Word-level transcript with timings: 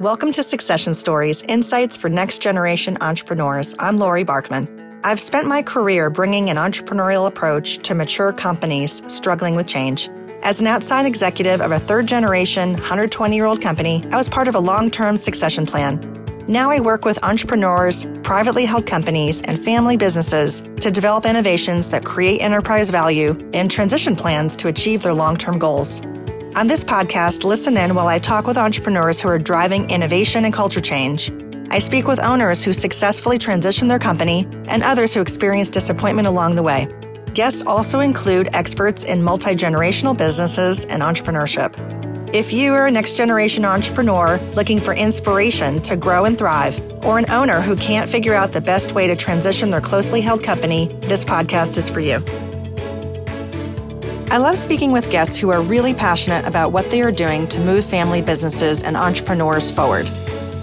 Welcome 0.00 0.30
to 0.34 0.44
Succession 0.44 0.94
Stories 0.94 1.42
Insights 1.42 1.96
for 1.96 2.08
Next 2.08 2.40
Generation 2.40 2.96
Entrepreneurs. 3.00 3.74
I'm 3.80 3.98
Lori 3.98 4.24
Barkman. 4.24 5.00
I've 5.02 5.18
spent 5.18 5.48
my 5.48 5.60
career 5.60 6.08
bringing 6.08 6.50
an 6.50 6.56
entrepreneurial 6.56 7.26
approach 7.26 7.78
to 7.78 7.96
mature 7.96 8.32
companies 8.32 9.02
struggling 9.12 9.56
with 9.56 9.66
change. 9.66 10.08
As 10.44 10.60
an 10.60 10.68
outside 10.68 11.04
executive 11.04 11.60
of 11.60 11.72
a 11.72 11.80
third 11.80 12.06
generation, 12.06 12.74
120 12.74 13.34
year 13.34 13.46
old 13.46 13.60
company, 13.60 14.06
I 14.12 14.16
was 14.16 14.28
part 14.28 14.46
of 14.46 14.54
a 14.54 14.60
long 14.60 14.88
term 14.88 15.16
succession 15.16 15.66
plan. 15.66 16.44
Now 16.46 16.70
I 16.70 16.78
work 16.78 17.04
with 17.04 17.18
entrepreneurs, 17.24 18.06
privately 18.22 18.66
held 18.66 18.86
companies, 18.86 19.42
and 19.42 19.58
family 19.58 19.96
businesses 19.96 20.60
to 20.78 20.92
develop 20.92 21.26
innovations 21.26 21.90
that 21.90 22.04
create 22.04 22.40
enterprise 22.40 22.90
value 22.90 23.36
and 23.52 23.68
transition 23.68 24.14
plans 24.14 24.54
to 24.58 24.68
achieve 24.68 25.02
their 25.02 25.12
long 25.12 25.36
term 25.36 25.58
goals. 25.58 26.02
On 26.58 26.66
this 26.66 26.82
podcast, 26.82 27.44
listen 27.44 27.76
in 27.76 27.94
while 27.94 28.08
I 28.08 28.18
talk 28.18 28.48
with 28.48 28.58
entrepreneurs 28.58 29.20
who 29.20 29.28
are 29.28 29.38
driving 29.38 29.88
innovation 29.90 30.44
and 30.44 30.52
culture 30.52 30.80
change. 30.80 31.30
I 31.70 31.78
speak 31.78 32.08
with 32.08 32.20
owners 32.20 32.64
who 32.64 32.72
successfully 32.72 33.38
transition 33.38 33.86
their 33.86 34.00
company 34.00 34.44
and 34.66 34.82
others 34.82 35.14
who 35.14 35.20
experience 35.20 35.70
disappointment 35.70 36.26
along 36.26 36.56
the 36.56 36.64
way. 36.64 36.88
Guests 37.32 37.62
also 37.64 38.00
include 38.00 38.48
experts 38.54 39.04
in 39.04 39.22
multi 39.22 39.54
generational 39.54 40.18
businesses 40.18 40.84
and 40.86 41.00
entrepreneurship. 41.00 41.76
If 42.34 42.52
you 42.52 42.74
are 42.74 42.88
a 42.88 42.90
next 42.90 43.16
generation 43.16 43.64
entrepreneur 43.64 44.38
looking 44.56 44.80
for 44.80 44.94
inspiration 44.94 45.80
to 45.82 45.94
grow 45.94 46.24
and 46.24 46.36
thrive, 46.36 46.80
or 47.04 47.20
an 47.20 47.30
owner 47.30 47.60
who 47.60 47.76
can't 47.76 48.10
figure 48.10 48.34
out 48.34 48.50
the 48.50 48.60
best 48.60 48.96
way 48.96 49.06
to 49.06 49.14
transition 49.14 49.70
their 49.70 49.80
closely 49.80 50.20
held 50.20 50.42
company, 50.42 50.88
this 51.02 51.24
podcast 51.24 51.78
is 51.78 51.88
for 51.88 52.00
you. 52.00 52.47
I 54.30 54.36
love 54.36 54.58
speaking 54.58 54.92
with 54.92 55.08
guests 55.08 55.38
who 55.38 55.48
are 55.48 55.62
really 55.62 55.94
passionate 55.94 56.46
about 56.46 56.70
what 56.70 56.90
they 56.90 57.00
are 57.00 57.10
doing 57.10 57.48
to 57.48 57.60
move 57.60 57.82
family 57.82 58.20
businesses 58.20 58.82
and 58.82 58.94
entrepreneurs 58.94 59.74
forward. 59.74 60.04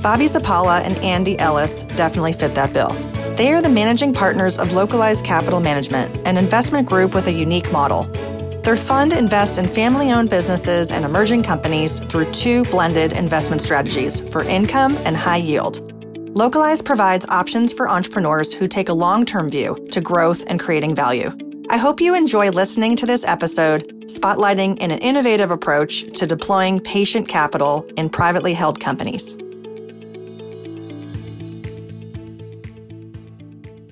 Bobby 0.04 0.26
Zappala 0.26 0.82
and 0.82 0.96
Andy 1.00 1.38
Ellis 1.40 1.82
definitely 1.96 2.34
fit 2.34 2.54
that 2.54 2.74
bill. 2.74 2.90
They 3.38 3.52
are 3.54 3.64
the 3.64 3.70
managing 3.70 4.14
partners 4.14 4.60
of 4.60 4.74
Localized 4.74 5.26
Capital 5.26 5.60
Management, 5.60 6.16
an 6.28 6.38
investment 6.38 6.88
group 6.88 7.16
with 7.16 7.26
a 7.26 7.34
unique 7.34 7.72
model. 7.72 8.04
Their 8.62 8.76
fund 8.76 9.14
invests 9.14 9.58
in 9.58 9.68
family 9.68 10.12
owned 10.12 10.30
businesses 10.30 10.92
and 10.92 11.04
emerging 11.04 11.42
companies 11.42 12.00
through 12.00 12.32
two 12.34 12.66
blended 12.66 13.14
investment 13.14 13.64
strategies 13.64 14.20
for 14.30 14.44
income 14.44 14.96
and 15.06 15.18
high 15.18 15.38
yield. 15.38 15.82
Localized 16.36 16.86
provides 16.86 17.26
options 17.30 17.74
for 17.74 17.90
entrepreneurs 17.90 18.54
who 18.54 18.68
take 18.68 18.90
a 18.90 18.94
long 18.94 19.26
term 19.26 19.50
view 19.50 19.88
to 19.90 20.02
growth 20.02 20.44
and 20.46 20.60
creating 20.60 20.94
value. 20.94 21.36
I 21.68 21.78
hope 21.78 22.00
you 22.00 22.14
enjoy 22.14 22.52
listening 22.52 22.96
to 22.98 23.08
this 23.08 23.26
episode, 23.26 23.88
spotlighting 24.06 24.78
an 24.82 24.92
innovative 24.92 25.50
approach 25.50 26.04
to 26.20 26.28
deploying 26.28 26.80
patient 26.80 27.28
capital 27.28 27.90
in 27.98 28.08
privately 28.08 28.54
held 28.54 28.80
companies. 28.80 29.34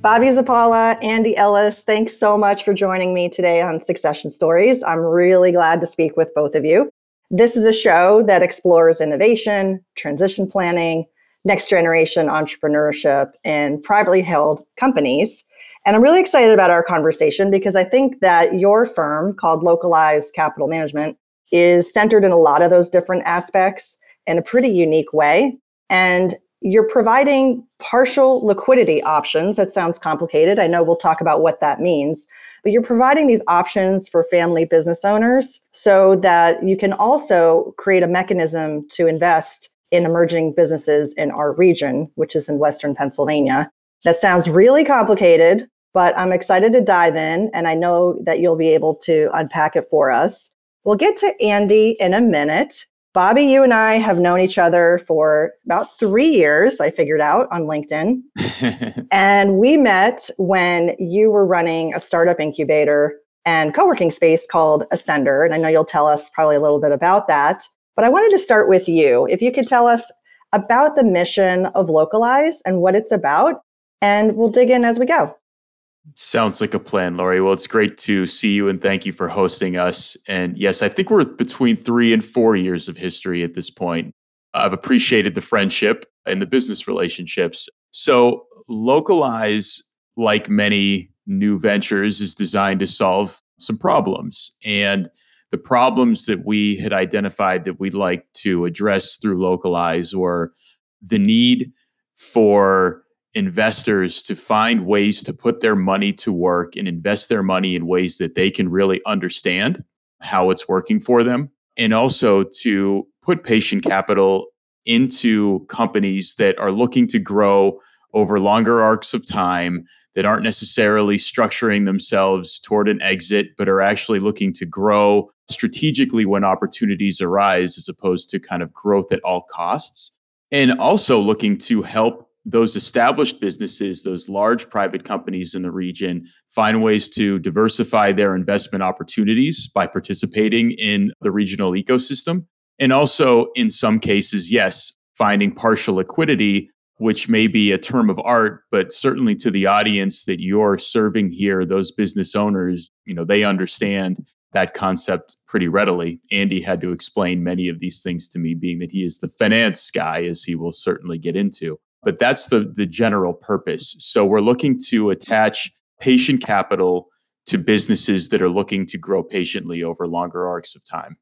Bobby 0.01 0.27
Zappala, 0.27 1.03
Andy 1.03 1.35
Ellis, 1.35 1.83
thanks 1.83 2.15
so 2.15 2.37
much 2.37 2.63
for 2.63 2.75
joining 2.75 3.11
me 3.11 3.27
today 3.27 3.59
on 3.61 3.79
Succession 3.79 4.29
Stories. 4.29 4.83
I'm 4.83 4.99
really 4.99 5.51
glad 5.51 5.81
to 5.81 5.87
speak 5.87 6.15
with 6.15 6.31
both 6.35 6.53
of 6.53 6.63
you. 6.63 6.91
This 7.31 7.55
is 7.55 7.65
a 7.65 7.73
show 7.73 8.21
that 8.27 8.43
explores 8.43 9.01
innovation, 9.01 9.83
transition 9.95 10.45
planning, 10.45 11.05
next 11.43 11.69
generation 11.69 12.27
entrepreneurship, 12.27 13.31
and 13.43 13.81
privately 13.81 14.21
held 14.21 14.63
companies. 14.77 15.43
And 15.85 15.95
I'm 15.95 16.01
really 16.01 16.21
excited 16.21 16.53
about 16.53 16.71
our 16.71 16.83
conversation 16.83 17.51
because 17.51 17.75
I 17.75 17.83
think 17.83 18.21
that 18.21 18.57
your 18.57 18.85
firm 18.85 19.33
called 19.35 19.63
Localized 19.63 20.33
Capital 20.33 20.67
Management 20.67 21.17
is 21.51 21.91
centered 21.91 22.23
in 22.23 22.31
a 22.31 22.37
lot 22.37 22.61
of 22.61 22.69
those 22.69 22.89
different 22.89 23.23
aspects 23.25 23.97
in 24.25 24.37
a 24.37 24.41
pretty 24.41 24.69
unique 24.69 25.11
way. 25.11 25.57
And 25.89 26.35
you're 26.61 26.87
providing 26.87 27.67
partial 27.79 28.45
liquidity 28.45 29.03
options. 29.03 29.57
That 29.57 29.69
sounds 29.69 29.99
complicated. 29.99 30.57
I 30.57 30.67
know 30.67 30.81
we'll 30.81 30.95
talk 30.95 31.19
about 31.19 31.41
what 31.41 31.59
that 31.59 31.81
means, 31.81 32.25
but 32.63 32.71
you're 32.71 32.81
providing 32.81 33.27
these 33.27 33.43
options 33.47 34.07
for 34.07 34.23
family 34.23 34.63
business 34.63 35.03
owners 35.03 35.59
so 35.73 36.15
that 36.15 36.63
you 36.63 36.77
can 36.77 36.93
also 36.93 37.73
create 37.77 38.01
a 38.01 38.07
mechanism 38.07 38.87
to 38.91 39.07
invest 39.07 39.69
in 39.91 40.05
emerging 40.05 40.53
businesses 40.55 41.13
in 41.17 41.29
our 41.31 41.51
region, 41.53 42.09
which 42.15 42.33
is 42.35 42.47
in 42.47 42.57
Western 42.57 42.95
Pennsylvania. 42.95 43.69
That 44.05 44.15
sounds 44.15 44.49
really 44.49 44.85
complicated, 44.85 45.67
but 45.93 46.17
I'm 46.17 46.31
excited 46.31 46.73
to 46.73 46.81
dive 46.81 47.15
in 47.15 47.49
and 47.53 47.67
I 47.67 47.75
know 47.75 48.19
that 48.25 48.39
you'll 48.39 48.55
be 48.55 48.69
able 48.69 48.95
to 48.95 49.29
unpack 49.33 49.75
it 49.75 49.85
for 49.89 50.11
us. 50.11 50.51
We'll 50.83 50.95
get 50.95 51.17
to 51.17 51.33
Andy 51.41 51.95
in 51.99 52.13
a 52.13 52.21
minute. 52.21 52.85
Bobby, 53.13 53.43
you 53.43 53.63
and 53.63 53.73
I 53.73 53.93
have 53.93 54.19
known 54.19 54.39
each 54.39 54.57
other 54.57 54.99
for 55.05 55.51
about 55.65 55.99
three 55.99 56.27
years, 56.27 56.81
I 56.81 56.89
figured 56.89 57.21
out 57.21 57.47
on 57.51 57.63
LinkedIn. 57.63 58.21
and 59.11 59.57
we 59.59 59.77
met 59.77 60.31
when 60.37 60.95
you 60.97 61.29
were 61.29 61.45
running 61.45 61.93
a 61.93 61.99
startup 61.99 62.39
incubator 62.39 63.15
and 63.45 63.73
co 63.75 63.85
working 63.85 64.09
space 64.09 64.47
called 64.47 64.85
Ascender. 64.91 65.45
And 65.45 65.53
I 65.53 65.57
know 65.57 65.67
you'll 65.67 65.85
tell 65.85 66.07
us 66.07 66.29
probably 66.29 66.55
a 66.55 66.61
little 66.61 66.81
bit 66.81 66.91
about 66.91 67.27
that. 67.27 67.67
But 67.95 68.03
I 68.03 68.09
wanted 68.09 68.31
to 68.31 68.43
start 68.43 68.67
with 68.67 68.89
you. 68.89 69.27
If 69.27 69.43
you 69.43 69.51
could 69.51 69.67
tell 69.67 69.85
us 69.85 70.11
about 70.51 70.95
the 70.95 71.03
mission 71.03 71.67
of 71.67 71.89
Localize 71.89 72.61
and 72.65 72.81
what 72.81 72.95
it's 72.95 73.11
about, 73.11 73.61
and 74.01 74.35
we'll 74.35 74.49
dig 74.49 74.71
in 74.71 74.83
as 74.83 74.97
we 74.97 75.05
go. 75.05 75.35
Sounds 76.15 76.59
like 76.59 76.73
a 76.73 76.79
plan, 76.79 77.15
Lori. 77.15 77.41
Well, 77.41 77.53
it's 77.53 77.65
great 77.67 77.97
to 77.99 78.27
see 78.27 78.53
you 78.53 78.67
and 78.67 78.81
thank 78.81 79.05
you 79.05 79.13
for 79.13 79.29
hosting 79.29 79.77
us. 79.77 80.17
And 80.27 80.57
yes, 80.57 80.81
I 80.81 80.89
think 80.89 81.09
we're 81.09 81.23
between 81.23 81.77
three 81.77 82.11
and 82.13 82.23
four 82.23 82.55
years 82.55 82.89
of 82.89 82.97
history 82.97 83.41
at 83.41 83.53
this 83.53 83.69
point. 83.69 84.13
I've 84.53 84.73
appreciated 84.73 85.33
the 85.33 85.41
friendship 85.41 86.05
and 86.25 86.41
the 86.41 86.45
business 86.45 86.87
relationships. 86.87 87.69
So, 87.91 88.45
Localize, 88.69 89.83
like 90.15 90.49
many 90.49 91.09
new 91.25 91.59
ventures, 91.59 92.21
is 92.21 92.33
designed 92.35 92.79
to 92.79 92.87
solve 92.87 93.41
some 93.59 93.77
problems. 93.77 94.55
And 94.63 95.09
the 95.51 95.57
problems 95.57 96.25
that 96.25 96.45
we 96.45 96.77
had 96.77 96.93
identified 96.93 97.63
that 97.63 97.79
we'd 97.79 97.93
like 97.93 98.25
to 98.33 98.65
address 98.65 99.17
through 99.17 99.41
Localize 99.41 100.15
were 100.15 100.51
the 101.01 101.19
need 101.19 101.71
for 102.15 103.03
investors 103.35 104.21
to 104.23 104.35
find 104.35 104.85
ways 104.85 105.23
to 105.23 105.33
put 105.33 105.61
their 105.61 105.75
money 105.75 106.13
to 106.13 106.31
work 106.31 106.75
and 106.75 106.87
invest 106.87 107.29
their 107.29 107.43
money 107.43 107.75
in 107.75 107.87
ways 107.87 108.17
that 108.17 108.35
they 108.35 108.51
can 108.51 108.69
really 108.69 109.01
understand 109.05 109.83
how 110.21 110.49
it's 110.49 110.67
working 110.67 110.99
for 110.99 111.23
them. 111.23 111.49
And 111.75 111.93
also 111.93 112.43
to 112.61 113.07
put 113.21 113.43
patient 113.43 113.83
capital 113.83 114.47
into 114.85 115.65
companies 115.67 116.35
that 116.35 116.57
are 116.59 116.71
looking 116.71 117.07
to 117.07 117.19
grow 117.19 117.79
over 118.13 118.39
longer 118.39 118.83
arcs 118.83 119.13
of 119.13 119.27
time, 119.27 119.85
that 120.15 120.25
aren't 120.25 120.43
necessarily 120.43 121.17
structuring 121.17 121.85
themselves 121.85 122.59
toward 122.59 122.87
an 122.87 123.01
exit, 123.01 123.55
but 123.57 123.67
are 123.67 123.81
actually 123.81 124.19
looking 124.19 124.53
to 124.53 124.65
grow 124.65 125.29
strategically 125.49 126.25
when 126.25 126.43
opportunities 126.43 127.19
arise, 127.19 127.77
as 127.77 127.89
opposed 127.89 128.29
to 128.29 128.39
kind 128.39 128.61
of 128.61 128.71
growth 128.71 129.11
at 129.11 129.19
all 129.21 129.41
costs. 129.49 130.11
And 130.51 130.73
also 130.79 131.19
looking 131.19 131.57
to 131.59 131.81
help 131.81 132.29
those 132.45 132.75
established 132.75 133.39
businesses, 133.39 134.03
those 134.03 134.27
large 134.27 134.69
private 134.69 135.05
companies 135.05 135.55
in 135.55 135.61
the 135.61 135.71
region, 135.71 136.25
find 136.49 136.83
ways 136.83 137.07
to 137.09 137.39
diversify 137.39 138.11
their 138.11 138.35
investment 138.35 138.83
opportunities 138.83 139.69
by 139.73 139.87
participating 139.87 140.71
in 140.71 141.11
the 141.21 141.31
regional 141.31 141.71
ecosystem. 141.71 142.45
And 142.79 142.91
also, 142.91 143.47
in 143.55 143.71
some 143.71 143.99
cases, 143.99 144.51
yes, 144.51 144.93
finding 145.17 145.53
partial 145.53 145.95
liquidity, 145.95 146.69
which 146.97 147.29
may 147.29 147.47
be 147.47 147.71
a 147.71 147.77
term 147.77 148.09
of 148.09 148.19
art, 148.23 148.61
but 148.71 148.91
certainly 148.91 149.35
to 149.35 149.49
the 149.49 149.65
audience 149.65 150.25
that 150.25 150.41
you're 150.41 150.77
serving 150.77 151.31
here, 151.31 151.65
those 151.65 151.91
business 151.91 152.35
owners, 152.35 152.89
you 153.05 153.13
know, 153.13 153.23
they 153.23 153.43
understand 153.43 154.17
that 154.51 154.73
concept 154.73 155.37
pretty 155.47 155.67
readily. 155.67 156.19
Andy 156.31 156.61
had 156.61 156.81
to 156.81 156.91
explain 156.91 157.43
many 157.43 157.67
of 157.69 157.79
these 157.79 158.01
things 158.01 158.29
to 158.29 158.39
me, 158.39 158.53
being 158.53 158.79
that 158.79 158.91
he 158.91 159.03
is 159.03 159.19
the 159.19 159.27
finance 159.27 159.89
guy, 159.89 160.23
as 160.25 160.43
he 160.43 160.55
will 160.55 160.73
certainly 160.73 161.17
get 161.17 161.35
into 161.35 161.79
but 162.03 162.19
that's 162.19 162.47
the 162.47 162.71
the 162.73 162.85
general 162.85 163.33
purpose. 163.33 163.95
So 163.99 164.25
we're 164.25 164.41
looking 164.41 164.79
to 164.87 165.09
attach 165.09 165.71
patient 165.99 166.43
capital 166.43 167.07
to 167.45 167.57
businesses 167.57 168.29
that 168.29 168.41
are 168.41 168.49
looking 168.49 168.85
to 168.87 168.97
grow 168.97 169.23
patiently 169.23 169.83
over 169.83 170.07
longer 170.07 170.47
arcs 170.47 170.75
of 170.75 170.83
time. 170.85 171.17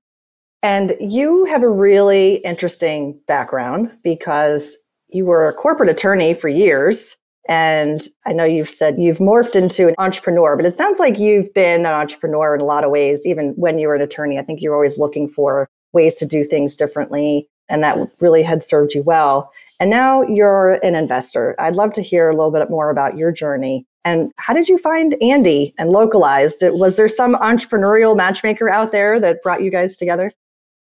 And 0.64 0.94
you 1.00 1.46
have 1.46 1.64
a 1.64 1.70
really 1.70 2.36
interesting 2.38 3.20
background 3.28 3.92
because 4.04 4.78
you 5.10 5.26
were 5.26 5.48
a 5.48 5.54
corporate 5.54 5.90
attorney 5.90 6.34
for 6.34 6.48
years. 6.48 7.16
And 7.50 8.08
I 8.26 8.34
know 8.34 8.44
you've 8.44 8.70
said 8.70 9.00
you've 9.00 9.18
morphed 9.18 9.56
into 9.56 9.88
an 9.88 9.96
entrepreneur, 9.98 10.56
but 10.56 10.66
it 10.66 10.74
sounds 10.74 11.00
like 11.00 11.18
you've 11.18 11.52
been 11.56 11.82
an 11.82 11.88
entrepreneur 11.88 12.54
in 12.54 12.62
a 12.62 12.66
lot 12.66 12.84
of 12.84 12.92
ways, 12.92 13.26
even 13.26 13.54
when 13.58 13.80
you 13.80 13.88
were 13.88 13.96
an 13.96 14.02
attorney. 14.02 14.38
I 14.38 14.44
think 14.44 14.62
you 14.62 14.70
were 14.70 14.76
always 14.76 15.00
looking 15.00 15.28
for 15.28 15.68
ways 15.92 16.16
to 16.16 16.26
do 16.26 16.44
things 16.44 16.76
differently. 16.76 17.48
And 17.68 17.82
that 17.84 17.98
really 18.20 18.44
had 18.44 18.64
served 18.64 18.94
you 18.94 19.02
well. 19.02 19.52
And 19.82 19.90
now 19.90 20.22
you're 20.22 20.74
an 20.84 20.94
investor. 20.94 21.56
I'd 21.58 21.76
love 21.76 21.92
to 21.94 22.04
hear 22.04 22.30
a 22.30 22.36
little 22.36 22.52
bit 22.52 22.70
more 22.70 22.92
about 22.92 23.18
your 23.18 23.32
journey. 23.32 23.88
And 24.06 24.32
how 24.38 24.54
did 24.54 24.70
you 24.70 24.78
find 24.78 25.16
Andy 25.24 25.74
and 25.80 25.90
localized? 25.90 26.62
Was 26.62 26.98
there 26.98 27.08
some 27.08 27.34
entrepreneurial 27.34 28.16
matchmaker 28.16 28.70
out 28.70 28.92
there 28.92 29.20
that 29.20 29.42
brought 29.42 29.64
you 29.64 29.72
guys 29.72 29.98
together? 29.98 30.32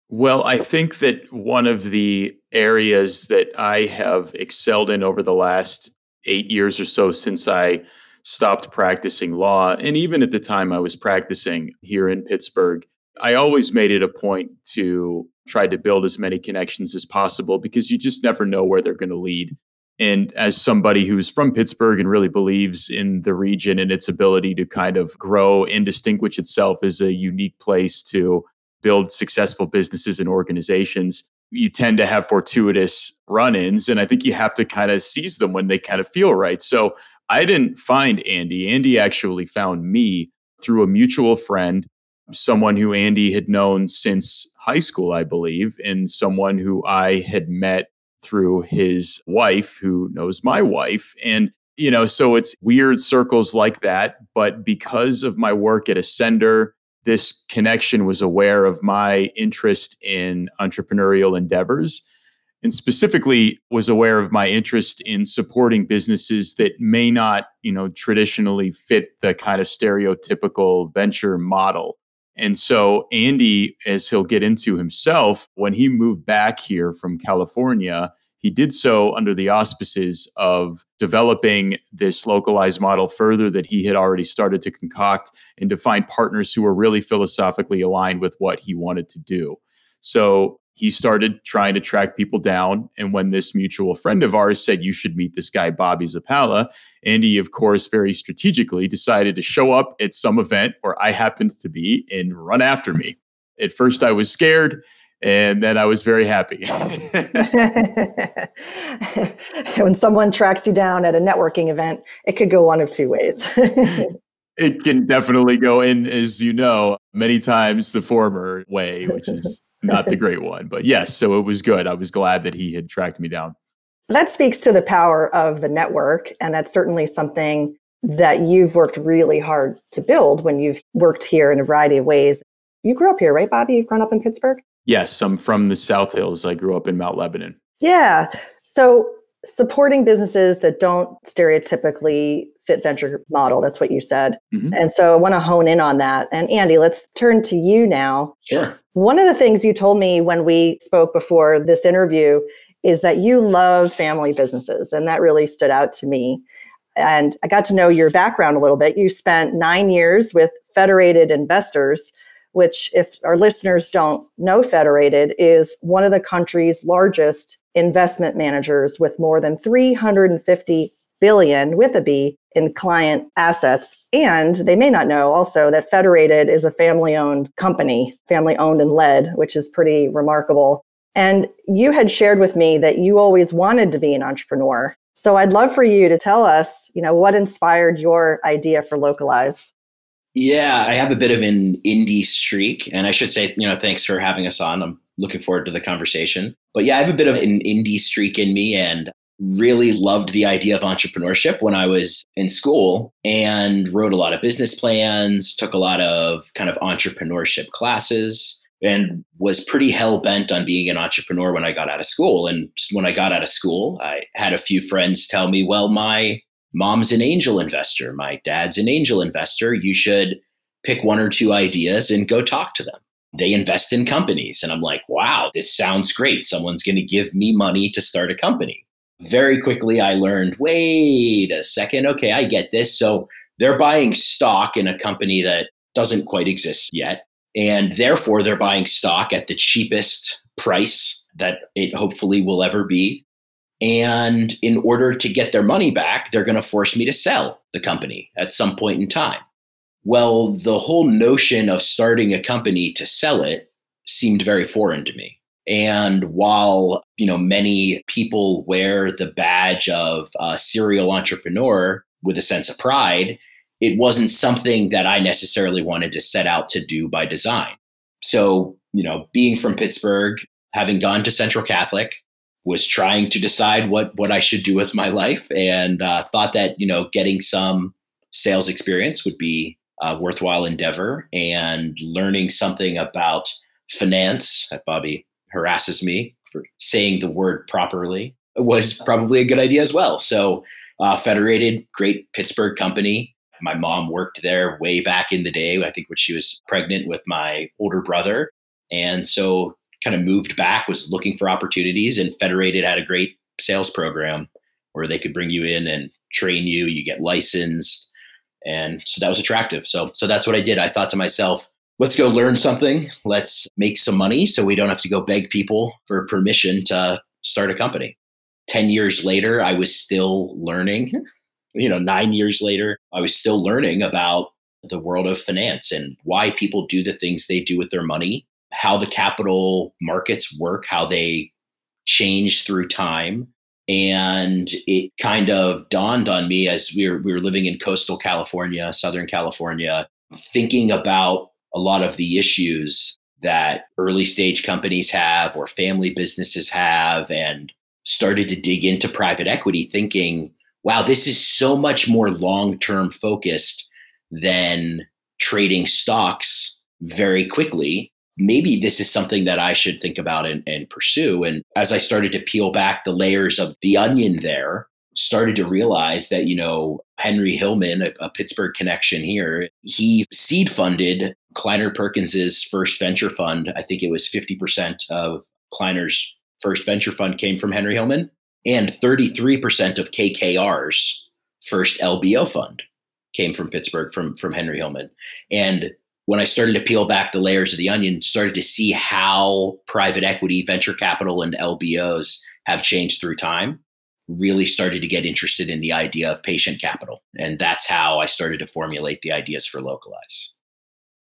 Well, 0.09 0.44
I 0.44 0.59
think 0.59 1.00
that 1.00 1.33
one 1.33 1.65
of 1.65 1.89
the 1.89 2.38
areas 2.51 3.25
that 3.30 3.50
I 3.59 3.86
have 3.86 4.36
excelled 4.36 4.92
in 4.92 5.01
over 5.01 5.24
the 5.24 5.33
last 5.33 5.89
eight 6.25 6.51
years 6.51 6.80
or 6.80 6.86
so 6.86 7.12
since 7.12 7.47
I 7.47 7.81
stopped 8.21 8.69
practicing 8.69 9.31
law, 9.31 9.74
and 9.80 9.97
even 9.97 10.21
at 10.21 10.30
the 10.30 10.39
time 10.39 10.71
I 10.71 10.77
was 10.77 10.95
practicing 10.95 11.74
here 11.81 12.07
in 12.07 12.21
Pittsburgh, 12.21 12.86
I 13.19 13.33
always 13.33 13.73
made 13.73 13.91
it 13.91 14.03
a 14.03 14.07
point 14.07 14.51
to 14.73 15.27
try 15.47 15.67
to 15.67 15.77
build 15.77 16.05
as 16.05 16.19
many 16.19 16.39
connections 16.39 16.95
as 16.95 17.05
possible 17.05 17.59
because 17.59 17.91
you 17.91 17.97
just 17.97 18.23
never 18.23 18.45
know 18.45 18.63
where 18.63 18.81
they're 18.81 18.93
going 18.93 19.09
to 19.09 19.17
lead. 19.17 19.57
And 19.99 20.33
as 20.33 20.59
somebody 20.59 21.05
who's 21.05 21.29
from 21.29 21.53
Pittsburgh 21.53 21.99
and 21.99 22.09
really 22.09 22.29
believes 22.29 22.89
in 22.89 23.21
the 23.21 23.35
region 23.35 23.77
and 23.77 23.91
its 23.91 24.07
ability 24.07 24.55
to 24.55 24.65
kind 24.65 24.97
of 24.97 25.17
grow 25.19 25.65
and 25.65 25.85
distinguish 25.85 26.39
itself 26.39 26.79
as 26.83 27.01
a 27.01 27.13
unique 27.13 27.57
place 27.59 28.01
to 28.03 28.43
build 28.81 29.11
successful 29.11 29.67
businesses 29.67 30.19
and 30.19 30.27
organizations, 30.27 31.29
you 31.51 31.69
tend 31.69 31.97
to 31.97 32.05
have 32.05 32.27
fortuitous 32.27 33.15
run 33.27 33.55
ins. 33.55 33.89
And 33.89 33.99
I 33.99 34.05
think 34.05 34.23
you 34.23 34.33
have 34.33 34.53
to 34.55 34.65
kind 34.65 34.89
of 34.89 35.03
seize 35.03 35.37
them 35.37 35.53
when 35.53 35.67
they 35.67 35.77
kind 35.77 36.01
of 36.01 36.07
feel 36.07 36.33
right. 36.33 36.61
So 36.61 36.95
I 37.29 37.45
didn't 37.45 37.77
find 37.77 38.25
Andy. 38.25 38.69
Andy 38.69 38.97
actually 38.97 39.45
found 39.45 39.83
me 39.83 40.31
through 40.61 40.83
a 40.83 40.87
mutual 40.87 41.35
friend, 41.35 41.85
someone 42.36 42.78
who 42.78 42.94
Andy 42.94 43.31
had 43.31 43.50
known 43.50 43.88
since 43.88 44.51
high 44.57 44.80
school, 44.80 45.12
I 45.12 45.24
believe, 45.24 45.78
and 45.83 46.10
someone 46.10 46.57
who 46.57 46.86
I 46.86 47.19
had 47.22 47.50
met 47.50 47.88
through 48.24 48.62
his 48.62 49.22
wife, 49.25 49.78
who 49.81 50.10
knows 50.13 50.44
my 50.44 50.62
wife. 50.62 51.13
And, 51.24 51.51
you 51.78 51.89
know, 51.89 52.06
so 52.06 52.36
it's 52.36 52.56
weird 52.62 53.00
circles 53.00 53.54
like 53.54 53.81
that. 53.81 54.18
But 54.36 54.63
because 54.63 55.24
of 55.24 55.38
my 55.38 55.54
work 55.54 55.89
at 55.89 55.98
Ascender, 55.98 56.69
this 57.04 57.44
connection 57.50 58.06
was 58.06 58.22
aware 58.22 58.66
of 58.66 58.83
my 58.83 59.31
interest 59.36 59.98
in 60.04 60.50
entrepreneurial 60.60 61.36
endeavors 61.36 62.07
and 62.63 62.74
specifically 62.74 63.60
was 63.72 63.89
aware 63.89 64.19
of 64.19 64.31
my 64.31 64.48
interest 64.48 65.01
in 65.01 65.25
supporting 65.25 65.86
businesses 65.86 66.56
that 66.56 66.74
may 66.80 67.10
not 67.12 67.45
you 67.63 67.72
know 67.72 67.89
traditionally 67.89 68.72
fit 68.72 69.19
the 69.22 69.33
kind 69.33 69.62
of 69.62 69.68
stereotypical 69.68 70.94
venture 70.94 71.38
model 71.38 71.98
and 72.41 72.57
so 72.57 73.07
Andy, 73.11 73.77
as 73.85 74.09
he'll 74.09 74.23
get 74.23 74.41
into 74.41 74.75
himself, 74.75 75.47
when 75.53 75.73
he 75.73 75.88
moved 75.88 76.25
back 76.25 76.59
here 76.59 76.91
from 76.91 77.19
California, 77.19 78.11
he 78.39 78.49
did 78.49 78.73
so 78.73 79.15
under 79.15 79.35
the 79.35 79.49
auspices 79.49 80.31
of 80.38 80.83
developing 80.97 81.77
this 81.93 82.25
localized 82.25 82.81
model 82.81 83.07
further 83.07 83.51
that 83.51 83.67
he 83.67 83.85
had 83.85 83.95
already 83.95 84.23
started 84.23 84.63
to 84.63 84.71
concoct 84.71 85.29
and 85.59 85.69
to 85.69 85.77
find 85.77 86.07
partners 86.07 86.51
who 86.51 86.63
were 86.63 86.73
really 86.73 87.01
philosophically 87.01 87.81
aligned 87.81 88.19
with 88.19 88.35
what 88.39 88.59
he 88.59 88.73
wanted 88.73 89.07
to 89.09 89.19
do. 89.19 89.57
So 90.01 90.60
he 90.81 90.89
started 90.89 91.45
trying 91.45 91.75
to 91.75 91.80
track 91.80 92.18
people 92.18 92.39
down. 92.39 92.89
And 92.98 93.13
when 93.13 93.30
this 93.30 93.54
mutual 93.54 93.94
friend 93.94 94.24
of 94.24 94.33
ours 94.33 94.66
said, 94.66 94.83
You 94.83 94.92
should 94.92 95.16
meet 95.16 95.36
this 95.36 95.51
guy, 95.51 95.69
Bobby 95.69 96.07
Zappala, 96.07 96.69
Andy, 97.04 97.38
of 97.38 97.51
course, 97.51 97.88
very 97.88 98.13
strategically 98.13 98.88
decided 98.88 99.36
to 99.36 99.44
show 99.44 99.74
up 99.74 99.95
at 100.01 100.16
some 100.16 100.39
event 100.39 100.74
where 100.81 101.00
I 101.00 101.12
happened 101.12 101.51
to 101.60 101.69
be 101.69 102.07
and 102.12 102.36
run 102.36 102.63
after 102.63 102.95
me. 102.95 103.18
At 103.60 103.72
first, 103.72 104.01
I 104.01 104.12
was 104.12 104.31
scared. 104.31 104.83
And 105.22 105.62
then 105.62 105.78
I 105.78 105.86
was 105.86 106.01
very 106.01 106.25
happy. 106.25 106.66
when 109.78 109.94
someone 109.94 110.31
tracks 110.31 110.66
you 110.66 110.74
down 110.74 111.06
at 111.06 111.13
a 111.13 111.19
networking 111.19 111.69
event, 111.69 112.01
it 112.25 112.31
could 112.31 112.50
go 112.50 112.63
one 112.63 112.81
of 112.81 112.89
two 112.89 113.07
ways. 113.07 113.54
it 114.57 114.83
can 114.83 115.06
definitely 115.06 115.57
go 115.57 115.81
in, 115.81 116.07
as 116.07 116.42
you 116.42 116.54
know, 116.54 116.98
many 117.13 117.38
times 117.38 117.92
the 117.92 118.01
former 118.01 118.66
way, 118.68 119.06
which 119.06 119.30
is 119.30 119.62
not 119.83 120.06
the 120.06 120.16
great 120.16 120.42
one. 120.42 120.68
But 120.68 120.86
yes, 120.86 121.16
so 121.16 121.38
it 121.38 121.44
was 121.44 121.62
good. 121.62 121.88
I 121.88 121.94
was 121.94 122.12
glad 122.12 122.44
that 122.44 122.54
he 122.54 122.74
had 122.74 122.89
tracked 122.89 123.19
me 123.19 123.28
down. 123.28 123.56
That 124.10 124.30
speaks 124.30 124.60
to 124.62 124.72
the 124.72 124.81
power 124.81 125.33
of 125.36 125.62
the 125.62 125.69
network. 125.69 126.31
And 126.42 126.54
that's 126.54 126.72
certainly 126.72 127.07
something 127.07 127.75
that 128.04 128.42
you've 128.42 128.75
worked 128.75 128.98
really 128.98 129.39
hard 129.39 129.80
to 129.92 130.01
build 130.01 130.44
when 130.44 130.60
you've 130.60 130.81
worked 130.94 131.24
here 131.24 131.51
in 131.51 131.60
a 131.60 131.63
variety 131.63 131.98
of 131.98 132.06
ways. 132.06 132.42
You 132.83 132.95
grew 132.95 133.12
up 133.12 133.19
here, 133.19 133.31
right, 133.31 133.50
Bobby? 133.50 133.75
You've 133.75 133.88
grown 133.88 134.01
up 134.01 134.12
in 134.12 134.22
Pittsburgh? 134.22 134.60
Yes, 134.86 135.22
I'm 135.22 135.38
from 135.38 135.69
the 135.69 135.75
South 135.75 136.13
Hills. 136.13 136.44
I 136.44 136.56
grew 136.56 136.75
up 136.75 136.88
in 136.88 136.98
Mount 136.98 137.16
Lebanon. 137.16 137.56
Yeah. 137.80 138.28
So 138.63 139.07
supporting 139.45 140.04
businesses 140.04 140.60
that 140.60 140.80
don't 140.80 141.16
stereotypically 141.25 142.45
fit 142.66 142.83
venture 142.83 143.24
model. 143.30 143.62
That's 143.62 143.80
what 143.80 143.92
you 143.92 144.01
said. 144.01 144.38
Mm-hmm. 144.54 144.74
And 144.74 144.92
so 144.92 145.13
I 145.13 145.16
want 145.18 145.33
to 145.33 145.39
hone 145.39 145.68
in 145.68 145.80
on 145.80 145.98
that. 146.00 146.28
And 146.31 146.50
Andy, 146.50 146.78
let's 146.78 147.07
turn 147.16 147.42
to 147.44 147.56
you 147.56 147.88
now. 147.88 148.33
Sure. 148.42 148.78
One 148.93 149.19
of 149.19 149.25
the 149.25 149.33
things 149.33 149.63
you 149.63 149.73
told 149.73 149.99
me 149.99 150.19
when 150.21 150.43
we 150.43 150.77
spoke 150.81 151.13
before 151.13 151.59
this 151.59 151.85
interview 151.85 152.41
is 152.83 153.01
that 153.01 153.17
you 153.17 153.39
love 153.39 153.93
family 153.93 154.33
businesses. 154.33 154.91
And 154.91 155.07
that 155.07 155.21
really 155.21 155.47
stood 155.47 155.69
out 155.69 155.93
to 155.93 156.07
me. 156.07 156.41
And 156.95 157.38
I 157.43 157.47
got 157.47 157.63
to 157.65 157.73
know 157.73 157.88
your 157.88 158.09
background 158.09 158.57
a 158.57 158.59
little 158.59 158.75
bit. 158.75 158.97
You 158.97 159.07
spent 159.07 159.53
nine 159.53 159.91
years 159.91 160.33
with 160.33 160.51
Federated 160.73 161.31
Investors, 161.31 162.11
which, 162.51 162.89
if 162.93 163.17
our 163.23 163.38
listeners 163.38 163.89
don't 163.89 164.27
know 164.38 164.61
Federated, 164.61 165.33
is 165.37 165.77
one 165.81 166.03
of 166.03 166.11
the 166.11 166.19
country's 166.19 166.83
largest 166.83 167.59
investment 167.75 168.35
managers 168.35 168.99
with 168.99 169.17
more 169.17 169.39
than 169.39 169.57
350 169.57 170.91
billion 171.21 171.77
with 171.77 171.95
a 171.95 172.01
B 172.01 172.35
in 172.53 172.73
client 172.73 173.27
assets. 173.38 173.95
And 174.12 174.56
they 174.56 174.75
may 174.75 174.89
not 174.89 175.07
know 175.07 175.31
also 175.31 175.71
that 175.71 175.89
Federated 175.89 176.50
is 176.50 176.65
a 176.65 176.71
family 176.71 177.15
owned 177.15 177.50
company, 177.56 178.18
family 178.27 178.57
owned 178.57 178.81
and 178.81 178.91
led, 178.91 179.31
which 179.35 179.56
is 179.56 179.69
pretty 179.69 180.09
remarkable. 180.09 180.81
And 181.15 181.47
you 181.68 181.91
had 181.91 182.12
shared 182.12 182.39
with 182.39 182.56
me 182.56 182.77
that 182.79 182.97
you 182.97 183.18
always 183.18 183.53
wanted 183.53 183.91
to 183.91 184.00
be 184.00 184.13
an 184.13 184.23
entrepreneur. 184.23 184.95
So 185.13 185.38
I'd 185.38 185.53
love 185.53 185.73
for 185.73 185.83
you 185.83 186.09
to 186.09 186.18
tell 186.18 186.45
us, 186.45 186.89
you 186.94 187.01
know, 187.01 187.13
what 187.13 187.35
inspired 187.35 188.00
your 188.00 188.39
idea 188.44 188.81
for 188.81 188.97
Localize. 188.97 189.71
Yeah, 190.33 190.85
I 190.88 190.94
have 190.94 191.12
a 191.12 191.15
bit 191.15 191.31
of 191.31 191.41
an 191.41 191.75
indie 191.85 192.23
streak. 192.23 192.89
And 192.94 193.06
I 193.06 193.12
should 193.12 193.29
say, 193.29 193.53
you 193.57 193.68
know, 193.68 193.75
thanks 193.75 194.06
for 194.06 194.19
having 194.19 194.47
us 194.47 194.62
on. 194.62 194.81
I'm 194.81 195.00
looking 195.18 195.41
forward 195.41 195.65
to 195.65 195.71
the 195.71 195.81
conversation. 195.81 196.56
But 196.73 196.85
yeah, 196.85 196.97
I 196.97 197.03
have 197.03 197.13
a 197.13 197.18
bit 197.18 197.27
of 197.27 197.35
an 197.35 197.59
indie 197.65 198.00
streak 198.00 198.39
in 198.39 198.53
me. 198.53 198.75
And 198.75 199.12
really 199.41 199.93
loved 199.93 200.33
the 200.33 200.45
idea 200.45 200.75
of 200.75 200.83
entrepreneurship 200.83 201.61
when 201.61 201.73
I 201.73 201.88
was 201.88 202.25
in 202.35 202.47
school 202.47 203.13
and 203.25 203.89
wrote 203.89 204.13
a 204.13 204.17
lot 204.17 204.33
of 204.33 204.41
business 204.41 204.79
plans, 204.79 205.55
took 205.55 205.73
a 205.73 205.79
lot 205.79 205.99
of 205.99 206.51
kind 206.53 206.69
of 206.69 206.77
entrepreneurship 206.77 207.69
classes, 207.71 208.63
and 208.83 209.23
was 209.38 209.63
pretty 209.63 209.91
hell 209.91 210.19
bent 210.19 210.51
on 210.51 210.65
being 210.65 210.89
an 210.89 210.97
entrepreneur 210.97 211.54
when 211.54 211.63
I 211.63 211.71
got 211.71 211.89
out 211.89 211.99
of 211.99 212.06
school. 212.06 212.47
And 212.47 212.69
when 212.92 213.06
I 213.06 213.11
got 213.11 213.31
out 213.31 213.44
of 213.44 213.49
school, 213.49 213.99
I 214.01 214.23
had 214.35 214.54
a 214.54 214.59
few 214.59 214.81
friends 214.81 215.27
tell 215.27 215.49
me, 215.49 215.63
well, 215.63 215.89
my 215.89 216.42
mom's 216.73 217.11
an 217.11 217.21
angel 217.21 217.59
investor, 217.59 218.13
my 218.13 218.42
dad's 218.44 218.77
an 218.77 218.87
angel 218.87 219.21
investor. 219.21 219.73
You 219.73 219.94
should 219.94 220.39
pick 220.83 221.04
one 221.04 221.19
or 221.19 221.30
two 221.30 221.54
ideas 221.54 222.09
and 222.09 222.27
go 222.27 222.42
talk 222.42 222.73
to 222.75 222.83
them. 222.83 222.95
They 223.37 223.54
invest 223.54 223.94
in 223.94 224.06
companies. 224.06 224.61
And 224.61 224.71
I'm 224.71 224.81
like, 224.81 225.04
wow, 225.07 225.51
this 225.54 225.75
sounds 225.75 226.11
great. 226.11 226.44
Someone's 226.44 226.83
going 226.83 226.95
to 226.95 227.01
give 227.01 227.33
me 227.33 227.56
money 227.56 227.89
to 227.92 228.01
start 228.01 228.31
a 228.31 228.35
company 228.35 228.85
very 229.23 229.61
quickly 229.61 230.01
I 230.01 230.13
learned 230.13 230.56
wait 230.59 231.51
a 231.51 231.63
second, 231.63 232.06
okay, 232.07 232.31
I 232.31 232.45
get 232.45 232.71
this. 232.71 232.97
So 232.97 233.28
they're 233.59 233.78
buying 233.78 234.13
stock 234.13 234.75
in 234.75 234.87
a 234.87 234.97
company 234.97 235.42
that 235.44 235.69
doesn't 235.94 236.25
quite 236.25 236.47
exist 236.47 236.90
yet. 236.92 237.25
And 237.56 237.97
therefore, 237.97 238.44
they're 238.44 238.56
buying 238.56 238.85
stock 238.85 239.33
at 239.33 239.47
the 239.47 239.56
cheapest 239.56 240.40
price 240.57 241.25
that 241.37 241.59
it 241.75 241.94
hopefully 241.95 242.42
will 242.42 242.63
ever 242.63 242.83
be. 242.83 243.25
And 243.81 244.56
in 244.61 244.78
order 244.78 245.13
to 245.13 245.30
get 245.30 245.51
their 245.51 245.63
money 245.63 245.92
back, 245.92 246.31
they're 246.31 246.44
going 246.44 246.56
to 246.56 246.61
force 246.61 246.95
me 246.95 247.04
to 247.06 247.13
sell 247.13 247.61
the 247.73 247.80
company 247.80 248.30
at 248.37 248.54
some 248.54 248.75
point 248.75 249.01
in 249.01 249.07
time. 249.07 249.40
Well, 250.04 250.54
the 250.54 250.80
whole 250.80 251.06
notion 251.06 251.69
of 251.69 251.81
starting 251.81 252.33
a 252.33 252.42
company 252.42 252.92
to 252.94 253.06
sell 253.06 253.44
it 253.44 253.71
seemed 254.06 254.44
very 254.44 254.63
foreign 254.63 255.04
to 255.06 255.13
me. 255.13 255.41
And 255.71 256.25
while 256.25 257.01
you 257.16 257.25
know 257.25 257.37
many 257.37 258.04
people 258.07 258.66
wear 258.66 259.09
the 259.09 259.28
badge 259.28 259.87
of 259.87 260.30
a 260.37 260.57
serial 260.57 261.11
entrepreneur 261.11 262.04
with 262.23 262.37
a 262.37 262.42
sense 262.42 262.69
of 262.69 262.78
pride, 262.78 263.40
it 263.80 263.97
wasn't 263.97 264.30
something 264.31 264.90
that 264.90 265.07
I 265.07 265.19
necessarily 265.19 265.81
wanted 265.81 266.11
to 266.11 266.21
set 266.21 266.45
out 266.45 266.68
to 266.69 266.85
do 266.85 267.07
by 267.07 267.25
design. 267.25 267.73
So 268.21 268.78
you 268.92 269.01
know, 269.01 269.30
being 269.31 269.56
from 269.56 269.78
Pittsburgh, 269.78 270.40
having 270.73 270.99
gone 270.99 271.23
to 271.23 271.31
Central 271.31 271.63
Catholic, 271.63 272.16
was 272.66 272.85
trying 272.85 273.30
to 273.30 273.40
decide 273.40 273.90
what 273.90 274.13
what 274.18 274.30
I 274.30 274.42
should 274.42 274.63
do 274.63 274.75
with 274.75 274.94
my 274.94 275.07
life, 275.07 275.49
and 275.56 276.01
uh, 276.01 276.25
thought 276.25 276.51
that 276.51 276.78
you 276.81 276.85
know 276.85 277.07
getting 277.13 277.40
some 277.40 277.95
sales 278.31 278.68
experience 278.68 279.23
would 279.23 279.37
be 279.37 279.78
a 280.01 280.18
worthwhile 280.18 280.66
endeavor, 280.66 281.30
and 281.31 281.97
learning 282.01 282.49
something 282.49 282.97
about 282.97 283.49
finance. 283.90 284.68
At 284.73 284.83
Bobby 284.85 285.25
harasses 285.51 286.03
me 286.03 286.35
for 286.51 286.63
saying 286.79 287.19
the 287.19 287.29
word 287.29 287.67
properly 287.67 288.35
was 288.55 289.01
probably 289.05 289.39
a 289.39 289.45
good 289.45 289.59
idea 289.59 289.81
as 289.81 289.93
well. 289.93 290.19
So, 290.19 290.63
uh, 290.99 291.17
Federated, 291.17 291.85
great 291.93 292.31
Pittsburgh 292.33 292.77
company. 292.77 293.35
My 293.61 293.73
mom 293.73 294.09
worked 294.09 294.41
there 294.43 294.77
way 294.81 295.01
back 295.01 295.31
in 295.31 295.43
the 295.43 295.51
day, 295.51 295.81
I 295.83 295.91
think 295.91 296.09
when 296.09 296.17
she 296.17 296.33
was 296.33 296.61
pregnant 296.67 297.07
with 297.07 297.21
my 297.27 297.69
older 297.79 298.01
brother. 298.01 298.51
And 298.91 299.27
so 299.27 299.75
kind 300.03 300.15
of 300.15 300.21
moved 300.21 300.55
back, 300.55 300.87
was 300.87 301.11
looking 301.11 301.37
for 301.37 301.49
opportunities, 301.49 302.17
and 302.17 302.35
Federated 302.39 302.83
had 302.83 302.97
a 302.97 303.05
great 303.05 303.37
sales 303.59 303.89
program 303.89 304.49
where 304.93 305.07
they 305.07 305.19
could 305.19 305.33
bring 305.33 305.49
you 305.49 305.63
in 305.63 305.87
and 305.87 306.09
train 306.33 306.67
you. 306.67 306.87
You 306.87 307.05
get 307.05 307.21
licensed, 307.21 308.11
and 308.65 309.01
so 309.05 309.19
that 309.19 309.29
was 309.29 309.39
attractive. 309.39 309.85
So 309.85 310.11
so 310.13 310.27
that's 310.27 310.47
what 310.47 310.55
I 310.55 310.61
did. 310.61 310.77
I 310.77 310.89
thought 310.89 311.09
to 311.11 311.17
myself, 311.17 311.69
let's 312.01 312.17
go 312.17 312.27
learn 312.27 312.57
something. 312.57 313.07
Let's 313.25 313.67
make 313.77 313.99
some 313.99 314.17
money 314.17 314.47
so 314.47 314.65
we 314.65 314.75
don't 314.75 314.89
have 314.89 315.03
to 315.03 315.09
go 315.09 315.21
beg 315.21 315.51
people 315.51 315.93
for 316.07 316.25
permission 316.25 316.83
to 316.85 317.21
start 317.43 317.69
a 317.69 317.75
company. 317.75 318.17
10 318.69 318.89
years 318.89 319.23
later, 319.23 319.61
I 319.61 319.75
was 319.75 319.95
still 319.95 320.57
learning. 320.59 321.11
You 321.75 321.87
know, 321.87 321.99
nine 321.99 322.33
years 322.33 322.59
later, 322.59 322.97
I 323.13 323.21
was 323.21 323.35
still 323.35 323.63
learning 323.63 324.01
about 324.01 324.47
the 324.81 324.97
world 324.97 325.27
of 325.27 325.39
finance 325.39 325.91
and 325.91 326.17
why 326.23 326.49
people 326.49 326.87
do 326.87 327.03
the 327.03 327.13
things 327.13 327.45
they 327.45 327.61
do 327.61 327.77
with 327.77 327.91
their 327.91 328.01
money, 328.01 328.47
how 328.73 328.97
the 328.97 329.05
capital 329.05 329.93
markets 330.01 330.57
work, 330.59 330.85
how 330.87 331.05
they 331.05 331.51
change 332.05 332.65
through 332.65 332.87
time. 332.87 333.47
And 333.87 334.71
it 334.87 335.11
kind 335.21 335.51
of 335.51 335.87
dawned 335.89 336.27
on 336.27 336.47
me 336.47 336.67
as 336.67 336.93
we 336.97 337.07
were, 337.07 337.19
we 337.19 337.31
were 337.31 337.41
living 337.41 337.67
in 337.67 337.77
coastal 337.77 338.17
California, 338.17 338.91
Southern 338.91 339.27
California, 339.27 340.07
thinking 340.51 340.89
about 340.89 341.50
a 341.73 341.80
lot 341.80 342.04
of 342.04 342.18
the 342.18 342.37
issues 342.37 343.18
that 343.42 343.85
early 343.97 344.25
stage 344.25 344.63
companies 344.63 345.09
have 345.09 345.56
or 345.56 345.68
family 345.68 346.13
businesses 346.13 346.69
have 346.69 347.31
and 347.31 347.71
started 348.04 348.47
to 348.47 348.59
dig 348.59 348.83
into 348.83 349.07
private 349.07 349.47
equity 349.47 349.83
thinking 349.83 350.51
wow 350.83 351.01
this 351.01 351.28
is 351.28 351.45
so 351.45 351.75
much 351.75 352.09
more 352.09 352.31
long 352.31 352.78
term 352.80 353.09
focused 353.09 353.90
than 354.31 355.01
trading 355.40 355.85
stocks 355.85 356.81
very 357.01 357.47
quickly. 357.47 358.13
Maybe 358.37 358.80
this 358.80 358.99
is 358.99 359.11
something 359.11 359.44
that 359.45 359.59
i 359.59 359.73
should 359.73 360.01
think 360.01 360.18
about 360.18 360.45
and, 360.45 360.63
and 360.66 360.90
pursue. 360.90 361.44
And 361.44 361.63
as 361.75 361.92
i 361.92 361.97
started 361.97 362.31
to 362.31 362.40
peel 362.40 362.71
back 362.71 363.04
the 363.04 363.11
layers 363.11 363.59
of 363.59 363.75
the 363.81 363.97
onion 363.97 364.37
there 364.37 364.87
started 365.16 365.57
to 365.57 365.68
realize 365.68 366.30
that 366.30 366.45
you 366.45 366.56
know 366.56 367.01
henry 367.18 367.54
hillman 367.54 368.01
a, 368.01 368.11
a 368.21 368.30
pittsburgh 368.30 368.73
connection 368.73 369.21
here 369.21 369.68
he 369.81 370.25
seed 370.31 370.71
funded 370.71 371.35
kleiner 371.53 371.91
perkins's 371.91 372.63
first 372.63 372.99
venture 372.99 373.29
fund 373.29 373.73
i 373.75 373.81
think 373.81 374.01
it 374.03 374.11
was 374.11 374.27
50% 374.27 375.09
of 375.09 375.43
kleiner's 375.73 376.37
first 376.61 376.85
venture 376.85 377.11
fund 377.11 377.37
came 377.37 377.57
from 377.57 377.71
henry 377.71 377.95
hillman 377.95 378.29
and 378.65 378.89
33% 378.89 379.97
of 379.99 380.11
kkr's 380.11 381.29
first 381.65 381.99
lbo 382.01 382.47
fund 382.47 382.83
came 383.33 383.53
from 383.53 383.69
pittsburgh 383.69 384.11
from 384.13 384.35
from 384.35 384.53
henry 384.53 384.77
hillman 384.77 385.09
and 385.51 385.91
when 386.25 386.39
i 386.39 386.43
started 386.43 386.73
to 386.73 386.81
peel 386.81 387.07
back 387.07 387.31
the 387.31 387.39
layers 387.39 387.73
of 387.73 387.77
the 387.77 387.89
onion 387.89 388.21
started 388.21 388.53
to 388.53 388.63
see 388.63 388.91
how 388.91 389.77
private 389.87 390.23
equity 390.23 390.63
venture 390.63 390.93
capital 390.93 391.41
and 391.41 391.55
lbos 391.55 392.39
have 392.65 392.81
changed 392.81 393.19
through 393.19 393.35
time 393.35 393.79
really 394.39 394.65
started 394.65 395.01
to 395.01 395.07
get 395.07 395.25
interested 395.25 395.69
in 395.69 395.81
the 395.81 395.91
idea 395.91 396.31
of 396.31 396.43
patient 396.43 396.79
capital. 396.79 397.23
And 397.37 397.59
that's 397.59 397.87
how 397.87 398.19
I 398.19 398.25
started 398.25 398.59
to 398.59 398.65
formulate 398.65 399.21
the 399.21 399.31
ideas 399.31 399.65
for 399.65 399.81
Localize. 399.81 400.53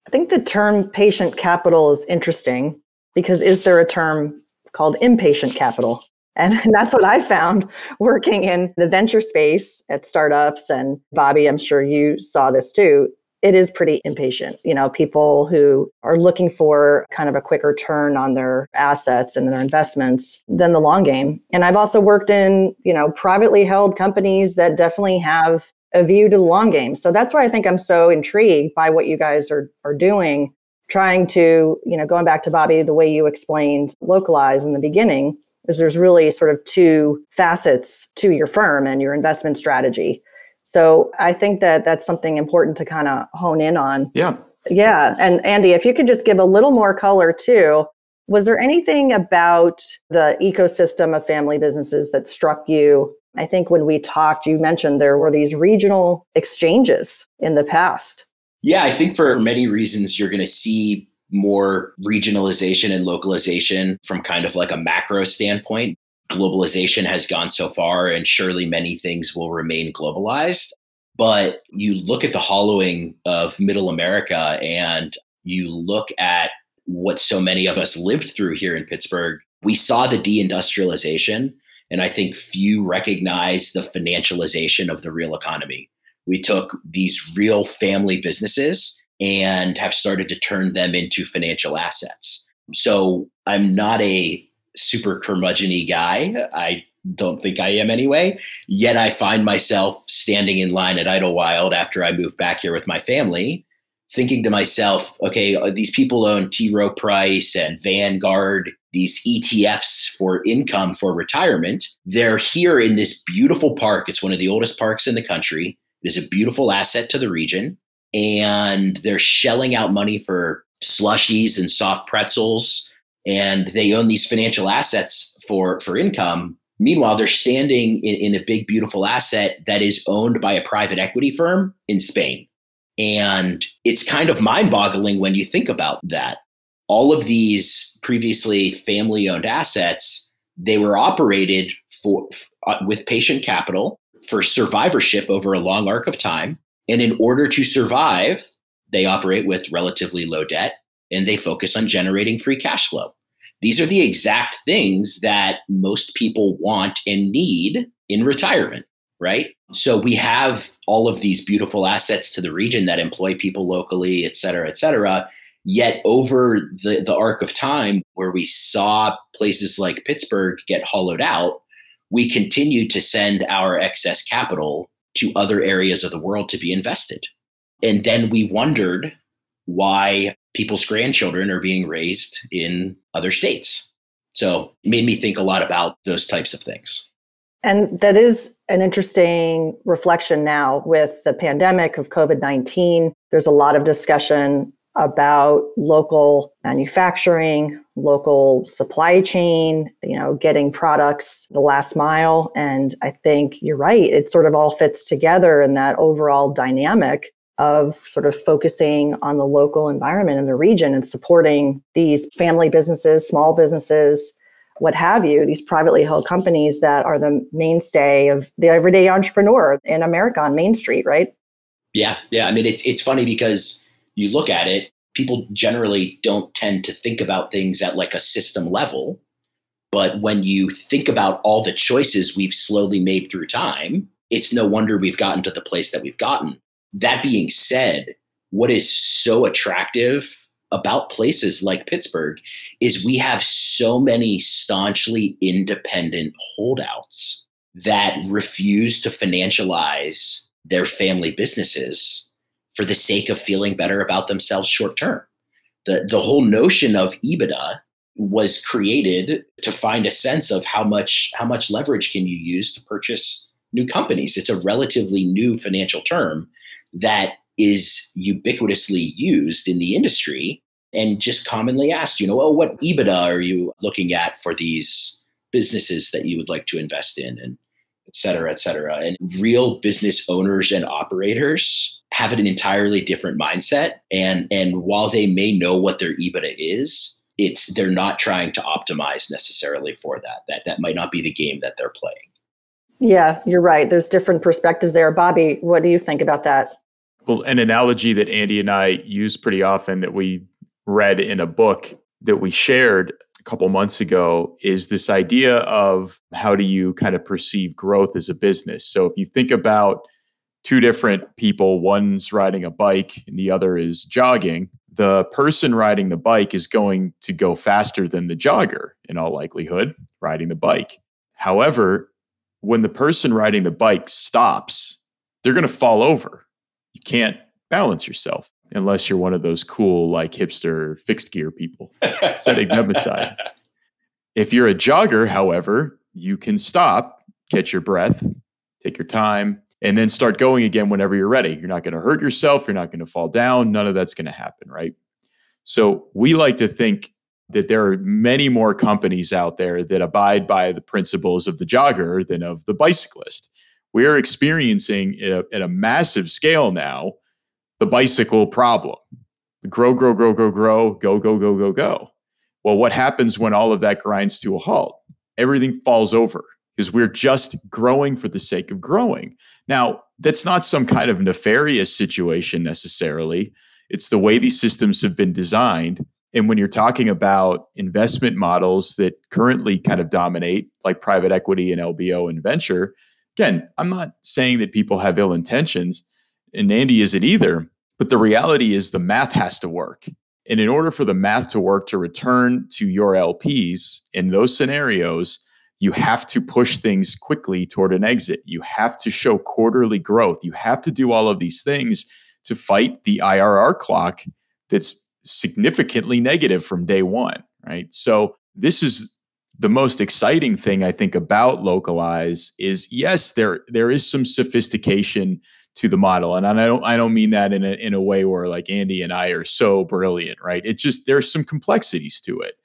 I 0.08 0.10
think 0.10 0.29
the 0.29 0.41
term 0.41 0.89
patient 0.89 1.38
capital 1.38 1.91
is 1.91 2.05
interesting 2.05 2.79
because 3.13 3.41
is 3.41 3.63
there 3.63 3.79
a 3.79 3.88
term 3.88 4.41
called 4.74 4.98
impatient 5.01 5.55
capital? 5.55 6.03
And 6.36 6.60
that's 6.74 6.93
what 6.93 7.03
I 7.03 7.22
found 7.22 7.67
working 8.00 8.43
in 8.43 8.74
the 8.77 8.88
venture 8.88 9.22
space 9.22 9.84
at 9.89 10.05
startups. 10.05 10.70
And 10.70 11.00
Bobby, 11.12 11.48
I'm 11.48 11.58
sure 11.58 11.84
you 11.84 12.17
saw 12.20 12.51
this 12.51 12.72
too 12.72 13.10
it 13.41 13.55
is 13.55 13.72
pretty 13.72 14.01
impatient. 14.05 14.60
You 14.63 14.75
know, 14.75 14.89
people 14.89 15.48
who 15.48 15.91
are 16.03 16.17
looking 16.17 16.50
for 16.50 17.05
kind 17.12 17.27
of 17.27 17.36
a 17.36 17.41
quicker 17.41 17.74
turn 17.74 18.15
on 18.15 18.36
their 18.36 18.70
assets 18.75 19.36
and 19.36 19.48
their 19.50 19.60
investments 19.60 20.43
than 20.48 20.74
the 20.74 20.79
long 20.79 21.03
game. 21.03 21.41
And 21.51 21.65
I've 21.65 21.75
also 21.75 22.00
worked 22.00 22.29
in, 22.29 22.75
you 22.84 22.93
know, 22.93 23.12
privately 23.12 23.65
held 23.65 23.98
companies 23.98 24.55
that 24.55 24.77
definitely 24.77 25.20
have 25.20 25.72
a 25.93 26.03
view 26.03 26.29
to 26.29 26.38
the 26.38 26.43
long 26.43 26.69
game. 26.69 26.95
So 26.95 27.12
that's 27.12 27.33
why 27.33 27.43
I 27.43 27.50
think 27.50 27.65
I'm 27.67 27.77
so 27.77 28.10
intrigued 28.10 28.74
by 28.75 28.89
what 28.89 29.07
you 29.07 29.17
guys 29.17 29.51
are 29.51 29.71
are 29.83 29.93
doing, 29.93 30.53
trying 30.89 31.27
to, 31.27 31.79
you 31.86 31.98
know, 31.98 32.05
going 32.05 32.25
back 32.25 32.43
to 32.43 32.51
Bobby, 32.51 32.81
the 32.81 32.93
way 32.93 33.12
you 33.12 33.25
explained 33.25 33.95
localize 34.01 34.65
in 34.65 34.74
the 34.74 34.79
beginning, 34.79 35.38
is 35.67 35.77
there's 35.77 35.98
really 35.98 36.31
sort 36.31 36.51
of 36.51 36.63
two 36.65 37.24
facets 37.31 38.07
to 38.15 38.31
your 38.31 38.48
firm 38.48 38.88
and 38.88 39.01
your 39.01 39.13
investment 39.13 39.57
strategy 39.57 40.21
so 40.63 41.12
I 41.19 41.33
think 41.33 41.60
that 41.62 41.86
that's 41.86 42.05
something 42.05 42.38
important 42.38 42.77
to 42.77 42.86
kind 42.86 43.07
of 43.07 43.27
hone 43.33 43.62
in 43.62 43.77
on. 43.77 44.12
Yeah. 44.13 44.38
Yeah. 44.69 45.15
And 45.19 45.43
Andy, 45.45 45.71
if 45.71 45.86
you 45.86 45.93
could 45.93 46.07
just 46.07 46.25
give 46.25 46.39
a 46.39 46.45
little 46.45 46.71
more 46.71 46.93
color 46.93 47.33
too, 47.33 47.86
was 48.27 48.45
there 48.45 48.60
anything 48.60 49.12
about 49.12 49.81
the 50.10 50.38
ecosystem 50.41 51.15
of 51.15 51.25
family 51.25 51.57
businesses 51.57 52.12
that 52.12 52.27
struck 52.27 52.69
you? 52.69 53.13
I 53.35 53.45
think 53.45 53.69
when 53.69 53.85
we 53.85 54.00
talked, 54.00 54.45
you 54.45 54.59
mentioned 54.59 55.00
there 55.00 55.17
were 55.17 55.31
these 55.31 55.55
regional 55.55 56.27
exchanges 56.35 57.25
in 57.39 57.55
the 57.55 57.63
past. 57.63 58.25
Yeah, 58.61 58.83
I 58.83 58.91
think 58.91 59.15
for 59.15 59.39
many 59.39 59.67
reasons, 59.67 60.19
you're 60.19 60.29
going 60.29 60.41
to 60.41 60.45
see 60.45 61.09
more 61.31 61.93
regionalization 62.05 62.93
and 62.93 63.05
localization 63.05 63.97
from 64.05 64.21
kind 64.21 64.45
of 64.45 64.55
like 64.55 64.71
a 64.71 64.77
macro 64.77 65.23
standpoint 65.23 65.97
globalization 66.31 67.05
has 67.05 67.27
gone 67.27 67.51
so 67.51 67.69
far, 67.69 68.07
and 68.07 68.25
surely 68.25 68.65
many 68.65 68.95
things 68.97 69.35
will 69.35 69.51
remain 69.51 69.93
globalized. 69.93 70.71
But 71.17 71.61
you 71.69 71.95
look 71.95 72.23
at 72.23 72.33
the 72.33 72.39
hollowing 72.39 73.15
of 73.25 73.59
middle 73.59 73.89
America 73.89 74.57
and 74.61 75.15
you 75.43 75.69
look 75.69 76.09
at 76.17 76.51
what 76.85 77.19
so 77.19 77.39
many 77.39 77.67
of 77.67 77.77
us 77.77 77.97
lived 77.97 78.31
through 78.31 78.55
here 78.55 78.75
in 78.75 78.85
Pittsburgh, 78.85 79.39
we 79.61 79.75
saw 79.75 80.07
the 80.07 80.17
deindustrialization. 80.17 81.53
And 81.91 82.01
I 82.01 82.10
think 82.10 82.36
few 82.36 82.83
recognize 82.83 83.74
the 83.74 83.81
financialization 83.81 84.89
of 84.89 85.03
the 85.03 85.12
real 85.12 85.36
economy. 85.36 85.89
We 86.25 86.39
took 86.39 86.77
these 86.89 87.21
real 87.36 87.65
family 87.65 88.21
businesses 88.21 89.00
and 89.19 89.77
have 89.77 89.93
started 89.93 90.29
to 90.29 90.39
turn 90.39 90.74
them 90.74 90.95
into 90.95 91.25
financial 91.25 91.77
assets. 91.77 92.48
So 92.74 93.29
I'm 93.45 93.75
not 93.75 94.01
a 94.01 94.48
super 94.75 95.19
curmudgeony 95.19 95.88
guy. 95.88 96.48
I 96.53 96.83
don't 97.15 97.41
think 97.41 97.60
I 97.60 97.69
am 97.69 97.89
anyway. 97.89 98.39
Yet 98.67 98.95
I 98.95 99.10
find 99.10 99.43
myself 99.43 100.03
standing 100.07 100.60
in 100.60 100.71
line 100.71 100.98
at 100.98 101.07
Idlewild 101.07 101.74
after 101.74 102.03
I 102.03 102.12
moved 102.12 102.38
back 102.38 102.62
here 102.62 102.74
with 102.74 102.88
my 102.88 103.00
family, 103.00 103.65
thinking 104.13 104.43
to 104.43 104.49
myself, 104.49 105.17
okay, 105.21 105.55
uh, 105.55 105.71
these 105.71 105.91
people 105.91 106.25
own 106.25 106.49
T. 106.49 106.69
Rowe 106.73 106.89
Price 106.89 107.55
and 107.55 107.81
Vanguard, 107.81 108.71
these 108.91 109.23
ETFs 109.23 110.09
for 110.17 110.43
income 110.45 110.93
for 110.93 111.13
retirement. 111.13 111.87
They're 112.05 112.37
here 112.37 112.79
in 112.79 112.95
this 112.95 113.23
beautiful 113.23 113.75
park. 113.75 114.09
It's 114.09 114.23
one 114.23 114.33
of 114.33 114.39
the 114.39 114.49
oldest 114.49 114.77
parks 114.77 115.07
in 115.07 115.15
the 115.15 115.23
country. 115.23 115.77
It 116.03 116.07
is 116.09 116.23
a 116.23 116.27
beautiful 116.27 116.71
asset 116.71 117.09
to 117.11 117.17
the 117.17 117.29
region. 117.29 117.77
And 118.13 118.97
they're 118.97 119.19
shelling 119.19 119.75
out 119.75 119.93
money 119.93 120.17
for 120.17 120.65
slushies 120.83 121.57
and 121.59 121.71
soft 121.71 122.07
pretzels 122.07 122.91
and 123.25 123.67
they 123.73 123.93
own 123.93 124.07
these 124.07 124.25
financial 124.25 124.69
assets 124.69 125.35
for 125.47 125.79
for 125.79 125.95
income 125.95 126.57
meanwhile 126.79 127.15
they're 127.15 127.27
standing 127.27 127.99
in, 127.99 128.15
in 128.15 128.35
a 128.35 128.43
big 128.43 128.65
beautiful 128.67 129.05
asset 129.05 129.59
that 129.67 129.81
is 129.81 130.03
owned 130.07 130.41
by 130.41 130.51
a 130.51 130.67
private 130.67 130.97
equity 130.97 131.29
firm 131.29 131.73
in 131.87 131.99
spain 131.99 132.47
and 132.98 133.65
it's 133.83 134.03
kind 134.03 134.29
of 134.29 134.41
mind-boggling 134.41 135.19
when 135.19 135.36
you 135.36 135.45
think 135.45 135.69
about 135.69 136.00
that. 136.07 136.39
All 136.88 137.13
of 137.13 137.25
these 137.25 137.98
previously 138.01 138.71
family 138.71 139.29
owned 139.29 139.45
assets 139.45 140.29
they 140.57 140.77
were 140.77 140.98
operated 140.98 141.74
for 142.03 142.27
uh, 142.67 142.77
with 142.86 143.05
patient 143.05 143.43
capital 143.43 144.00
for 144.27 144.41
survivorship 144.41 145.29
over 145.29 145.53
a 145.53 145.60
long 145.60 145.88
arc 145.88 146.07
of 146.07 146.17
time. 146.17 146.60
And 146.88 147.01
in 147.01 147.17
order 147.19 147.48
to 147.48 147.63
survive 147.63 148.45
they 148.91 149.05
operate 149.05 149.48
with 149.48 149.71
relatively 149.71 150.25
low 150.25 150.43
debt 150.43 150.75
and 151.12 151.27
they 151.27 151.38
focus 151.38 151.75
on 151.75 151.88
generating 151.88 152.38
free 152.38 152.57
cash 152.57 152.89
flow. 152.89 153.13
These 153.62 153.79
are 153.79 153.86
the 153.86 154.01
exact 154.01 154.57
things 154.65 155.21
that 155.21 155.60
most 155.69 156.15
people 156.15 156.57
want 156.57 157.00
and 157.05 157.31
need 157.31 157.89
in 158.10 158.24
retirement, 158.24 158.86
right? 159.21 159.55
So 159.71 160.01
we 160.01 160.15
have 160.15 160.75
all 160.87 161.07
of 161.07 161.21
these 161.21 161.45
beautiful 161.45 161.87
assets 161.87 162.33
to 162.33 162.41
the 162.41 162.51
region 162.51 162.87
that 162.87 162.99
employ 162.99 163.35
people 163.35 163.67
locally, 163.67 164.25
et 164.25 164.35
cetera, 164.35 164.67
et 164.67 164.77
cetera. 164.77 165.29
Yet 165.63 166.01
over 166.03 166.69
the, 166.83 167.03
the 167.05 167.15
arc 167.15 167.43
of 167.43 167.53
time 167.53 168.01
where 168.15 168.31
we 168.31 168.45
saw 168.45 169.15
places 169.35 169.77
like 169.77 170.03
Pittsburgh 170.05 170.57
get 170.67 170.83
hollowed 170.83 171.21
out, 171.21 171.61
we 172.09 172.29
continued 172.29 172.89
to 172.89 173.01
send 173.01 173.45
our 173.47 173.79
excess 173.79 174.23
capital 174.23 174.89
to 175.17 175.31
other 175.35 175.61
areas 175.61 176.03
of 176.03 176.09
the 176.09 176.19
world 176.19 176.49
to 176.49 176.57
be 176.57 176.73
invested. 176.73 177.23
And 177.83 178.03
then 178.03 178.29
we 178.31 178.49
wondered 178.51 179.13
why 179.65 180.35
people's 180.55 180.85
grandchildren 180.85 181.51
are 181.51 181.59
being 181.59 181.87
raised 181.87 182.39
in 182.51 182.95
other 183.13 183.31
states. 183.31 183.93
So 184.33 184.73
it 184.83 184.89
made 184.89 185.05
me 185.05 185.15
think 185.15 185.37
a 185.37 185.43
lot 185.43 185.61
about 185.61 185.97
those 186.05 186.25
types 186.25 186.53
of 186.53 186.61
things. 186.61 187.10
And 187.63 187.99
that 187.99 188.17
is 188.17 188.55
an 188.69 188.81
interesting 188.81 189.77
reflection 189.85 190.43
now 190.43 190.81
with 190.85 191.23
the 191.23 191.33
pandemic 191.33 191.97
of 191.97 192.09
COVID 192.09 192.41
19. 192.41 193.13
There's 193.29 193.45
a 193.45 193.51
lot 193.51 193.75
of 193.75 193.83
discussion 193.83 194.73
about 194.95 195.63
local 195.77 196.53
manufacturing, 196.63 197.81
local 197.95 198.65
supply 198.65 199.21
chain, 199.21 199.89
you 200.03 200.17
know, 200.17 200.33
getting 200.35 200.71
products 200.71 201.47
the 201.51 201.59
last 201.59 201.95
mile. 201.95 202.51
And 202.55 202.95
I 203.01 203.11
think 203.11 203.61
you're 203.61 203.77
right. 203.77 204.01
It 204.01 204.29
sort 204.29 204.45
of 204.45 204.55
all 204.55 204.71
fits 204.71 205.07
together 205.07 205.61
in 205.61 205.75
that 205.75 205.97
overall 205.97 206.51
dynamic 206.51 207.31
of 207.57 207.95
sort 207.95 208.25
of 208.25 208.35
focusing 208.35 209.15
on 209.21 209.37
the 209.37 209.45
local 209.45 209.87
environment 209.87 210.39
in 210.39 210.45
the 210.45 210.55
region 210.55 210.93
and 210.93 211.05
supporting 211.05 211.81
these 211.93 212.27
family 212.37 212.69
businesses, 212.69 213.27
small 213.27 213.53
businesses, 213.53 214.33
what 214.81 214.95
have 214.95 215.23
you, 215.23 215.45
these 215.45 215.61
privately 215.61 216.03
held 216.03 216.25
companies 216.25 216.79
that 216.79 217.05
are 217.05 217.19
the 217.19 217.47
mainstay 217.51 218.29
of 218.29 218.50
the 218.57 218.67
everyday 218.67 219.07
entrepreneur 219.07 219.79
in 219.83 220.01
America 220.01 220.41
on 220.41 220.55
Main 220.55 220.73
Street, 220.73 221.05
right? 221.05 221.31
Yeah, 221.93 222.17
yeah. 222.31 222.47
I 222.47 222.51
mean, 222.51 222.65
it's 222.65 222.83
it's 222.83 223.01
funny 223.01 223.23
because 223.23 223.88
you 224.15 224.29
look 224.29 224.50
at 224.50 224.65
it, 224.65 224.89
people 225.13 225.47
generally 225.53 226.19
don't 226.23 226.51
tend 226.55 226.83
to 226.85 226.93
think 226.93 227.21
about 227.21 227.51
things 227.51 227.79
at 227.83 227.95
like 227.95 228.15
a 228.15 228.19
system 228.19 228.71
level. 228.71 229.21
But 229.91 230.19
when 230.19 230.41
you 230.41 230.71
think 230.71 231.07
about 231.07 231.41
all 231.43 231.63
the 231.63 231.73
choices 231.73 232.35
we've 232.35 232.53
slowly 232.53 233.00
made 233.00 233.29
through 233.29 233.47
time, 233.47 234.09
it's 234.31 234.51
no 234.51 234.65
wonder 234.65 234.97
we've 234.97 235.17
gotten 235.17 235.43
to 235.43 235.51
the 235.51 235.61
place 235.61 235.91
that 235.91 236.01
we've 236.01 236.17
gotten. 236.17 236.59
That 236.91 237.21
being 237.21 237.51
said, 237.51 238.15
what 238.50 238.71
is 238.71 238.91
so 238.91 239.45
attractive 239.45 240.40
about 240.71 241.09
places 241.09 241.61
like 241.61 241.87
Pittsburgh 241.87 242.39
is 242.79 243.05
we 243.05 243.17
have 243.17 243.43
so 243.43 243.99
many 243.99 244.39
staunchly 244.39 245.37
independent 245.41 246.33
holdouts 246.55 247.47
that 247.75 248.17
refuse 248.27 249.01
to 249.01 249.09
financialize 249.09 250.47
their 250.65 250.85
family 250.85 251.31
businesses 251.31 252.29
for 252.75 252.85
the 252.85 252.95
sake 252.95 253.29
of 253.29 253.39
feeling 253.39 253.75
better 253.75 254.01
about 254.01 254.27
themselves 254.27 254.67
short 254.67 254.97
term. 254.97 255.21
The, 255.85 256.07
the 256.09 256.19
whole 256.19 256.43
notion 256.43 256.95
of 256.95 257.19
EBITDA 257.21 257.79
was 258.15 258.63
created 258.63 259.45
to 259.61 259.71
find 259.71 260.05
a 260.05 260.11
sense 260.11 260.51
of 260.51 260.63
how 260.65 260.83
much 260.83 261.31
how 261.35 261.45
much 261.45 261.71
leverage 261.71 262.11
can 262.11 262.27
you 262.27 262.37
use 262.37 262.73
to 262.73 262.81
purchase 262.83 263.49
new 263.73 263.87
companies. 263.87 264.37
It's 264.37 264.49
a 264.49 264.61
relatively 264.61 265.25
new 265.25 265.57
financial 265.57 266.01
term 266.01 266.49
that 266.93 267.33
is 267.61 268.11
ubiquitously 268.17 269.13
used 269.15 269.67
in 269.67 269.79
the 269.79 269.95
industry 269.95 270.61
and 270.93 271.19
just 271.19 271.47
commonly 271.47 271.91
asked, 271.91 272.19
you 272.19 272.27
know, 272.27 272.41
oh, 272.41 272.51
what 272.51 272.79
EBITDA 272.81 273.27
are 273.27 273.41
you 273.41 273.73
looking 273.81 274.13
at 274.13 274.39
for 274.39 274.53
these 274.53 275.25
businesses 275.51 276.11
that 276.11 276.25
you 276.25 276.37
would 276.37 276.49
like 276.49 276.65
to 276.65 276.79
invest 276.79 277.17
in? 277.17 277.37
And 277.39 277.57
et 278.07 278.15
cetera, 278.15 278.51
et 278.51 278.59
cetera. 278.59 278.97
And 278.97 279.17
real 279.39 279.79
business 279.79 280.29
owners 280.29 280.71
and 280.71 280.83
operators 280.83 282.01
have 282.11 282.33
an 282.33 282.45
entirely 282.45 283.01
different 283.01 283.39
mindset. 283.39 283.93
And 284.11 284.47
and 284.51 284.83
while 284.83 285.09
they 285.09 285.27
may 285.27 285.57
know 285.57 285.77
what 285.77 285.99
their 285.99 286.17
EBITDA 286.17 286.55
is, 286.57 287.21
it's 287.37 287.73
they're 287.73 287.89
not 287.89 288.19
trying 288.19 288.51
to 288.53 288.61
optimize 288.61 289.31
necessarily 289.31 289.93
for 289.93 290.19
that. 290.19 290.41
That 290.49 290.63
that 290.65 290.81
might 290.81 290.95
not 290.95 291.11
be 291.11 291.21
the 291.21 291.33
game 291.33 291.59
that 291.61 291.75
they're 291.77 291.93
playing. 291.95 292.17
Yeah, 292.99 293.41
you're 293.45 293.61
right. 293.61 293.89
There's 293.89 294.09
different 294.09 294.41
perspectives 294.41 294.93
there. 294.93 295.11
Bobby, 295.11 295.57
what 295.61 295.81
do 295.81 295.89
you 295.89 295.97
think 295.97 296.21
about 296.21 296.43
that? 296.43 296.80
Well, 297.31 297.43
an 297.43 297.59
analogy 297.59 298.11
that 298.11 298.27
Andy 298.27 298.59
and 298.59 298.69
I 298.69 298.88
use 299.05 299.38
pretty 299.38 299.63
often 299.63 300.01
that 300.01 300.13
we 300.13 300.45
read 300.85 301.21
in 301.21 301.39
a 301.39 301.47
book 301.47 301.97
that 302.19 302.41
we 302.41 302.51
shared 302.51 303.13
a 303.39 303.43
couple 303.43 303.69
months 303.69 304.01
ago 304.01 304.57
is 304.61 304.89
this 304.89 305.09
idea 305.09 305.59
of 305.59 306.19
how 306.33 306.57
do 306.57 306.65
you 306.65 306.93
kind 306.95 307.15
of 307.15 307.23
perceive 307.23 307.73
growth 307.73 308.17
as 308.17 308.27
a 308.27 308.35
business. 308.35 308.85
So 308.85 309.05
if 309.05 309.13
you 309.15 309.25
think 309.25 309.50
about 309.50 310.01
two 310.65 310.81
different 310.81 311.23
people, 311.38 311.79
one's 311.79 312.33
riding 312.33 312.65
a 312.65 312.69
bike 312.69 313.23
and 313.25 313.39
the 313.39 313.50
other 313.50 313.77
is 313.77 314.03
jogging, 314.03 314.69
the 314.91 315.23
person 315.31 315.73
riding 315.73 316.09
the 316.09 316.17
bike 316.17 316.53
is 316.53 316.67
going 316.67 317.13
to 317.21 317.31
go 317.31 317.55
faster 317.55 318.09
than 318.09 318.27
the 318.27 318.35
jogger 318.35 318.89
in 319.07 319.15
all 319.15 319.31
likelihood, 319.31 319.95
riding 320.19 320.50
the 320.50 320.55
bike. 320.55 320.97
However, 321.35 322.11
when 322.59 322.81
the 322.81 322.89
person 322.89 323.33
riding 323.33 323.63
the 323.63 323.72
bike 323.72 324.09
stops, 324.09 324.98
they're 325.46 325.53
going 325.53 325.61
to 325.61 325.74
fall 325.74 326.03
over. 326.03 326.46
You 326.93 327.01
can't 327.03 327.37
balance 327.69 328.07
yourself 328.07 328.49
unless 328.73 329.09
you're 329.09 329.19
one 329.19 329.33
of 329.33 329.41
those 329.41 329.63
cool, 329.63 330.09
like 330.09 330.31
hipster 330.31 330.99
fixed 331.01 331.31
gear 331.31 331.51
people 331.51 331.91
setting 332.33 332.67
them 332.67 332.91
aside. 332.91 333.35
If 334.35 334.53
you're 334.53 334.67
a 334.67 334.75
jogger, 334.75 335.27
however, 335.27 335.99
you 336.13 336.37
can 336.37 336.57
stop, 336.57 337.23
catch 337.51 337.73
your 337.73 337.81
breath, 337.81 338.23
take 338.81 338.97
your 338.97 339.05
time, 339.07 339.61
and 339.81 339.97
then 339.97 340.09
start 340.09 340.37
going 340.37 340.63
again 340.63 340.89
whenever 340.89 341.15
you're 341.15 341.27
ready. 341.27 341.55
You're 341.55 341.67
not 341.67 341.83
going 341.83 341.93
to 341.93 341.99
hurt 341.99 342.21
yourself. 342.21 342.67
You're 342.67 342.75
not 342.75 342.91
going 342.91 342.99
to 342.99 343.05
fall 343.05 343.27
down. 343.27 343.71
None 343.71 343.87
of 343.87 343.95
that's 343.95 344.13
going 344.13 344.25
to 344.25 344.31
happen, 344.31 344.69
right? 344.69 344.93
So 345.63 346.07
we 346.13 346.33
like 346.33 346.57
to 346.57 346.67
think 346.67 347.13
that 347.49 347.67
there 347.67 347.85
are 347.85 347.97
many 347.97 348.47
more 348.47 348.73
companies 348.73 349.33
out 349.33 349.57
there 349.57 349.83
that 349.83 350.01
abide 350.01 350.47
by 350.47 350.71
the 350.71 350.81
principles 350.81 351.47
of 351.47 351.57
the 351.57 351.65
jogger 351.65 352.25
than 352.25 352.43
of 352.43 352.63
the 352.65 352.73
bicyclist. 352.73 353.50
We 353.93 354.05
are 354.05 354.17
experiencing 354.17 355.19
at 355.21 355.31
a, 355.31 355.45
at 355.53 355.61
a 355.61 355.67
massive 355.67 356.29
scale 356.29 356.71
now 356.71 357.13
the 357.79 357.87
bicycle 357.87 358.45
problem. 358.47 358.95
Grow, 359.67 359.93
grow, 359.93 360.13
grow, 360.13 360.33
grow, 360.33 360.51
grow, 360.51 360.93
go, 360.93 361.19
go, 361.19 361.37
go, 361.37 361.57
go, 361.57 361.71
go. 361.71 362.09
Well, 362.63 362.77
what 362.77 362.91
happens 362.91 363.39
when 363.39 363.53
all 363.53 363.73
of 363.73 363.81
that 363.81 363.99
grinds 363.99 364.39
to 364.39 364.55
a 364.55 364.59
halt? 364.59 364.95
Everything 365.37 365.79
falls 365.81 366.13
over 366.13 366.43
because 366.77 366.93
we're 366.93 367.07
just 367.07 367.55
growing 367.69 368.15
for 368.15 368.27
the 368.27 368.39
sake 368.39 368.71
of 368.71 368.79
growing. 368.79 369.35
Now, 369.67 370.03
that's 370.19 370.45
not 370.45 370.63
some 370.63 370.85
kind 370.85 371.09
of 371.09 371.21
nefarious 371.21 371.95
situation 371.95 372.63
necessarily. 372.63 373.51
It's 373.89 374.09
the 374.09 374.19
way 374.19 374.37
these 374.37 374.61
systems 374.61 375.01
have 375.01 375.17
been 375.17 375.33
designed. 375.33 376.05
And 376.33 376.47
when 376.47 376.57
you're 376.57 376.67
talking 376.67 377.09
about 377.09 377.67
investment 377.75 378.37
models 378.37 378.95
that 378.95 379.15
currently 379.31 379.79
kind 379.79 379.99
of 379.99 380.09
dominate, 380.09 380.69
like 380.85 381.01
private 381.01 381.31
equity 381.31 381.71
and 381.71 381.81
LBO 381.81 382.29
and 382.29 382.41
venture, 382.41 382.93
again, 383.37 383.70
I'm 383.77 383.89
not 383.89 384.13
saying 384.22 384.59
that 384.59 384.72
people 384.72 385.00
have 385.00 385.20
ill 385.20 385.33
intentions 385.33 386.03
and 386.53 386.72
Andy 386.72 387.01
isn't 387.01 387.24
either. 387.24 387.70
But 388.01 388.09
the 388.09 388.17
reality 388.17 388.74
is 388.74 388.89
the 388.89 388.98
math 388.98 389.31
has 389.33 389.59
to 389.59 389.70
work. 389.70 390.07
And 390.50 390.59
in 390.59 390.67
order 390.67 390.89
for 390.89 391.05
the 391.05 391.13
math 391.13 391.51
to 391.51 391.59
work 391.59 391.85
to 391.89 392.00
return 392.00 392.67
to 392.72 392.87
your 392.87 393.13
LPs 393.13 394.01
in 394.13 394.29
those 394.29 394.57
scenarios, 394.57 395.39
you 395.77 395.91
have 395.91 396.25
to 396.27 396.41
push 396.41 396.79
things 396.79 397.15
quickly 397.15 397.67
toward 397.67 397.94
an 397.94 398.03
exit. 398.03 398.41
You 398.44 398.61
have 398.61 398.98
to 399.00 399.11
show 399.11 399.37
quarterly 399.37 400.00
growth. 400.00 400.39
You 400.44 400.51
have 400.53 400.81
to 400.81 400.89
do 400.89 401.11
all 401.11 401.29
of 401.29 401.37
these 401.37 401.61
things 401.61 402.07
to 402.46 402.55
fight 402.55 403.03
the 403.03 403.22
IRR 403.24 403.77
clock 403.77 404.24
that's 404.70 405.00
significantly 405.24 406.20
negative 406.20 406.65
from 406.65 406.87
day 406.87 407.03
one, 407.03 407.44
right? 407.67 407.94
So 407.94 408.35
this 408.55 408.81
is 408.81 409.13
the 409.61 409.69
most 409.69 410.01
exciting 410.01 410.57
thing 410.57 410.83
I 410.83 410.91
think 410.91 411.13
about 411.13 411.63
localize 411.63 412.51
is 412.57 412.91
yes, 412.91 413.33
there 413.33 413.61
there 413.67 413.91
is 413.91 414.09
some 414.09 414.25
sophistication 414.25 415.39
to 415.75 415.87
the 415.87 415.97
model. 415.97 416.35
And 416.35 416.47
I 416.47 416.65
don't 416.65 416.83
I 416.83 416.97
don't 416.97 417.13
mean 417.13 417.29
that 417.29 417.53
in 417.53 417.63
a 417.63 417.74
in 417.74 417.93
a 417.93 418.01
way 418.01 418.25
where 418.25 418.47
like 418.47 418.69
Andy 418.69 419.03
and 419.03 419.13
I 419.13 419.27
are 419.29 419.45
so 419.45 419.85
brilliant, 419.85 420.39
right? 420.43 420.63
It's 420.65 420.81
just 420.81 421.05
there's 421.05 421.31
some 421.31 421.43
complexities 421.43 422.19
to 422.21 422.39
it. 422.39 422.55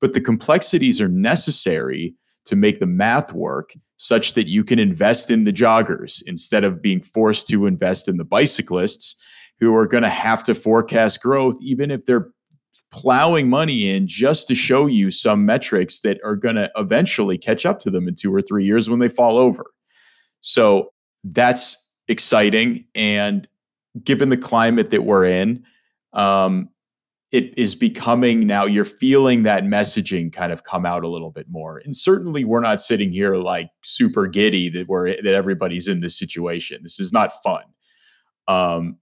But 0.00 0.14
the 0.14 0.20
complexities 0.20 1.00
are 1.00 1.08
necessary 1.08 2.14
to 2.44 2.54
make 2.54 2.78
the 2.78 2.86
math 2.86 3.32
work 3.32 3.74
such 3.96 4.34
that 4.34 4.48
you 4.48 4.62
can 4.62 4.78
invest 4.78 5.30
in 5.30 5.44
the 5.44 5.52
joggers 5.52 6.22
instead 6.24 6.62
of 6.62 6.82
being 6.82 7.02
forced 7.02 7.48
to 7.48 7.66
invest 7.66 8.06
in 8.06 8.16
the 8.16 8.24
bicyclists 8.24 9.16
who 9.58 9.74
are 9.74 9.86
going 9.86 10.02
to 10.02 10.08
have 10.08 10.44
to 10.44 10.54
forecast 10.54 11.20
growth 11.20 11.56
even 11.60 11.90
if 11.90 12.04
they're 12.06 12.30
plowing 12.90 13.48
money 13.48 13.90
in 13.90 14.06
just 14.06 14.46
to 14.48 14.54
show 14.54 14.86
you 14.86 15.10
some 15.10 15.44
metrics 15.44 16.00
that 16.00 16.20
are 16.24 16.36
going 16.36 16.54
to 16.54 16.70
eventually 16.76 17.36
catch 17.36 17.66
up 17.66 17.80
to 17.80 17.90
them 17.90 18.06
in 18.06 18.14
2 18.14 18.32
or 18.32 18.40
3 18.40 18.64
years 18.64 18.88
when 18.88 19.00
they 19.00 19.08
fall 19.08 19.36
over. 19.36 19.64
So 20.40 20.92
that's 21.24 21.76
exciting. 22.08 22.84
And 22.94 23.48
given 24.02 24.28
the 24.28 24.36
climate 24.36 24.90
that 24.90 25.04
we're 25.04 25.24
in, 25.24 25.64
um, 26.12 26.68
it 27.34 27.52
is 27.58 27.74
becoming 27.74 28.46
now 28.46 28.64
you're 28.64 28.84
feeling 28.84 29.42
that 29.42 29.64
messaging 29.64 30.32
kind 30.32 30.52
of 30.52 30.62
come 30.62 30.86
out 30.86 31.02
a 31.02 31.08
little 31.08 31.32
bit 31.32 31.46
more 31.50 31.78
and 31.84 31.96
certainly 31.96 32.44
we're 32.44 32.60
not 32.60 32.80
sitting 32.80 33.12
here 33.12 33.34
like 33.34 33.70
super 33.82 34.28
giddy 34.28 34.68
that 34.68 34.86
we're 34.86 35.20
that 35.20 35.34
everybody's 35.34 35.88
in 35.88 35.98
this 35.98 36.16
situation 36.16 36.78
this 36.84 37.00
is 37.00 37.12
not 37.12 37.32
fun 37.42 37.64
um, 38.46 38.98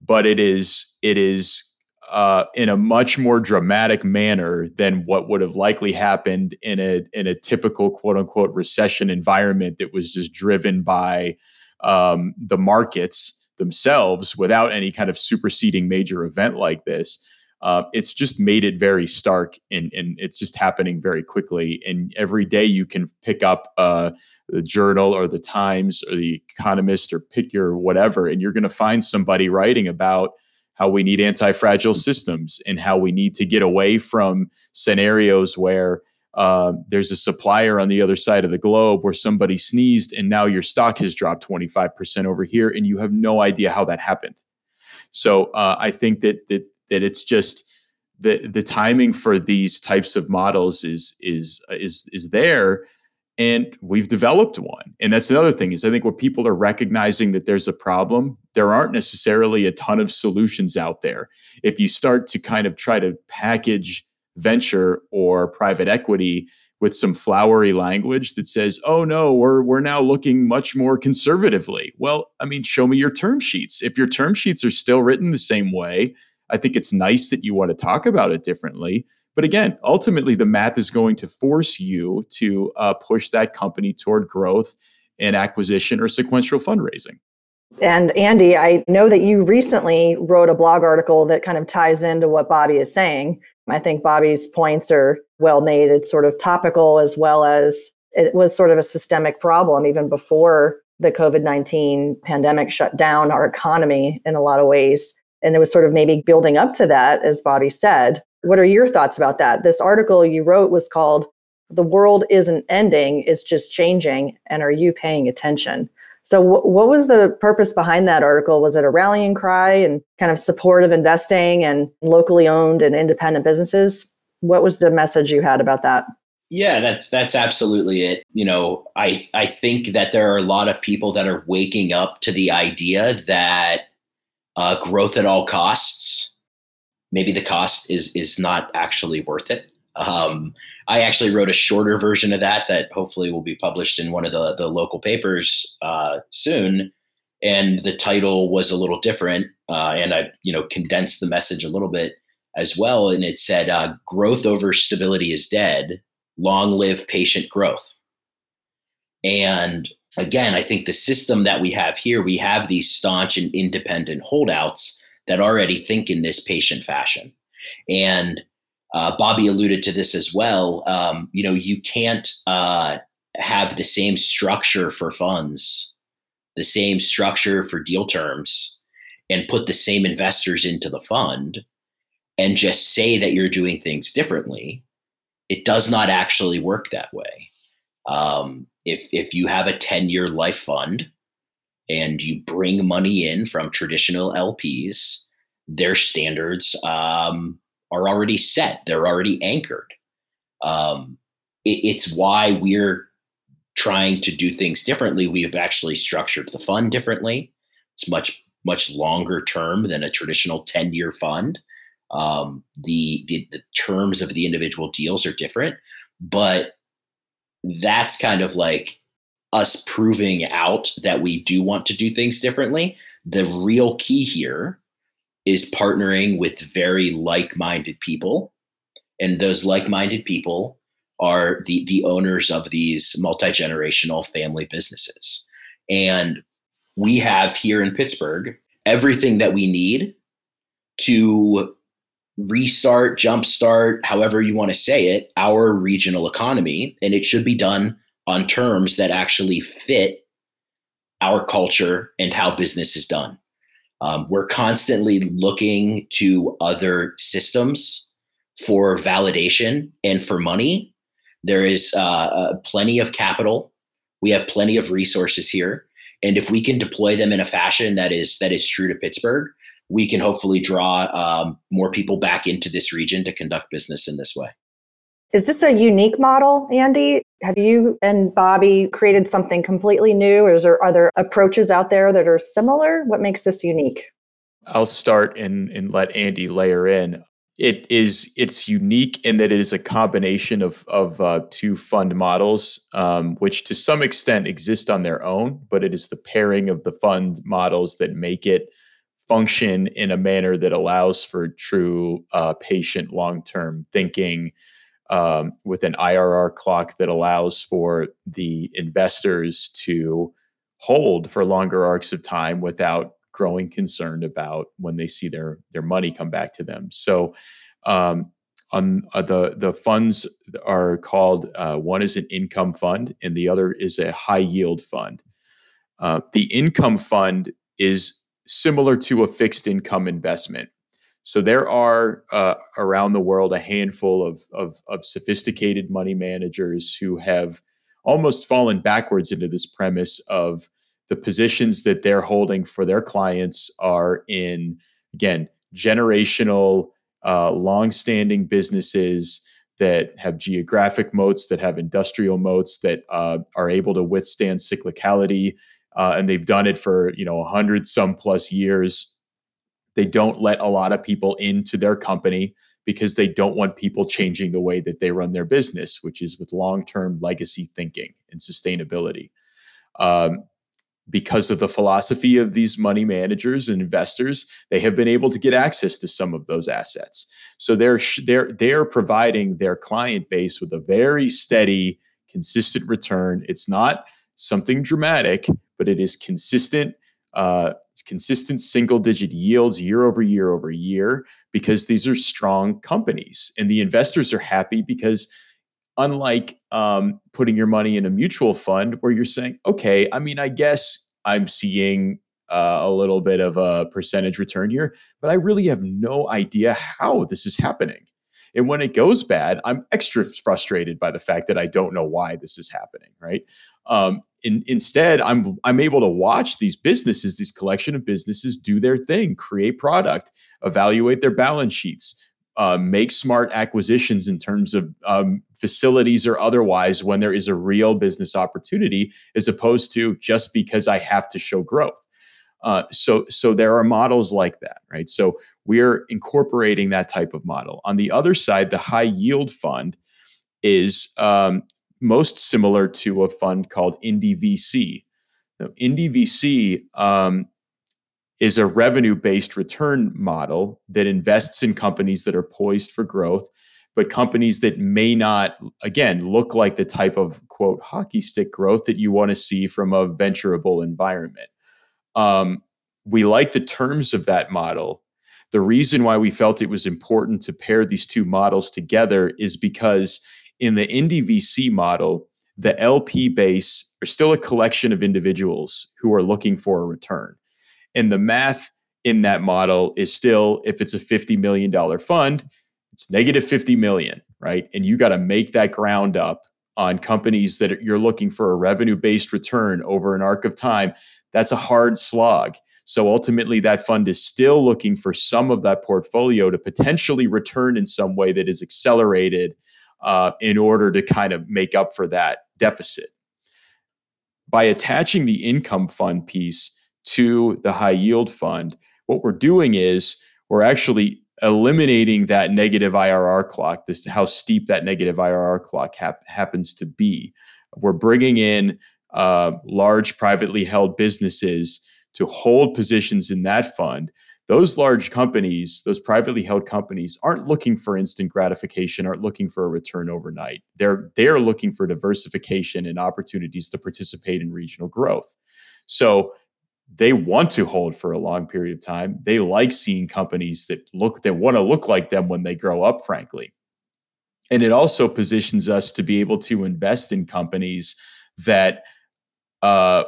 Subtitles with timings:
[0.00, 1.73] but it is it is
[2.10, 7.02] uh, in a much more dramatic manner than what would have likely happened in a
[7.12, 11.36] in a typical quote unquote recession environment that was just driven by
[11.82, 17.24] um, the markets themselves without any kind of superseding major event like this.
[17.62, 21.82] Uh, it's just made it very stark and, and it's just happening very quickly.
[21.86, 24.10] And every day you can pick up uh,
[24.48, 28.64] the journal or the Times or the Economist or pick your whatever, and you're going
[28.64, 30.32] to find somebody writing about
[30.74, 36.02] how we need anti-fragile systems and how we need to get away from scenarios where
[36.34, 40.28] uh, there's a supplier on the other side of the globe where somebody sneezed and
[40.28, 44.00] now your stock has dropped 25% over here and you have no idea how that
[44.00, 44.42] happened.
[45.10, 47.70] So uh, i think that that that it's just
[48.18, 52.84] the the timing for these types of models is is is is there
[53.38, 54.94] and we've developed one.
[55.00, 58.38] And that's another thing is i think when people are recognizing that there's a problem
[58.54, 61.28] there aren't necessarily a ton of solutions out there.
[61.62, 64.04] If you start to kind of try to package
[64.36, 66.48] venture or private equity
[66.80, 71.92] with some flowery language that says oh no we're we're now looking much more conservatively.
[71.98, 73.82] Well i mean show me your term sheets.
[73.82, 76.14] If your term sheets are still written the same way
[76.50, 80.34] i think it's nice that you want to talk about it differently but again, ultimately,
[80.34, 84.74] the math is going to force you to uh, push that company toward growth
[85.18, 87.18] and acquisition or sequential fundraising.
[87.82, 92.02] And Andy, I know that you recently wrote a blog article that kind of ties
[92.02, 93.40] into what Bobby is saying.
[93.68, 95.90] I think Bobby's points are well made.
[95.90, 100.08] It's sort of topical as well as it was sort of a systemic problem even
[100.08, 105.14] before the COVID 19 pandemic shut down our economy in a lot of ways.
[105.42, 108.22] And it was sort of maybe building up to that, as Bobby said.
[108.44, 109.62] What are your thoughts about that?
[109.62, 111.26] This article you wrote was called
[111.70, 114.36] The World Isn't Ending, It's Just Changing.
[114.46, 115.88] And Are You Paying Attention?
[116.22, 118.62] So, w- what was the purpose behind that article?
[118.62, 122.94] Was it a rallying cry and kind of support of investing and locally owned and
[122.94, 124.06] independent businesses?
[124.40, 126.06] What was the message you had about that?
[126.50, 128.24] Yeah, that's that's absolutely it.
[128.32, 131.92] You know, I I think that there are a lot of people that are waking
[131.92, 133.88] up to the idea that
[134.56, 136.03] uh, growth at all costs
[137.14, 139.70] maybe the cost is is not actually worth it.
[139.96, 140.52] Um,
[140.88, 144.26] I actually wrote a shorter version of that that hopefully will be published in one
[144.26, 146.92] of the the local papers uh, soon.
[147.42, 151.64] And the title was a little different, uh, and I you know condensed the message
[151.64, 152.16] a little bit
[152.56, 153.08] as well.
[153.08, 156.02] And it said, uh, "Growth over stability is dead.
[156.36, 157.94] Long live patient growth."
[159.22, 163.54] And again, I think the system that we have here, we have these staunch and
[163.54, 167.32] independent holdouts that already think in this patient fashion.
[167.88, 168.42] And
[168.94, 170.82] uh, Bobby alluded to this as well.
[170.86, 172.98] Um, you know, you can't uh,
[173.36, 175.94] have the same structure for funds,
[176.56, 178.80] the same structure for deal terms,
[179.28, 181.64] and put the same investors into the fund
[182.38, 184.82] and just say that you're doing things differently.
[185.48, 187.50] It does not actually work that way.
[188.06, 191.10] Um, if if you have a 10 year life fund
[191.88, 195.24] and you bring money in from traditional LPs,
[195.68, 197.58] their standards um,
[197.90, 199.92] are already set, they're already anchored.
[200.62, 201.18] Um,
[201.64, 203.08] it, it's why we're
[203.76, 205.26] trying to do things differently.
[205.26, 207.52] We've actually structured the fund differently.
[207.94, 211.60] It's much much longer term than a traditional 10 year fund.
[212.10, 215.76] Um, the, the, the terms of the individual deals are different,
[216.20, 216.72] but
[217.82, 219.00] that's kind of like
[219.54, 222.96] us proving out that we do want to do things differently.
[223.24, 224.80] The real key here
[225.46, 228.52] is partnering with very like-minded people
[229.20, 230.78] and those like-minded people
[231.20, 235.46] are the the owners of these multi-generational family businesses
[235.88, 236.42] and
[236.96, 240.14] we have here in Pittsburgh everything that we need
[240.96, 241.76] to
[242.38, 247.54] restart jumpstart however you want to say it our regional economy and it should be
[247.54, 250.20] done on terms that actually fit
[251.20, 253.38] our culture and how business is done.
[254.00, 258.10] Um, we're constantly looking to other systems
[258.66, 260.94] for validation and for money.
[261.42, 263.72] There is uh, uh, plenty of capital.
[264.20, 265.86] We have plenty of resources here,
[266.22, 268.94] and if we can deploy them in a fashion that is that is true to
[268.94, 269.50] Pittsburgh,
[269.88, 274.16] we can hopefully draw um, more people back into this region to conduct business in
[274.16, 274.48] this way.
[275.32, 277.22] Is this a unique model, Andy?
[277.42, 282.12] Have you and Bobby created something completely new, or is there other approaches out there
[282.12, 283.04] that are similar?
[283.06, 284.10] What makes this unique?
[284.66, 287.22] I'll start and, and let Andy layer in.
[287.58, 292.16] It is it's unique in that it is a combination of of uh, two fund
[292.16, 296.68] models, um, which to some extent exist on their own, but it is the pairing
[296.68, 298.70] of the fund models that make it
[299.28, 304.50] function in a manner that allows for true uh, patient long term thinking
[305.10, 310.32] um, with an IRR clock that allows for the investors to
[310.78, 315.82] hold for longer arcs of time without growing concerned about when they see their their
[315.82, 316.88] money come back to them.
[316.90, 317.34] So,
[317.84, 318.30] um,
[318.72, 320.26] on uh, the the funds
[320.64, 324.82] are called uh, one is an income fund and the other is a high yield
[324.82, 325.22] fund.
[325.98, 330.68] Uh, the income fund is similar to a fixed income investment.
[331.24, 336.94] So there are uh, around the world a handful of, of, of sophisticated money managers
[336.94, 337.62] who have
[338.04, 340.68] almost fallen backwards into this premise of
[341.08, 344.78] the positions that they're holding for their clients are in
[345.14, 346.88] again generational,
[347.24, 349.42] uh, long-standing businesses
[349.78, 355.56] that have geographic moats, that have industrial moats, that uh, are able to withstand cyclicality,
[355.96, 359.13] uh, and they've done it for you know a hundred some plus years
[359.94, 362.54] they don't let a lot of people into their company
[362.84, 366.38] because they don't want people changing the way that they run their business, which is
[366.38, 369.30] with long term legacy thinking and sustainability.
[369.98, 370.44] Um,
[371.10, 375.38] because of the philosophy of these money managers and investors, they have been able to
[375.38, 377.26] get access to some of those assets.
[377.58, 383.44] So they're they're they're providing their client base with a very steady, consistent return.
[383.48, 384.04] It's not
[384.36, 385.46] something dramatic,
[385.78, 386.94] but it is consistent
[387.34, 387.74] uh,
[388.06, 393.70] consistent single digit yields year over year over year because these are strong companies and
[393.70, 395.28] the investors are happy because
[395.96, 400.38] unlike um, putting your money in a mutual fund where you're saying okay i mean
[400.38, 402.18] i guess i'm seeing
[402.50, 406.74] uh, a little bit of a percentage return here but i really have no idea
[406.74, 408.04] how this is happening
[408.54, 412.04] and when it goes bad, I'm extra frustrated by the fact that I don't know
[412.04, 413.42] why this is happening, right?
[413.86, 418.78] Um, in, instead, I'm I'm able to watch these businesses, these collection of businesses, do
[418.78, 422.22] their thing, create product, evaluate their balance sheets,
[422.56, 427.54] uh, make smart acquisitions in terms of um, facilities or otherwise when there is a
[427.54, 432.00] real business opportunity, as opposed to just because I have to show growth.
[432.62, 435.08] Uh, so so there are models like that, right?
[435.08, 437.80] So we're incorporating that type of model.
[437.84, 439.96] On the other side, the high yield fund
[440.62, 441.62] is um,
[442.04, 445.04] most similar to a fund called Indie VC.
[445.58, 447.48] Now, Indie VC um,
[448.40, 453.48] is a revenue based return model that invests in companies that are poised for growth,
[453.96, 458.84] but companies that may not, again, look like the type of quote hockey stick growth
[458.84, 461.48] that you want to see from a venturable environment.
[462.14, 462.62] Um,
[463.06, 465.02] we like the terms of that model.
[465.52, 469.56] The reason why we felt it was important to pair these two models together is
[469.56, 470.20] because
[470.60, 476.14] in the Indie VC model, the LP base are still a collection of individuals who
[476.14, 477.34] are looking for a return.
[477.94, 478.70] And the math
[479.02, 482.48] in that model is still if it's a $50 million fund,
[482.92, 484.68] it's negative 50 million, right?
[484.72, 486.42] And you got to make that ground up
[486.76, 490.92] on companies that you're looking for a revenue based return over an arc of time.
[491.32, 492.56] That's a hard slog.
[492.84, 497.76] So ultimately, that fund is still looking for some of that portfolio to potentially return
[497.76, 499.54] in some way that is accelerated
[500.04, 503.10] uh, in order to kind of make up for that deficit.
[504.48, 506.70] By attaching the income fund piece
[507.06, 510.16] to the high yield fund, what we're doing is
[510.48, 516.26] we're actually eliminating that negative IRR clock, this how steep that negative IRR clock hap-
[516.26, 517.34] happens to be.
[517.76, 518.78] We're bringing in
[519.12, 524.12] uh, large privately held businesses to hold positions in that fund,
[524.46, 529.64] those large companies, those privately held companies, aren't looking for instant gratification, aren't looking for
[529.64, 530.62] a return overnight.
[530.76, 535.38] They're they're looking for diversification and opportunities to participate in regional growth.
[535.86, 536.34] So
[536.94, 539.18] they want to hold for a long period of time.
[539.22, 542.82] They like seeing companies that look that want to look like them when they grow
[542.82, 543.52] up, frankly.
[544.50, 547.96] And it also positions us to be able to invest in companies
[548.38, 548.84] that
[549.62, 550.04] uh,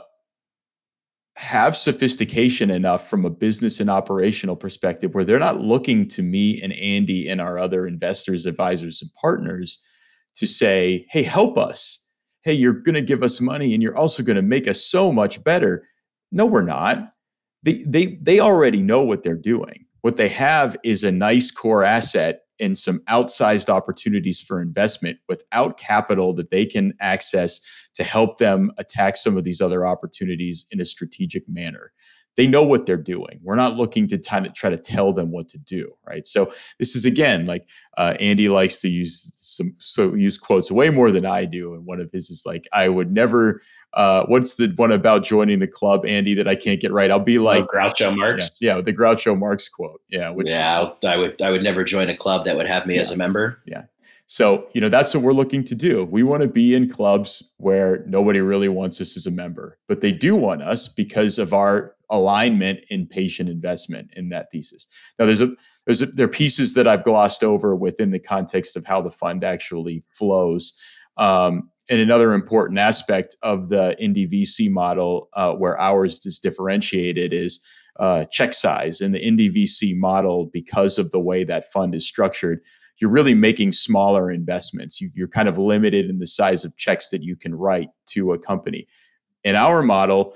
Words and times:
have 1.36 1.76
sophistication 1.76 2.70
enough 2.70 3.08
from 3.08 3.26
a 3.26 3.30
business 3.30 3.78
and 3.78 3.90
operational 3.90 4.56
perspective 4.56 5.14
where 5.14 5.24
they're 5.24 5.38
not 5.38 5.60
looking 5.60 6.08
to 6.08 6.22
me 6.22 6.60
and 6.62 6.72
Andy 6.72 7.28
and 7.28 7.42
our 7.42 7.58
other 7.58 7.86
investors, 7.86 8.46
advisors, 8.46 9.02
and 9.02 9.10
partners 9.20 9.82
to 10.36 10.46
say, 10.46 11.06
hey, 11.10 11.22
help 11.22 11.58
us. 11.58 12.02
Hey, 12.42 12.54
you're 12.54 12.72
going 12.72 12.94
to 12.94 13.02
give 13.02 13.22
us 13.22 13.40
money 13.40 13.74
and 13.74 13.82
you're 13.82 13.96
also 13.96 14.22
going 14.22 14.36
to 14.36 14.42
make 14.42 14.66
us 14.66 14.82
so 14.82 15.12
much 15.12 15.44
better. 15.44 15.86
No, 16.32 16.46
we're 16.46 16.62
not. 16.62 17.12
They, 17.64 17.84
they, 17.86 18.18
they 18.22 18.40
already 18.40 18.80
know 18.80 19.02
what 19.02 19.22
they're 19.22 19.36
doing. 19.36 19.84
What 20.00 20.16
they 20.16 20.28
have 20.28 20.74
is 20.84 21.04
a 21.04 21.12
nice 21.12 21.50
core 21.50 21.84
asset 21.84 22.45
and 22.60 22.76
some 22.76 23.00
outsized 23.08 23.68
opportunities 23.68 24.40
for 24.40 24.60
investment 24.60 25.18
without 25.28 25.78
capital 25.78 26.34
that 26.34 26.50
they 26.50 26.66
can 26.66 26.92
access 27.00 27.60
to 27.94 28.04
help 28.04 28.38
them 28.38 28.70
attack 28.78 29.16
some 29.16 29.36
of 29.36 29.44
these 29.44 29.60
other 29.60 29.86
opportunities 29.86 30.66
in 30.70 30.80
a 30.80 30.84
strategic 30.84 31.48
manner. 31.48 31.92
They 32.36 32.46
know 32.46 32.62
what 32.62 32.86
they're 32.86 32.96
doing. 32.96 33.40
We're 33.42 33.56
not 33.56 33.76
looking 33.76 34.06
to 34.08 34.18
try 34.18 34.40
to, 34.40 34.50
try 34.50 34.70
to 34.70 34.76
tell 34.76 35.12
them 35.12 35.30
what 35.30 35.48
to 35.48 35.58
do, 35.58 35.92
right? 36.06 36.26
So 36.26 36.52
this 36.78 36.94
is 36.94 37.04
again 37.04 37.46
like 37.46 37.66
uh, 37.96 38.14
Andy 38.20 38.48
likes 38.48 38.78
to 38.80 38.88
use 38.88 39.32
some 39.36 39.74
so 39.78 40.14
use 40.14 40.38
quotes 40.38 40.70
way 40.70 40.90
more 40.90 41.10
than 41.10 41.26
I 41.26 41.44
do, 41.44 41.74
and 41.74 41.86
one 41.86 42.00
of 42.00 42.10
his 42.12 42.30
is 42.30 42.44
like, 42.44 42.68
"I 42.72 42.88
would 42.88 43.12
never 43.12 43.62
uh, 43.96 44.26
what's 44.26 44.56
the 44.56 44.68
one 44.76 44.92
about 44.92 45.24
joining 45.24 45.58
the 45.58 45.66
club, 45.66 46.04
Andy, 46.04 46.34
that 46.34 46.46
I 46.46 46.54
can't 46.54 46.80
get 46.80 46.92
right? 46.92 47.10
I'll 47.10 47.18
be 47.18 47.38
like 47.38 47.64
oh, 47.64 47.66
Groucho 47.66 48.14
Marx. 48.14 48.50
Yeah, 48.60 48.76
yeah, 48.76 48.82
the 48.82 48.92
Groucho 48.92 49.36
Marx 49.38 49.68
quote. 49.70 50.02
Yeah, 50.10 50.28
which, 50.28 50.48
yeah, 50.48 50.90
I 51.04 51.16
would 51.16 51.40
I 51.40 51.50
would 51.50 51.62
never 51.62 51.82
join 51.82 52.10
a 52.10 52.16
club 52.16 52.44
that 52.44 52.56
would 52.56 52.66
have 52.66 52.86
me 52.86 52.96
yeah, 52.96 53.00
as 53.00 53.10
a 53.10 53.16
member. 53.16 53.62
Yeah. 53.66 53.84
So, 54.28 54.66
you 54.72 54.80
know, 54.80 54.88
that's 54.88 55.14
what 55.14 55.22
we're 55.22 55.32
looking 55.32 55.62
to 55.64 55.74
do. 55.74 56.04
We 56.04 56.24
want 56.24 56.42
to 56.42 56.48
be 56.48 56.74
in 56.74 56.90
clubs 56.90 57.52
where 57.58 58.04
nobody 58.06 58.40
really 58.40 58.68
wants 58.68 59.00
us 59.00 59.16
as 59.16 59.26
a 59.26 59.30
member, 59.30 59.78
but 59.86 60.00
they 60.00 60.10
do 60.10 60.34
want 60.34 60.62
us 60.62 60.88
because 60.88 61.38
of 61.38 61.54
our 61.54 61.94
alignment 62.10 62.80
in 62.90 63.06
patient 63.06 63.48
investment 63.48 64.10
in 64.14 64.28
that 64.30 64.50
thesis. 64.52 64.88
Now, 65.18 65.26
there's 65.26 65.40
a 65.40 65.52
there's 65.84 66.02
a, 66.02 66.06
there 66.06 66.26
are 66.26 66.28
pieces 66.28 66.74
that 66.74 66.86
I've 66.86 67.04
glossed 67.04 67.44
over 67.44 67.74
within 67.74 68.10
the 68.10 68.18
context 68.18 68.76
of 68.76 68.84
how 68.84 69.00
the 69.00 69.10
fund 69.10 69.44
actually 69.44 70.04
flows. 70.12 70.74
Um, 71.16 71.70
and 71.88 72.00
another 72.00 72.32
important 72.34 72.78
aspect 72.78 73.36
of 73.42 73.68
the 73.68 73.96
Indie 74.00 74.30
VC 74.30 74.70
model, 74.70 75.28
uh, 75.34 75.52
where 75.52 75.78
ours 75.80 76.24
is 76.26 76.40
differentiated, 76.40 77.32
is 77.32 77.64
uh, 77.98 78.24
check 78.24 78.54
size. 78.54 79.00
In 79.00 79.12
the 79.12 79.20
Indie 79.20 79.54
VC 79.54 79.96
model, 79.96 80.50
because 80.52 80.98
of 80.98 81.10
the 81.10 81.20
way 81.20 81.44
that 81.44 81.72
fund 81.72 81.94
is 81.94 82.06
structured, 82.06 82.60
you're 82.98 83.10
really 83.10 83.34
making 83.34 83.72
smaller 83.72 84.30
investments. 84.30 85.00
You, 85.00 85.10
you're 85.14 85.28
kind 85.28 85.48
of 85.48 85.58
limited 85.58 86.08
in 86.10 86.18
the 86.18 86.26
size 86.26 86.64
of 86.64 86.76
checks 86.76 87.10
that 87.10 87.22
you 87.22 87.36
can 87.36 87.54
write 87.54 87.90
to 88.08 88.32
a 88.32 88.38
company. 88.38 88.86
In 89.44 89.54
our 89.54 89.82
model, 89.82 90.34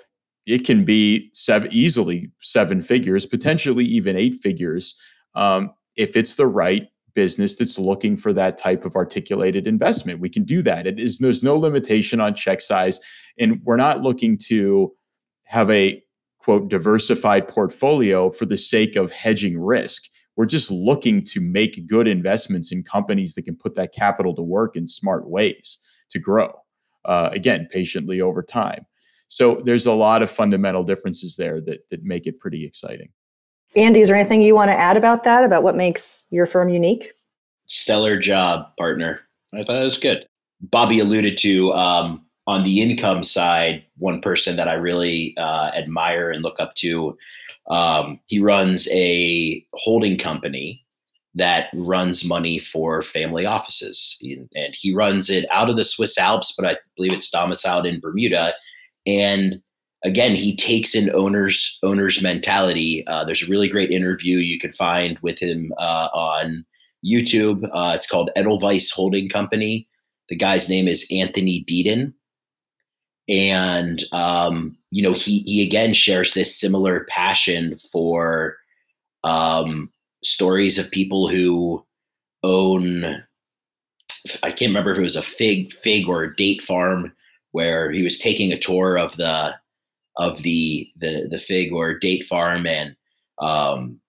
it 0.50 0.66
can 0.66 0.84
be 0.84 1.30
seven, 1.32 1.68
easily 1.72 2.30
seven 2.40 2.80
figures, 2.80 3.24
potentially 3.24 3.84
even 3.84 4.16
eight 4.16 4.34
figures, 4.42 5.00
um, 5.34 5.72
if 5.96 6.16
it's 6.16 6.34
the 6.34 6.46
right 6.46 6.88
business 7.14 7.56
that's 7.56 7.78
looking 7.78 8.16
for 8.16 8.32
that 8.32 8.56
type 8.56 8.84
of 8.84 8.96
articulated 8.96 9.66
investment. 9.66 10.20
We 10.20 10.28
can 10.28 10.44
do 10.44 10.62
that. 10.62 10.86
It 10.86 10.98
is 10.98 11.18
there's 11.18 11.44
no 11.44 11.56
limitation 11.56 12.20
on 12.20 12.34
check 12.34 12.60
size, 12.60 12.98
and 13.38 13.60
we're 13.64 13.76
not 13.76 14.02
looking 14.02 14.38
to 14.46 14.92
have 15.44 15.70
a 15.70 16.02
quote 16.38 16.68
diversified 16.68 17.46
portfolio 17.46 18.30
for 18.30 18.46
the 18.46 18.58
sake 18.58 18.96
of 18.96 19.10
hedging 19.10 19.60
risk. 19.60 20.04
We're 20.36 20.46
just 20.46 20.70
looking 20.70 21.22
to 21.24 21.40
make 21.40 21.86
good 21.86 22.08
investments 22.08 22.72
in 22.72 22.82
companies 22.82 23.34
that 23.34 23.42
can 23.42 23.56
put 23.56 23.74
that 23.74 23.92
capital 23.92 24.34
to 24.36 24.42
work 24.42 24.76
in 24.76 24.86
smart 24.86 25.28
ways 25.28 25.78
to 26.10 26.18
grow. 26.18 26.52
Uh, 27.04 27.28
again, 27.32 27.68
patiently 27.70 28.20
over 28.20 28.42
time. 28.42 28.86
So 29.30 29.62
there's 29.64 29.86
a 29.86 29.92
lot 29.92 30.22
of 30.22 30.30
fundamental 30.30 30.84
differences 30.84 31.36
there 31.36 31.60
that 31.62 31.88
that 31.88 32.04
make 32.04 32.26
it 32.26 32.38
pretty 32.38 32.64
exciting. 32.66 33.08
Andy, 33.74 34.00
is 34.00 34.08
there 34.08 34.16
anything 34.16 34.42
you 34.42 34.54
want 34.54 34.68
to 34.70 34.78
add 34.78 34.96
about 34.96 35.24
that, 35.24 35.44
about 35.44 35.62
what 35.62 35.76
makes 35.76 36.22
your 36.30 36.44
firm 36.44 36.68
unique? 36.68 37.12
Stellar 37.66 38.18
job, 38.18 38.76
partner. 38.76 39.20
I 39.54 39.62
thought 39.62 39.80
it 39.80 39.84
was 39.84 39.98
good. 39.98 40.26
Bobby 40.60 40.98
alluded 40.98 41.36
to 41.38 41.72
um, 41.72 42.26
on 42.48 42.64
the 42.64 42.80
income 42.80 43.22
side, 43.22 43.84
one 43.96 44.20
person 44.20 44.56
that 44.56 44.68
I 44.68 44.74
really 44.74 45.34
uh, 45.38 45.70
admire 45.74 46.30
and 46.30 46.42
look 46.42 46.58
up 46.58 46.74
to 46.76 47.16
um, 47.70 48.18
he 48.26 48.40
runs 48.40 48.88
a 48.90 49.64
holding 49.74 50.18
company 50.18 50.84
that 51.34 51.68
runs 51.74 52.24
money 52.24 52.58
for 52.58 53.02
family 53.02 53.46
offices. 53.46 54.18
And 54.54 54.74
he 54.74 54.92
runs 54.92 55.30
it 55.30 55.46
out 55.50 55.70
of 55.70 55.76
the 55.76 55.84
Swiss 55.84 56.18
Alps, 56.18 56.54
but 56.58 56.68
I 56.68 56.76
believe 56.96 57.12
it's 57.12 57.30
domiciled 57.30 57.86
in 57.86 58.00
Bermuda. 58.00 58.52
And 59.18 59.62
again, 60.04 60.34
he 60.34 60.54
takes 60.54 60.94
an 60.94 61.10
owner's 61.14 61.78
owner's 61.82 62.22
mentality. 62.22 63.04
Uh, 63.06 63.24
there's 63.24 63.42
a 63.42 63.50
really 63.50 63.68
great 63.68 63.90
interview 63.90 64.38
you 64.38 64.58
can 64.58 64.72
find 64.72 65.18
with 65.20 65.38
him 65.38 65.72
uh, 65.78 66.08
on 66.14 66.64
YouTube. 67.04 67.64
Uh, 67.72 67.92
it's 67.94 68.08
called 68.08 68.30
Edelweiss 68.36 68.90
Holding 68.90 69.28
Company. 69.28 69.88
The 70.28 70.36
guy's 70.36 70.68
name 70.68 70.86
is 70.86 71.08
Anthony 71.10 71.64
Deden 71.66 72.14
and 73.30 74.02
um, 74.12 74.76
you 74.90 75.02
know 75.02 75.12
he 75.12 75.40
he 75.40 75.64
again 75.64 75.94
shares 75.94 76.34
this 76.34 76.58
similar 76.58 77.06
passion 77.08 77.76
for 77.76 78.56
um, 79.24 79.90
stories 80.24 80.78
of 80.78 80.90
people 80.90 81.28
who 81.28 81.84
own 82.42 83.04
I 84.42 84.50
can't 84.50 84.70
remember 84.70 84.90
if 84.90 84.98
it 84.98 85.02
was 85.02 85.16
a 85.16 85.22
fig 85.22 85.72
fig 85.72 86.08
or 86.08 86.24
a 86.24 86.36
date 86.36 86.60
farm 86.60 87.12
where 87.52 87.90
he 87.90 88.02
was 88.02 88.18
taking 88.18 88.52
a 88.52 88.58
tour 88.58 88.98
of 88.98 89.16
the 89.16 89.54
of 90.16 90.42
the 90.42 90.88
the 90.96 91.26
the 91.30 91.38
fig 91.38 91.72
or 91.72 91.98
date 91.98 92.24
farm 92.24 92.66
and 92.66 92.94
um, 93.40 94.00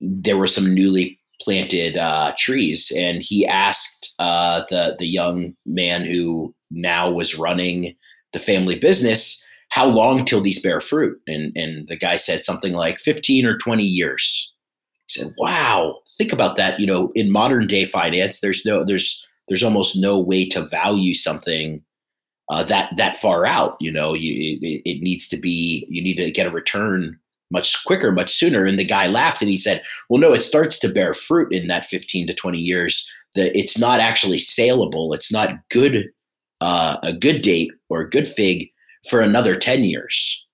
there 0.00 0.36
were 0.36 0.46
some 0.46 0.74
newly 0.74 1.18
planted 1.40 1.96
uh, 1.96 2.32
trees 2.36 2.92
and 2.96 3.22
he 3.22 3.46
asked 3.46 4.14
uh, 4.18 4.64
the 4.70 4.96
the 4.98 5.06
young 5.06 5.54
man 5.66 6.04
who 6.04 6.54
now 6.70 7.10
was 7.10 7.38
running 7.38 7.96
the 8.32 8.38
family 8.38 8.78
business, 8.78 9.44
how 9.70 9.86
long 9.86 10.24
till 10.24 10.40
these 10.40 10.62
bear 10.62 10.80
fruit? 10.80 11.20
And 11.26 11.56
and 11.56 11.88
the 11.88 11.96
guy 11.96 12.16
said 12.16 12.44
something 12.44 12.72
like 12.72 12.98
15 12.98 13.46
or 13.46 13.56
20 13.58 13.82
years. 13.82 14.52
He 15.08 15.20
said, 15.20 15.34
Wow, 15.38 16.00
think 16.16 16.32
about 16.32 16.56
that. 16.56 16.80
You 16.80 16.86
know, 16.86 17.12
in 17.14 17.32
modern 17.32 17.66
day 17.66 17.84
finance, 17.84 18.40
there's 18.40 18.64
no 18.64 18.84
there's 18.84 19.26
there's 19.48 19.62
almost 19.62 19.96
no 19.96 20.18
way 20.20 20.48
to 20.50 20.64
value 20.66 21.14
something 21.14 21.82
uh, 22.50 22.64
that 22.64 22.92
that 22.96 23.16
far 23.16 23.46
out. 23.46 23.76
You 23.80 23.90
know, 23.90 24.12
you, 24.12 24.58
it, 24.60 24.82
it 24.84 25.02
needs 25.02 25.28
to 25.28 25.38
be 25.38 25.86
you 25.88 26.02
need 26.02 26.16
to 26.16 26.30
get 26.30 26.46
a 26.46 26.50
return 26.50 27.18
much 27.50 27.84
quicker, 27.84 28.12
much 28.12 28.34
sooner. 28.34 28.64
And 28.64 28.78
the 28.78 28.84
guy 28.84 29.06
laughed 29.06 29.40
and 29.40 29.50
he 29.50 29.56
said, 29.56 29.82
Well, 30.08 30.20
no, 30.20 30.32
it 30.32 30.42
starts 30.42 30.78
to 30.80 30.88
bear 30.88 31.14
fruit 31.14 31.52
in 31.52 31.66
that 31.68 31.86
15 31.86 32.26
to 32.26 32.34
20 32.34 32.58
years. 32.58 33.10
That 33.34 33.56
it's 33.58 33.78
not 33.78 34.00
actually 34.00 34.38
saleable. 34.38 35.14
It's 35.14 35.32
not 35.32 35.50
good 35.70 36.10
uh, 36.60 36.98
a 37.02 37.12
good 37.12 37.42
date 37.42 37.70
or 37.88 38.00
a 38.00 38.10
good 38.10 38.28
fig 38.28 38.68
for 39.08 39.20
another 39.20 39.54
10 39.54 39.84
years. 39.84 40.46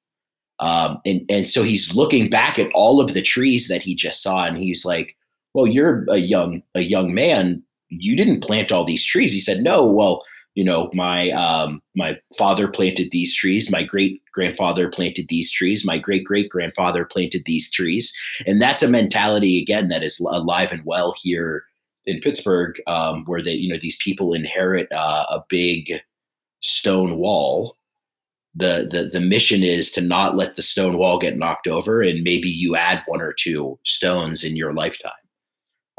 Um, 0.59 1.00
and, 1.04 1.22
and 1.28 1.46
so 1.46 1.62
he's 1.62 1.94
looking 1.94 2.30
back 2.30 2.59
at 2.59 2.70
all 2.72 3.00
of 3.00 3.12
the 3.12 3.22
trees 3.22 3.68
that 3.68 3.82
he 3.82 3.94
just 3.94 4.22
saw 4.22 4.46
and 4.46 4.56
he's 4.56 4.85
like, 4.85 5.16
well, 5.52 5.66
you're 5.66 6.06
a 6.09 6.18
young, 6.18 6.62
a 6.74 6.82
young 6.82 7.12
man. 7.12 7.62
You 7.88 8.16
didn't 8.16 8.42
plant 8.42 8.72
all 8.72 8.85
these 8.85 9.04
trees. 9.04 9.32
He 9.32 9.40
said, 9.40 9.62
no, 9.62 9.85
well, 9.85 10.22
you 10.57 10.64
know, 10.64 10.90
my, 10.95 11.31
um, 11.33 11.83
my 11.95 12.19
father 12.37 12.66
planted 12.66 13.11
these 13.11 13.35
trees. 13.35 13.71
My 13.71 13.85
great 13.85 14.23
grandfather 14.33 14.88
planted 14.88 15.29
these 15.29 15.53
trees. 15.53 15.85
My 15.85 15.99
great 15.99 16.25
great 16.25 16.49
grandfather 16.49 17.05
planted 17.05 17.42
these 17.45 17.71
trees. 17.71 18.16
And 18.47 18.61
that's 18.61 18.83
a 18.83 18.88
mentality 18.88 19.61
again, 19.61 19.88
that 19.88 20.03
is 20.03 20.19
alive 20.19 20.73
and 20.73 20.83
well 20.87 21.14
here 21.23 21.64
in 22.07 22.21
Pittsburgh, 22.21 22.81
um, 22.87 23.25
where 23.27 23.42
they, 23.42 23.53
you 23.53 23.69
know, 23.69 23.79
these 23.79 23.99
people 24.03 24.33
inherit 24.33 24.90
uh, 24.92 25.27
a 25.29 25.45
big 25.49 26.01
stone 26.62 27.19
wall. 27.19 27.77
The, 28.55 28.88
the 28.90 29.11
the 29.12 29.21
mission 29.21 29.62
is 29.62 29.90
to 29.92 30.01
not 30.01 30.37
let 30.37 30.57
the 30.57 30.62
stone 30.62 30.97
wall 30.97 31.19
get 31.19 31.37
knocked 31.37 31.66
over, 31.66 32.01
and 32.01 32.23
maybe 32.23 32.49
you 32.49 32.75
add 32.75 33.03
one 33.05 33.21
or 33.21 33.35
two 33.35 33.79
stones 33.85 34.42
in 34.42 34.57
your 34.57 34.73
lifetime. 34.73 35.12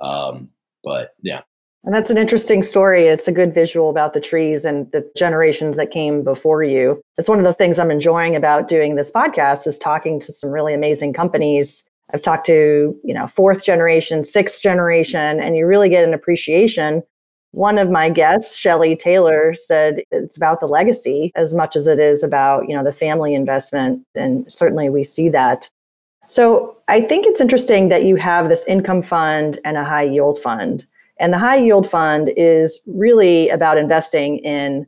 Um, 0.01 0.49
but 0.83 1.13
yeah, 1.21 1.41
and 1.87 1.95
that's 1.95 2.09
an 2.09 2.17
interesting 2.17 2.63
story. 2.63 3.03
It's 3.03 3.29
a 3.29 3.31
good 3.31 3.53
visual 3.53 3.89
about 3.89 4.11
the 4.11 4.19
trees 4.19 4.65
and 4.65 4.91
the 4.91 5.09
generations 5.15 5.77
that 5.77 5.89
came 5.89 6.21
before 6.21 6.61
you. 6.61 7.01
It's 7.17 7.29
one 7.29 7.37
of 7.37 7.45
the 7.45 7.53
things 7.53 7.79
I'm 7.79 7.91
enjoying 7.91 8.35
about 8.35 8.67
doing 8.67 8.95
this 8.95 9.09
podcast 9.09 9.65
is 9.65 9.77
talking 9.77 10.19
to 10.19 10.33
some 10.33 10.49
really 10.49 10.73
amazing 10.73 11.13
companies 11.13 11.85
I've 12.13 12.21
talked 12.21 12.45
to, 12.47 12.93
you 13.05 13.13
know, 13.13 13.27
fourth 13.27 13.63
generation, 13.63 14.21
sixth 14.23 14.61
generation, 14.61 15.39
and 15.39 15.55
you 15.55 15.65
really 15.65 15.87
get 15.87 16.03
an 16.03 16.13
appreciation. 16.13 17.03
One 17.51 17.77
of 17.77 17.89
my 17.89 18.09
guests, 18.09 18.57
Shelly 18.57 18.97
Taylor, 18.97 19.53
said 19.53 20.01
it's 20.11 20.35
about 20.35 20.59
the 20.59 20.67
legacy 20.67 21.31
as 21.35 21.55
much 21.55 21.77
as 21.77 21.87
it 21.87 21.99
is 21.99 22.21
about, 22.21 22.67
you 22.67 22.75
know, 22.75 22.83
the 22.83 22.91
family 22.91 23.33
investment. 23.33 24.03
And 24.13 24.51
certainly 24.51 24.89
we 24.89 25.05
see 25.05 25.29
that. 25.29 25.69
So 26.27 26.75
I 26.89 26.99
think 26.99 27.25
it's 27.25 27.39
interesting 27.39 27.87
that 27.87 28.03
you 28.03 28.17
have 28.17 28.49
this 28.49 28.65
income 28.67 29.03
fund 29.03 29.57
and 29.63 29.77
a 29.77 29.85
high 29.85 30.03
yield 30.03 30.37
fund. 30.37 30.85
And 31.19 31.33
the 31.33 31.37
high 31.37 31.57
yield 31.57 31.89
fund 31.89 32.31
is 32.37 32.79
really 32.85 33.49
about 33.49 33.77
investing 33.77 34.37
in 34.37 34.85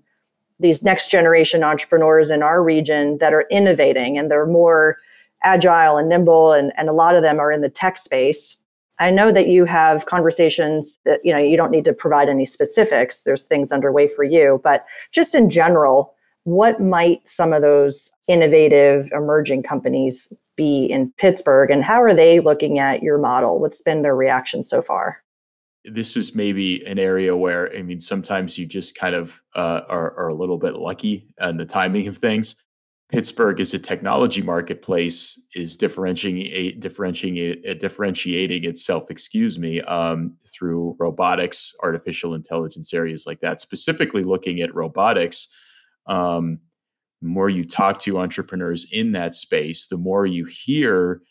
these 0.59 0.83
next 0.83 1.09
generation 1.09 1.63
entrepreneurs 1.63 2.29
in 2.29 2.43
our 2.43 2.61
region 2.61 3.17
that 3.19 3.33
are 3.33 3.45
innovating 3.49 4.17
and 4.17 4.29
they're 4.29 4.45
more 4.45 4.97
agile 5.43 5.97
and 5.97 6.09
nimble 6.09 6.51
and, 6.51 6.73
and 6.77 6.89
a 6.89 6.93
lot 6.93 7.15
of 7.15 7.21
them 7.21 7.39
are 7.39 7.51
in 7.51 7.61
the 7.61 7.69
tech 7.69 7.97
space. 7.97 8.57
I 8.99 9.11
know 9.11 9.31
that 9.31 9.47
you 9.47 9.63
have 9.63 10.05
conversations 10.05 10.99
that 11.05 11.21
you 11.23 11.33
know 11.33 11.39
you 11.39 11.55
don't 11.55 11.71
need 11.71 11.85
to 11.85 11.93
provide 11.93 12.27
any 12.27 12.45
specifics. 12.45 13.23
There's 13.23 13.45
things 13.45 13.71
underway 13.71 14.09
for 14.09 14.25
you. 14.25 14.59
But 14.63 14.85
just 15.11 15.33
in 15.33 15.49
general 15.49 16.13
what 16.43 16.81
might 16.81 17.25
some 17.27 17.53
of 17.53 17.61
those 17.61 18.11
innovative 18.27 19.09
emerging 19.11 19.61
companies 19.61 20.33
be 20.55 20.85
in 20.85 21.11
pittsburgh 21.17 21.69
and 21.69 21.83
how 21.83 22.01
are 22.01 22.13
they 22.13 22.39
looking 22.39 22.79
at 22.79 23.03
your 23.03 23.17
model? 23.17 23.59
What's 23.59 23.81
been 23.81 24.01
their 24.01 24.15
reaction 24.15 24.63
so 24.63 24.81
far 24.81 25.21
this 25.85 26.17
is 26.17 26.35
maybe 26.35 26.85
an 26.85 26.99
area 26.99 27.35
where 27.35 27.73
i 27.75 27.81
mean 27.81 27.99
sometimes 27.99 28.57
you 28.57 28.65
just 28.65 28.97
kind 28.97 29.15
of 29.15 29.41
uh, 29.55 29.81
are, 29.89 30.15
are 30.17 30.27
a 30.27 30.35
little 30.35 30.57
bit 30.57 30.75
lucky 30.75 31.33
on 31.39 31.57
the 31.57 31.65
timing 31.65 32.07
of 32.07 32.17
things 32.17 32.55
Pittsburgh 33.09 33.59
is 33.59 33.73
a 33.73 33.79
technology 33.79 34.43
marketplace 34.43 35.41
is 35.55 35.75
differentiating 35.75 36.79
differentiating 36.79 37.67
uh, 37.67 37.73
differentiating 37.73 38.65
itself, 38.65 39.09
excuse 39.09 39.57
me, 39.57 39.81
um, 39.81 40.35
through 40.47 40.95
robotics, 40.99 41.73
artificial 41.81 42.35
intelligence 42.35 42.93
areas 42.93 43.25
like 43.25 43.39
that. 43.41 43.59
Specifically, 43.61 44.21
looking 44.21 44.61
at 44.61 44.75
robotics, 44.75 45.49
um, 46.05 46.59
the 47.23 47.29
more 47.29 47.49
you 47.49 47.65
talk 47.65 47.97
to 48.01 48.19
entrepreneurs 48.19 48.87
in 48.91 49.11
that 49.13 49.33
space, 49.33 49.87
the 49.87 49.97
more 49.97 50.27
you 50.27 50.45
hear 50.45 51.23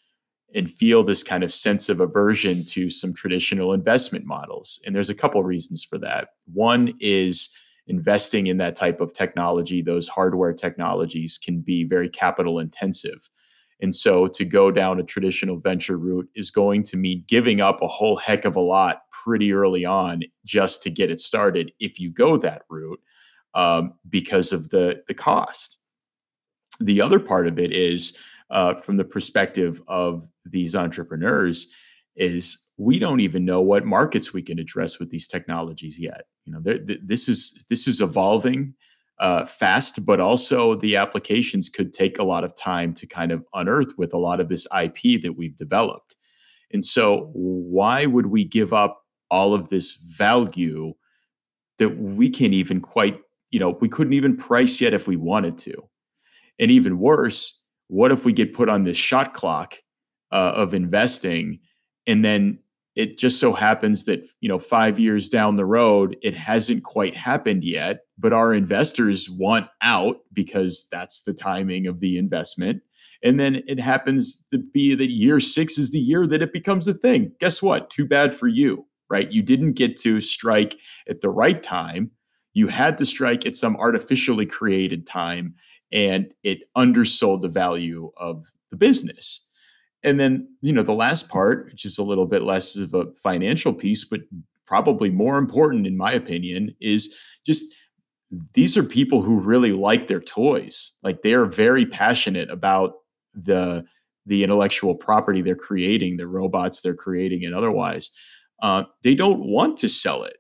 and 0.54 0.70
feel 0.70 1.04
this 1.04 1.22
kind 1.22 1.44
of 1.44 1.52
sense 1.52 1.88
of 1.88 2.00
aversion 2.00 2.64
to 2.64 2.88
some 2.88 3.12
traditional 3.12 3.72
investment 3.72 4.24
models. 4.24 4.80
And 4.86 4.94
there's 4.94 5.10
a 5.10 5.14
couple 5.14 5.42
reasons 5.42 5.84
for 5.84 5.98
that. 5.98 6.30
One 6.52 6.94
is 7.00 7.50
investing 7.86 8.46
in 8.46 8.58
that 8.58 8.76
type 8.76 9.00
of 9.00 9.14
technology, 9.14 9.82
those 9.82 10.08
hardware 10.08 10.52
technologies 10.52 11.38
can 11.38 11.60
be 11.60 11.84
very 11.84 12.08
capital 12.08 12.58
intensive. 12.58 13.28
And 13.80 13.94
so 13.94 14.26
to 14.28 14.44
go 14.44 14.70
down 14.70 14.98
a 14.98 15.04
traditional 15.04 15.58
venture 15.58 15.98
route 15.98 16.28
is 16.34 16.50
going 16.50 16.82
to 16.84 16.96
mean 16.96 17.24
giving 17.28 17.60
up 17.60 17.80
a 17.80 17.88
whole 17.88 18.16
heck 18.16 18.44
of 18.44 18.56
a 18.56 18.60
lot 18.60 19.02
pretty 19.10 19.52
early 19.52 19.84
on 19.84 20.22
just 20.44 20.82
to 20.82 20.90
get 20.90 21.10
it 21.10 21.20
started 21.20 21.72
if 21.78 22.00
you 22.00 22.10
go 22.10 22.36
that 22.38 22.62
route 22.68 23.00
um, 23.54 23.94
because 24.08 24.52
of 24.52 24.70
the, 24.70 25.02
the 25.06 25.14
cost. 25.14 25.78
The 26.80 27.00
other 27.00 27.18
part 27.18 27.46
of 27.46 27.58
it 27.58 27.72
is 27.72 28.18
uh, 28.50 28.74
from 28.74 28.96
the 28.96 29.04
perspective 29.04 29.82
of 29.88 30.28
these 30.44 30.74
entrepreneurs 30.74 31.72
is 32.16 32.68
we 32.76 32.98
don't 32.98 33.20
even 33.20 33.44
know 33.44 33.60
what 33.60 33.84
markets 33.84 34.32
we 34.32 34.42
can 34.42 34.58
address 34.58 34.98
with 34.98 35.10
these 35.10 35.28
technologies 35.28 35.98
yet. 35.98 36.22
You 36.44 36.52
know, 36.54 36.60
this 36.60 37.28
is 37.28 37.64
this 37.68 37.86
is 37.86 38.00
evolving 38.00 38.74
uh, 39.20 39.44
fast, 39.44 40.04
but 40.04 40.20
also 40.20 40.74
the 40.74 40.96
applications 40.96 41.68
could 41.68 41.92
take 41.92 42.18
a 42.18 42.24
lot 42.24 42.44
of 42.44 42.54
time 42.54 42.94
to 42.94 43.06
kind 43.06 43.32
of 43.32 43.44
unearth 43.54 43.98
with 43.98 44.14
a 44.14 44.18
lot 44.18 44.40
of 44.40 44.48
this 44.48 44.66
IP 44.80 45.20
that 45.22 45.34
we've 45.36 45.56
developed. 45.56 46.16
And 46.72 46.84
so, 46.84 47.30
why 47.32 48.06
would 48.06 48.26
we 48.26 48.44
give 48.44 48.72
up 48.72 49.02
all 49.30 49.54
of 49.54 49.68
this 49.68 49.96
value 49.96 50.94
that 51.78 51.90
we 51.98 52.30
can't 52.30 52.54
even 52.54 52.80
quite, 52.80 53.20
you 53.50 53.60
know, 53.60 53.70
we 53.80 53.88
couldn't 53.88 54.12
even 54.12 54.36
price 54.36 54.80
yet 54.80 54.94
if 54.94 55.08
we 55.08 55.16
wanted 55.16 55.58
to? 55.58 55.88
And 56.58 56.70
even 56.70 56.98
worse, 56.98 57.60
what 57.88 58.12
if 58.12 58.24
we 58.24 58.32
get 58.32 58.54
put 58.54 58.68
on 58.68 58.84
this 58.84 58.96
shot 58.96 59.34
clock 59.34 59.74
uh, 60.32 60.52
of 60.54 60.74
investing? 60.74 61.60
And 62.06 62.24
then 62.24 62.60
it 62.94 63.18
just 63.18 63.38
so 63.38 63.52
happens 63.52 64.04
that 64.04 64.26
you 64.40 64.48
know 64.48 64.58
5 64.58 64.98
years 64.98 65.28
down 65.28 65.56
the 65.56 65.64
road 65.64 66.16
it 66.20 66.34
hasn't 66.34 66.82
quite 66.82 67.14
happened 67.14 67.62
yet 67.62 68.00
but 68.18 68.32
our 68.32 68.52
investors 68.52 69.30
want 69.30 69.68
out 69.82 70.16
because 70.32 70.88
that's 70.90 71.22
the 71.22 71.32
timing 71.32 71.86
of 71.86 72.00
the 72.00 72.18
investment. 72.18 72.82
And 73.22 73.38
then 73.38 73.62
it 73.68 73.78
happens 73.78 74.44
to 74.50 74.58
be 74.58 74.96
that 74.96 75.10
year 75.10 75.38
6 75.38 75.78
is 75.78 75.92
the 75.92 76.00
year 76.00 76.26
that 76.26 76.42
it 76.42 76.52
becomes 76.52 76.88
a 76.88 76.94
thing. 76.94 77.32
Guess 77.38 77.62
what? 77.62 77.90
Too 77.90 78.06
bad 78.06 78.34
for 78.34 78.48
you 78.48 78.88
right? 79.10 79.30
You 79.30 79.42
didn't 79.42 79.72
get 79.72 79.96
to 79.98 80.20
strike 80.20 80.76
at 81.08 81.20
the 81.20 81.30
right 81.30 81.62
time. 81.62 82.10
You 82.52 82.68
had 82.68 82.98
to 82.98 83.06
strike 83.06 83.46
at 83.46 83.56
some 83.56 83.76
artificially 83.76 84.46
created 84.46 85.06
time 85.06 85.54
and 85.92 86.32
it 86.42 86.62
undersold 86.76 87.42
the 87.42 87.48
value 87.48 88.10
of 88.16 88.46
the 88.70 88.76
business 88.76 89.46
and 90.02 90.20
then, 90.20 90.48
you 90.60 90.72
know, 90.72 90.82
the 90.82 90.92
last 90.92 91.28
part, 91.28 91.66
which 91.66 91.84
is 91.84 91.98
a 91.98 92.04
little 92.04 92.26
bit 92.26 92.42
less 92.42 92.76
of 92.76 92.94
a 92.94 93.12
financial 93.14 93.74
piece, 93.74 94.04
but 94.04 94.20
probably 94.66 95.10
more 95.10 95.38
important, 95.38 95.86
in 95.86 95.96
my 95.96 96.12
opinion, 96.12 96.74
is 96.80 97.18
just 97.44 97.74
these 98.54 98.76
are 98.76 98.82
people 98.84 99.22
who 99.22 99.40
really 99.40 99.72
like 99.72 100.06
their 100.06 100.20
toys. 100.20 100.92
Like 101.02 101.22
they 101.22 101.34
are 101.34 101.46
very 101.46 101.86
passionate 101.86 102.50
about 102.50 102.94
the 103.34 103.84
the 104.26 104.44
intellectual 104.44 104.94
property 104.94 105.40
they're 105.40 105.54
creating, 105.54 106.18
the 106.18 106.26
robots 106.26 106.82
they're 106.82 106.94
creating, 106.94 107.44
and 107.44 107.54
otherwise. 107.54 108.10
Uh, 108.60 108.82
they 109.02 109.14
don't 109.14 109.40
want 109.40 109.76
to 109.78 109.88
sell 109.88 110.24
it. 110.24 110.37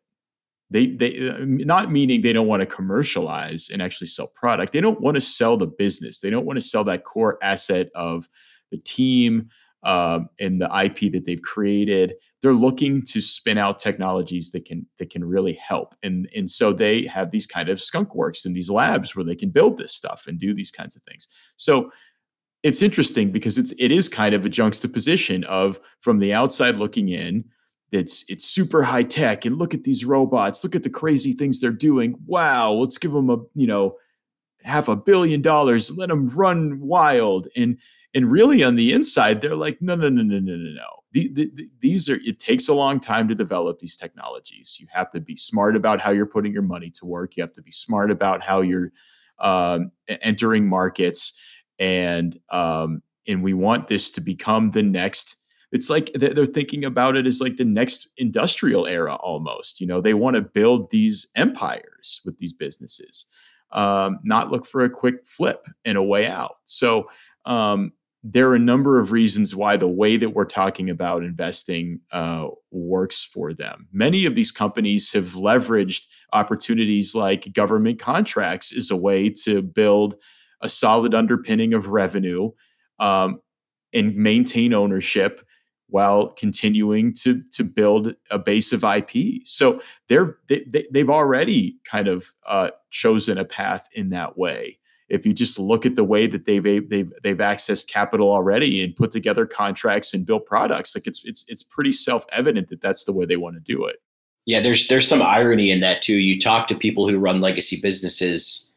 They 0.70 0.88
they 0.88 1.28
uh, 1.28 1.38
not 1.40 1.90
meaning 1.90 2.20
they 2.20 2.32
don't 2.32 2.46
want 2.46 2.60
to 2.60 2.66
commercialize 2.66 3.70
and 3.70 3.80
actually 3.80 4.08
sell 4.08 4.28
product. 4.34 4.72
They 4.72 4.80
don't 4.80 5.00
want 5.00 5.14
to 5.14 5.20
sell 5.20 5.56
the 5.56 5.66
business. 5.66 6.20
They 6.20 6.30
don't 6.30 6.44
want 6.44 6.58
to 6.58 6.62
sell 6.62 6.84
that 6.84 7.04
core 7.04 7.38
asset 7.42 7.88
of 7.94 8.28
the 8.70 8.78
team 8.78 9.48
um, 9.82 10.28
and 10.38 10.60
the 10.60 10.70
IP 10.84 11.12
that 11.12 11.24
they've 11.24 11.40
created. 11.40 12.14
They're 12.42 12.52
looking 12.52 13.02
to 13.06 13.20
spin 13.20 13.58
out 13.58 13.78
technologies 13.78 14.50
that 14.52 14.64
can 14.64 14.86
that 14.98 15.10
can 15.10 15.24
really 15.24 15.54
help, 15.54 15.94
and 16.02 16.28
and 16.36 16.48
so 16.50 16.72
they 16.72 17.06
have 17.06 17.30
these 17.30 17.46
kind 17.46 17.68
of 17.68 17.80
skunk 17.80 18.14
works 18.14 18.44
and 18.44 18.54
these 18.54 18.70
labs 18.70 19.16
where 19.16 19.24
they 19.24 19.34
can 19.34 19.50
build 19.50 19.78
this 19.78 19.94
stuff 19.94 20.26
and 20.26 20.38
do 20.38 20.54
these 20.54 20.70
kinds 20.70 20.96
of 20.96 21.02
things. 21.02 21.28
So 21.56 21.90
it's 22.62 22.82
interesting 22.82 23.30
because 23.30 23.58
it's 23.58 23.72
it 23.78 23.90
is 23.90 24.08
kind 24.08 24.34
of 24.34 24.44
a 24.44 24.48
juxtaposition 24.48 25.44
of 25.44 25.80
from 26.00 26.18
the 26.18 26.34
outside 26.34 26.76
looking 26.76 27.08
in. 27.08 27.44
It's 27.90 28.24
it's 28.28 28.44
super 28.44 28.82
high 28.82 29.04
tech 29.04 29.44
and 29.44 29.58
look 29.58 29.74
at 29.74 29.84
these 29.84 30.04
robots. 30.04 30.62
Look 30.62 30.76
at 30.76 30.82
the 30.82 30.90
crazy 30.90 31.32
things 31.32 31.60
they're 31.60 31.70
doing. 31.70 32.16
Wow, 32.26 32.72
let's 32.72 32.98
give 32.98 33.12
them 33.12 33.30
a 33.30 33.38
you 33.54 33.66
know 33.66 33.96
half 34.62 34.88
a 34.88 34.96
billion 34.96 35.40
dollars. 35.40 35.96
Let 35.96 36.08
them 36.08 36.28
run 36.28 36.80
wild 36.80 37.48
and 37.56 37.78
and 38.14 38.30
really 38.30 38.62
on 38.62 38.76
the 38.76 38.92
inside 38.92 39.40
they're 39.40 39.56
like 39.56 39.80
no 39.80 39.94
no 39.94 40.08
no 40.08 40.22
no 40.22 40.38
no 40.38 40.56
no 40.56 40.70
no 40.70 40.88
the, 41.12 41.28
the, 41.32 41.50
the, 41.54 41.70
these 41.80 42.08
are 42.08 42.18
it 42.24 42.38
takes 42.38 42.68
a 42.68 42.74
long 42.74 43.00
time 43.00 43.28
to 43.28 43.34
develop 43.34 43.78
these 43.78 43.96
technologies 43.96 44.78
you 44.80 44.86
have 44.90 45.10
to 45.10 45.20
be 45.20 45.36
smart 45.36 45.76
about 45.76 46.00
how 46.00 46.10
you're 46.10 46.26
putting 46.26 46.52
your 46.52 46.62
money 46.62 46.90
to 46.90 47.06
work 47.06 47.36
you 47.36 47.42
have 47.42 47.52
to 47.52 47.62
be 47.62 47.70
smart 47.70 48.10
about 48.10 48.42
how 48.42 48.60
you're 48.60 48.92
um, 49.38 49.92
entering 50.08 50.68
markets 50.68 51.40
and 51.78 52.40
um, 52.50 53.02
and 53.26 53.42
we 53.42 53.54
want 53.54 53.86
this 53.86 54.10
to 54.10 54.20
become 54.20 54.70
the 54.70 54.82
next 54.82 55.36
it's 55.72 55.90
like 55.90 56.10
they're 56.14 56.46
thinking 56.46 56.84
about 56.84 57.16
it 57.16 57.26
as 57.26 57.40
like 57.40 57.56
the 57.56 57.64
next 57.64 58.08
industrial 58.16 58.86
era 58.86 59.14
almost 59.16 59.80
you 59.80 59.86
know 59.86 60.00
they 60.00 60.14
want 60.14 60.34
to 60.34 60.42
build 60.42 60.90
these 60.90 61.26
empires 61.36 62.20
with 62.24 62.38
these 62.38 62.52
businesses 62.52 63.26
um, 63.72 64.18
not 64.22 64.50
look 64.50 64.66
for 64.66 64.82
a 64.82 64.90
quick 64.90 65.26
flip 65.26 65.66
and 65.84 65.98
a 65.98 66.02
way 66.02 66.26
out 66.26 66.56
so 66.64 67.08
um, 67.44 67.92
there 68.24 68.48
are 68.50 68.56
a 68.56 68.60
number 68.60 68.98
of 68.98 69.12
reasons 69.12 69.54
why 69.54 69.76
the 69.76 69.88
way 69.88 70.16
that 70.16 70.30
we're 70.30 70.44
talking 70.44 70.90
about 70.90 71.22
investing 71.22 72.00
uh, 72.10 72.48
works 72.70 73.24
for 73.24 73.54
them. 73.54 73.86
Many 73.92 74.26
of 74.26 74.34
these 74.34 74.50
companies 74.50 75.12
have 75.12 75.32
leveraged 75.32 76.08
opportunities 76.32 77.14
like 77.14 77.52
government 77.52 78.00
contracts 78.00 78.76
as 78.76 78.90
a 78.90 78.96
way 78.96 79.30
to 79.44 79.62
build 79.62 80.16
a 80.60 80.68
solid 80.68 81.14
underpinning 81.14 81.74
of 81.74 81.88
revenue 81.88 82.50
um, 82.98 83.40
and 83.92 84.16
maintain 84.16 84.74
ownership 84.74 85.40
while 85.88 86.32
continuing 86.32 87.14
to 87.14 87.42
to 87.52 87.64
build 87.64 88.14
a 88.30 88.38
base 88.38 88.72
of 88.72 88.84
IP. 88.84 89.42
So 89.44 89.80
they're 90.08 90.38
they, 90.48 90.64
they, 90.90 90.98
have 90.98 91.10
already 91.10 91.78
kind 91.84 92.08
of 92.08 92.30
uh, 92.46 92.70
chosen 92.90 93.38
a 93.38 93.44
path 93.44 93.88
in 93.92 94.10
that 94.10 94.36
way 94.36 94.78
if 95.08 95.24
you 95.24 95.32
just 95.32 95.58
look 95.58 95.86
at 95.86 95.96
the 95.96 96.04
way 96.04 96.26
that 96.26 96.44
they've 96.44 96.62
they've 96.62 97.12
they've 97.22 97.38
accessed 97.38 97.88
capital 97.88 98.30
already 98.30 98.82
and 98.82 98.94
put 98.94 99.10
together 99.10 99.46
contracts 99.46 100.12
and 100.12 100.26
built 100.26 100.46
products, 100.46 100.94
like 100.94 101.06
it's 101.06 101.24
it's 101.24 101.44
it's 101.48 101.62
pretty 101.62 101.92
self 101.92 102.26
evident 102.32 102.68
that 102.68 102.80
that's 102.80 103.04
the 103.04 103.12
way 103.12 103.24
they 103.24 103.36
want 103.36 103.56
to 103.56 103.60
do 103.60 103.84
it. 103.86 103.96
Yeah, 104.44 104.60
there's 104.60 104.88
there's 104.88 105.08
some 105.08 105.22
irony 105.22 105.70
in 105.70 105.80
that 105.80 106.02
too. 106.02 106.18
You 106.18 106.38
talk 106.38 106.68
to 106.68 106.74
people 106.74 107.08
who 107.08 107.18
run 107.18 107.40
legacy 107.40 107.78
businesses, 107.82 108.70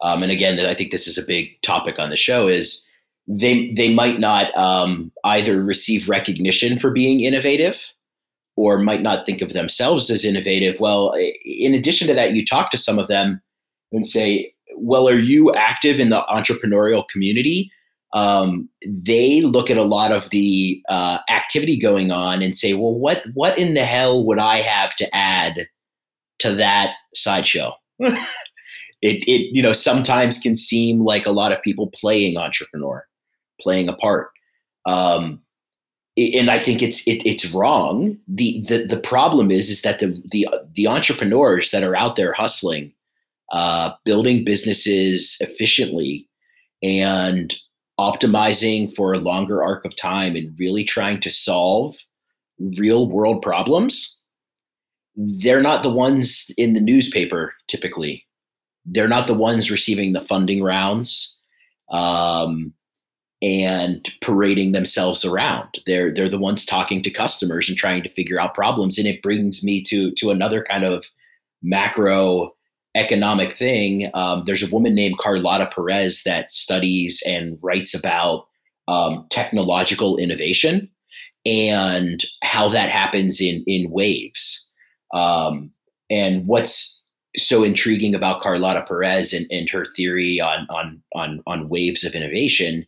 um, 0.00 0.22
and 0.22 0.32
again, 0.32 0.58
I 0.60 0.74
think 0.74 0.90
this 0.90 1.06
is 1.06 1.18
a 1.18 1.26
big 1.26 1.60
topic 1.62 1.98
on 1.98 2.10
the 2.10 2.16
show. 2.16 2.48
Is 2.48 2.88
they 3.26 3.72
they 3.72 3.92
might 3.92 4.20
not 4.20 4.56
um, 4.56 5.10
either 5.24 5.62
receive 5.62 6.08
recognition 6.08 6.78
for 6.78 6.90
being 6.90 7.20
innovative, 7.20 7.92
or 8.56 8.78
might 8.78 9.02
not 9.02 9.26
think 9.26 9.40
of 9.40 9.52
themselves 9.52 10.10
as 10.10 10.24
innovative. 10.24 10.80
Well, 10.80 11.14
in 11.44 11.74
addition 11.74 12.06
to 12.08 12.14
that, 12.14 12.32
you 12.32 12.44
talk 12.44 12.70
to 12.70 12.78
some 12.78 12.98
of 12.98 13.08
them 13.08 13.40
and 13.92 14.06
say, 14.06 14.52
well, 14.76 15.08
are 15.08 15.18
you 15.18 15.54
active 15.54 16.00
in 16.00 16.10
the 16.10 16.22
entrepreneurial 16.30 17.06
community? 17.08 17.70
Um, 18.12 18.68
they 18.86 19.40
look 19.40 19.70
at 19.70 19.76
a 19.76 19.82
lot 19.82 20.12
of 20.12 20.30
the 20.30 20.80
uh, 20.88 21.18
activity 21.28 21.78
going 21.78 22.12
on 22.12 22.42
and 22.42 22.54
say, 22.54 22.74
well, 22.74 22.94
what 22.94 23.24
what 23.34 23.58
in 23.58 23.74
the 23.74 23.84
hell 23.84 24.24
would 24.24 24.38
I 24.38 24.60
have 24.60 24.94
to 24.96 25.16
add 25.16 25.66
to 26.40 26.54
that 26.54 26.94
sideshow? 27.12 27.72
it, 27.98 28.16
it 29.02 29.54
you 29.54 29.62
know 29.62 29.72
sometimes 29.72 30.38
can 30.38 30.54
seem 30.54 31.00
like 31.00 31.26
a 31.26 31.32
lot 31.32 31.52
of 31.52 31.62
people 31.62 31.90
playing 31.92 32.36
entrepreneur, 32.36 33.04
playing 33.60 33.88
a 33.88 33.96
part. 33.96 34.30
Um, 34.86 35.40
and 36.16 36.50
I 36.50 36.58
think 36.58 36.82
it's 36.82 37.06
it, 37.08 37.26
it's 37.26 37.52
wrong. 37.52 38.18
The, 38.28 38.64
the 38.68 38.86
the 38.86 39.00
problem 39.00 39.50
is 39.50 39.68
is 39.68 39.82
that 39.82 39.98
the 39.98 40.22
the 40.30 40.48
the 40.72 40.86
entrepreneurs 40.86 41.70
that 41.70 41.82
are 41.82 41.96
out 41.96 42.16
there 42.16 42.32
hustling 42.32 42.92
uh, 43.52 43.92
building 44.04 44.44
businesses 44.44 45.36
efficiently 45.40 46.28
and 46.82 47.54
optimizing 47.98 48.92
for 48.92 49.12
a 49.12 49.18
longer 49.18 49.62
arc 49.62 49.84
of 49.84 49.96
time 49.96 50.34
and 50.36 50.56
really 50.58 50.84
trying 50.84 51.20
to 51.20 51.30
solve 51.30 51.96
real 52.78 53.08
world 53.08 53.42
problems, 53.42 54.22
they're 55.16 55.62
not 55.62 55.82
the 55.82 55.92
ones 55.92 56.50
in 56.56 56.74
the 56.74 56.80
newspaper 56.80 57.54
typically. 57.68 58.24
They're 58.86 59.08
not 59.08 59.26
the 59.26 59.34
ones 59.34 59.70
receiving 59.70 60.12
the 60.12 60.20
funding 60.20 60.62
rounds 60.62 61.40
um, 61.90 62.74
and 63.44 64.10
parading 64.22 64.72
themselves 64.72 65.22
around. 65.22 65.78
They're 65.86 66.10
they're 66.10 66.30
the 66.30 66.38
ones 66.38 66.64
talking 66.64 67.02
to 67.02 67.10
customers 67.10 67.68
and 67.68 67.76
trying 67.76 68.02
to 68.02 68.08
figure 68.08 68.40
out 68.40 68.54
problems. 68.54 68.96
And 68.96 69.06
it 69.06 69.22
brings 69.22 69.62
me 69.62 69.82
to 69.82 70.12
to 70.12 70.30
another 70.30 70.64
kind 70.64 70.82
of 70.82 71.10
macro 71.62 72.54
economic 72.94 73.52
thing. 73.52 74.10
Um, 74.14 74.44
there's 74.46 74.62
a 74.62 74.72
woman 74.72 74.94
named 74.94 75.18
Carlota 75.18 75.66
Perez 75.66 76.22
that 76.22 76.50
studies 76.50 77.22
and 77.26 77.58
writes 77.60 77.92
about 77.92 78.46
um, 78.88 79.26
technological 79.30 80.16
innovation 80.16 80.88
and 81.44 82.22
how 82.42 82.68
that 82.70 82.88
happens 82.88 83.42
in 83.42 83.62
in 83.66 83.90
waves. 83.90 84.72
Um, 85.12 85.70
and 86.10 86.46
what's 86.46 87.02
so 87.36 87.62
intriguing 87.62 88.14
about 88.14 88.40
Carlota 88.40 88.84
Perez 88.88 89.34
and, 89.34 89.46
and 89.50 89.68
her 89.68 89.84
theory 89.84 90.40
on 90.40 90.66
on 90.70 91.02
on 91.14 91.42
on 91.46 91.68
waves 91.68 92.04
of 92.04 92.14
innovation 92.14 92.86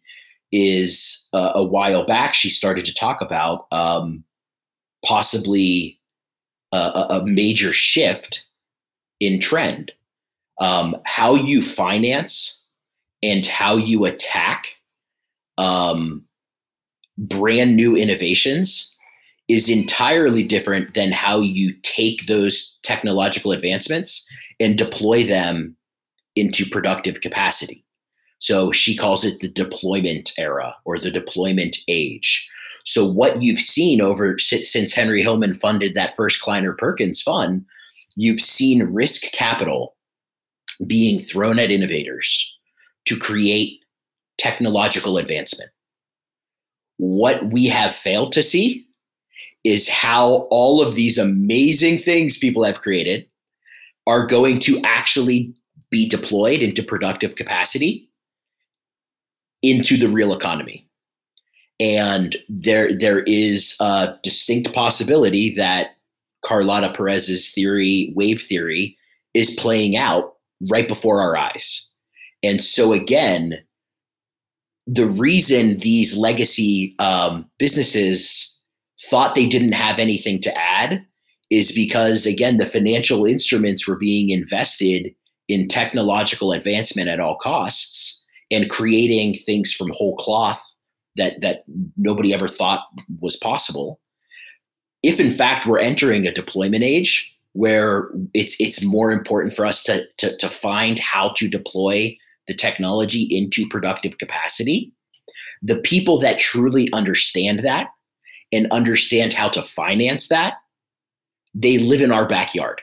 is 0.52 1.26
uh, 1.32 1.52
a 1.54 1.62
while 1.62 2.04
back 2.04 2.34
she 2.34 2.50
started 2.50 2.84
to 2.84 2.94
talk 2.94 3.20
about 3.20 3.66
um, 3.72 4.22
possibly 5.04 5.98
a, 6.72 7.06
a 7.10 7.26
major 7.26 7.72
shift 7.72 8.44
in 9.20 9.40
trend 9.40 9.92
um, 10.60 10.96
how 11.04 11.34
you 11.34 11.62
finance 11.62 12.64
and 13.22 13.44
how 13.46 13.76
you 13.76 14.04
attack 14.04 14.76
um, 15.58 16.24
brand 17.18 17.76
new 17.76 17.96
innovations 17.96 18.94
is 19.48 19.70
entirely 19.70 20.42
different 20.42 20.94
than 20.94 21.12
how 21.12 21.40
you 21.40 21.72
take 21.82 22.26
those 22.26 22.78
technological 22.82 23.52
advancements 23.52 24.26
and 24.58 24.76
deploy 24.76 25.24
them 25.24 25.76
into 26.34 26.68
productive 26.68 27.20
capacity. 27.20 27.85
So 28.38 28.70
she 28.72 28.96
calls 28.96 29.24
it 29.24 29.40
the 29.40 29.48
deployment 29.48 30.32
era 30.38 30.76
or 30.84 30.98
the 30.98 31.10
deployment 31.10 31.78
age. 31.88 32.48
So 32.84 33.06
what 33.06 33.42
you've 33.42 33.60
seen 33.60 34.00
over 34.00 34.38
since 34.38 34.92
Henry 34.92 35.22
Hillman 35.22 35.54
funded 35.54 35.94
that 35.94 36.14
first 36.14 36.40
Kleiner 36.40 36.72
Perkins 36.72 37.20
fund, 37.20 37.64
you've 38.14 38.40
seen 38.40 38.82
risk 38.84 39.22
capital 39.32 39.96
being 40.86 41.18
thrown 41.18 41.58
at 41.58 41.70
innovators 41.70 42.56
to 43.06 43.18
create 43.18 43.80
technological 44.38 45.18
advancement. 45.18 45.70
What 46.98 47.46
we 47.50 47.66
have 47.66 47.94
failed 47.94 48.32
to 48.32 48.42
see 48.42 48.86
is 49.64 49.88
how 49.88 50.46
all 50.50 50.80
of 50.80 50.94
these 50.94 51.18
amazing 51.18 51.98
things 51.98 52.38
people 52.38 52.62
have 52.62 52.80
created 52.80 53.26
are 54.06 54.26
going 54.26 54.60
to 54.60 54.80
actually 54.82 55.52
be 55.90 56.08
deployed 56.08 56.60
into 56.60 56.82
productive 56.82 57.34
capacity 57.34 58.05
into 59.62 59.96
the 59.96 60.08
real 60.08 60.34
economy. 60.34 60.88
And 61.78 62.36
there, 62.48 62.96
there 62.96 63.20
is 63.20 63.76
a 63.80 64.14
distinct 64.22 64.72
possibility 64.72 65.54
that 65.54 65.96
Carlota 66.44 66.92
Perez's 66.92 67.50
theory, 67.52 68.12
wave 68.14 68.42
theory, 68.42 68.96
is 69.34 69.56
playing 69.56 69.96
out 69.96 70.36
right 70.70 70.88
before 70.88 71.20
our 71.20 71.36
eyes. 71.36 71.90
And 72.42 72.62
so, 72.62 72.92
again, 72.92 73.58
the 74.86 75.06
reason 75.06 75.78
these 75.78 76.16
legacy 76.16 76.94
um, 76.98 77.50
businesses 77.58 78.56
thought 79.10 79.34
they 79.34 79.48
didn't 79.48 79.72
have 79.72 79.98
anything 79.98 80.40
to 80.42 80.56
add 80.56 81.04
is 81.50 81.72
because, 81.72 82.24
again, 82.24 82.56
the 82.56 82.66
financial 82.66 83.26
instruments 83.26 83.86
were 83.86 83.96
being 83.96 84.30
invested 84.30 85.14
in 85.48 85.68
technological 85.68 86.52
advancement 86.52 87.08
at 87.08 87.20
all 87.20 87.36
costs 87.36 88.24
and 88.50 88.70
creating 88.70 89.34
things 89.34 89.72
from 89.72 89.90
whole 89.92 90.16
cloth 90.16 90.62
that 91.16 91.40
that 91.40 91.64
nobody 91.96 92.32
ever 92.32 92.48
thought 92.48 92.84
was 93.20 93.36
possible. 93.36 94.00
If 95.02 95.20
in 95.20 95.30
fact 95.30 95.66
we're 95.66 95.78
entering 95.78 96.26
a 96.26 96.32
deployment 96.32 96.82
age 96.82 97.32
where 97.52 98.10
it's 98.34 98.56
it's 98.58 98.84
more 98.84 99.10
important 99.10 99.54
for 99.54 99.64
us 99.64 99.82
to, 99.84 100.04
to, 100.18 100.36
to 100.36 100.48
find 100.48 100.98
how 100.98 101.30
to 101.36 101.48
deploy 101.48 102.16
the 102.46 102.54
technology 102.54 103.22
into 103.22 103.68
productive 103.68 104.18
capacity, 104.18 104.92
the 105.62 105.80
people 105.80 106.18
that 106.20 106.38
truly 106.38 106.88
understand 106.92 107.60
that 107.60 107.88
and 108.52 108.70
understand 108.70 109.32
how 109.32 109.48
to 109.48 109.62
finance 109.62 110.28
that, 110.28 110.54
they 111.54 111.78
live 111.78 112.00
in 112.00 112.12
our 112.12 112.26
backyard 112.26 112.80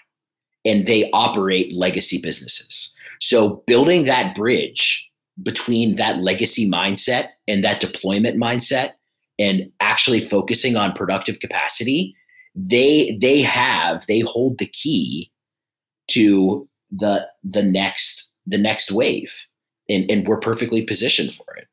and 0.65 0.87
they 0.87 1.09
operate 1.11 1.75
legacy 1.75 2.19
businesses. 2.21 2.93
So 3.21 3.63
building 3.67 4.05
that 4.05 4.35
bridge 4.35 5.09
between 5.41 5.95
that 5.95 6.19
legacy 6.19 6.69
mindset 6.69 7.29
and 7.47 7.63
that 7.63 7.79
deployment 7.79 8.39
mindset 8.39 8.91
and 9.39 9.71
actually 9.79 10.19
focusing 10.19 10.75
on 10.75 10.93
productive 10.93 11.39
capacity 11.39 12.15
they 12.55 13.17
they 13.19 13.41
have 13.41 14.05
they 14.07 14.19
hold 14.19 14.57
the 14.59 14.67
key 14.67 15.31
to 16.07 16.67
the 16.91 17.27
the 17.43 17.63
next 17.63 18.29
the 18.45 18.57
next 18.57 18.91
wave. 18.91 19.47
And 19.89 20.09
and 20.09 20.27
we're 20.27 20.39
perfectly 20.39 20.83
positioned 20.83 21.33
for 21.33 21.45
it. 21.57 21.67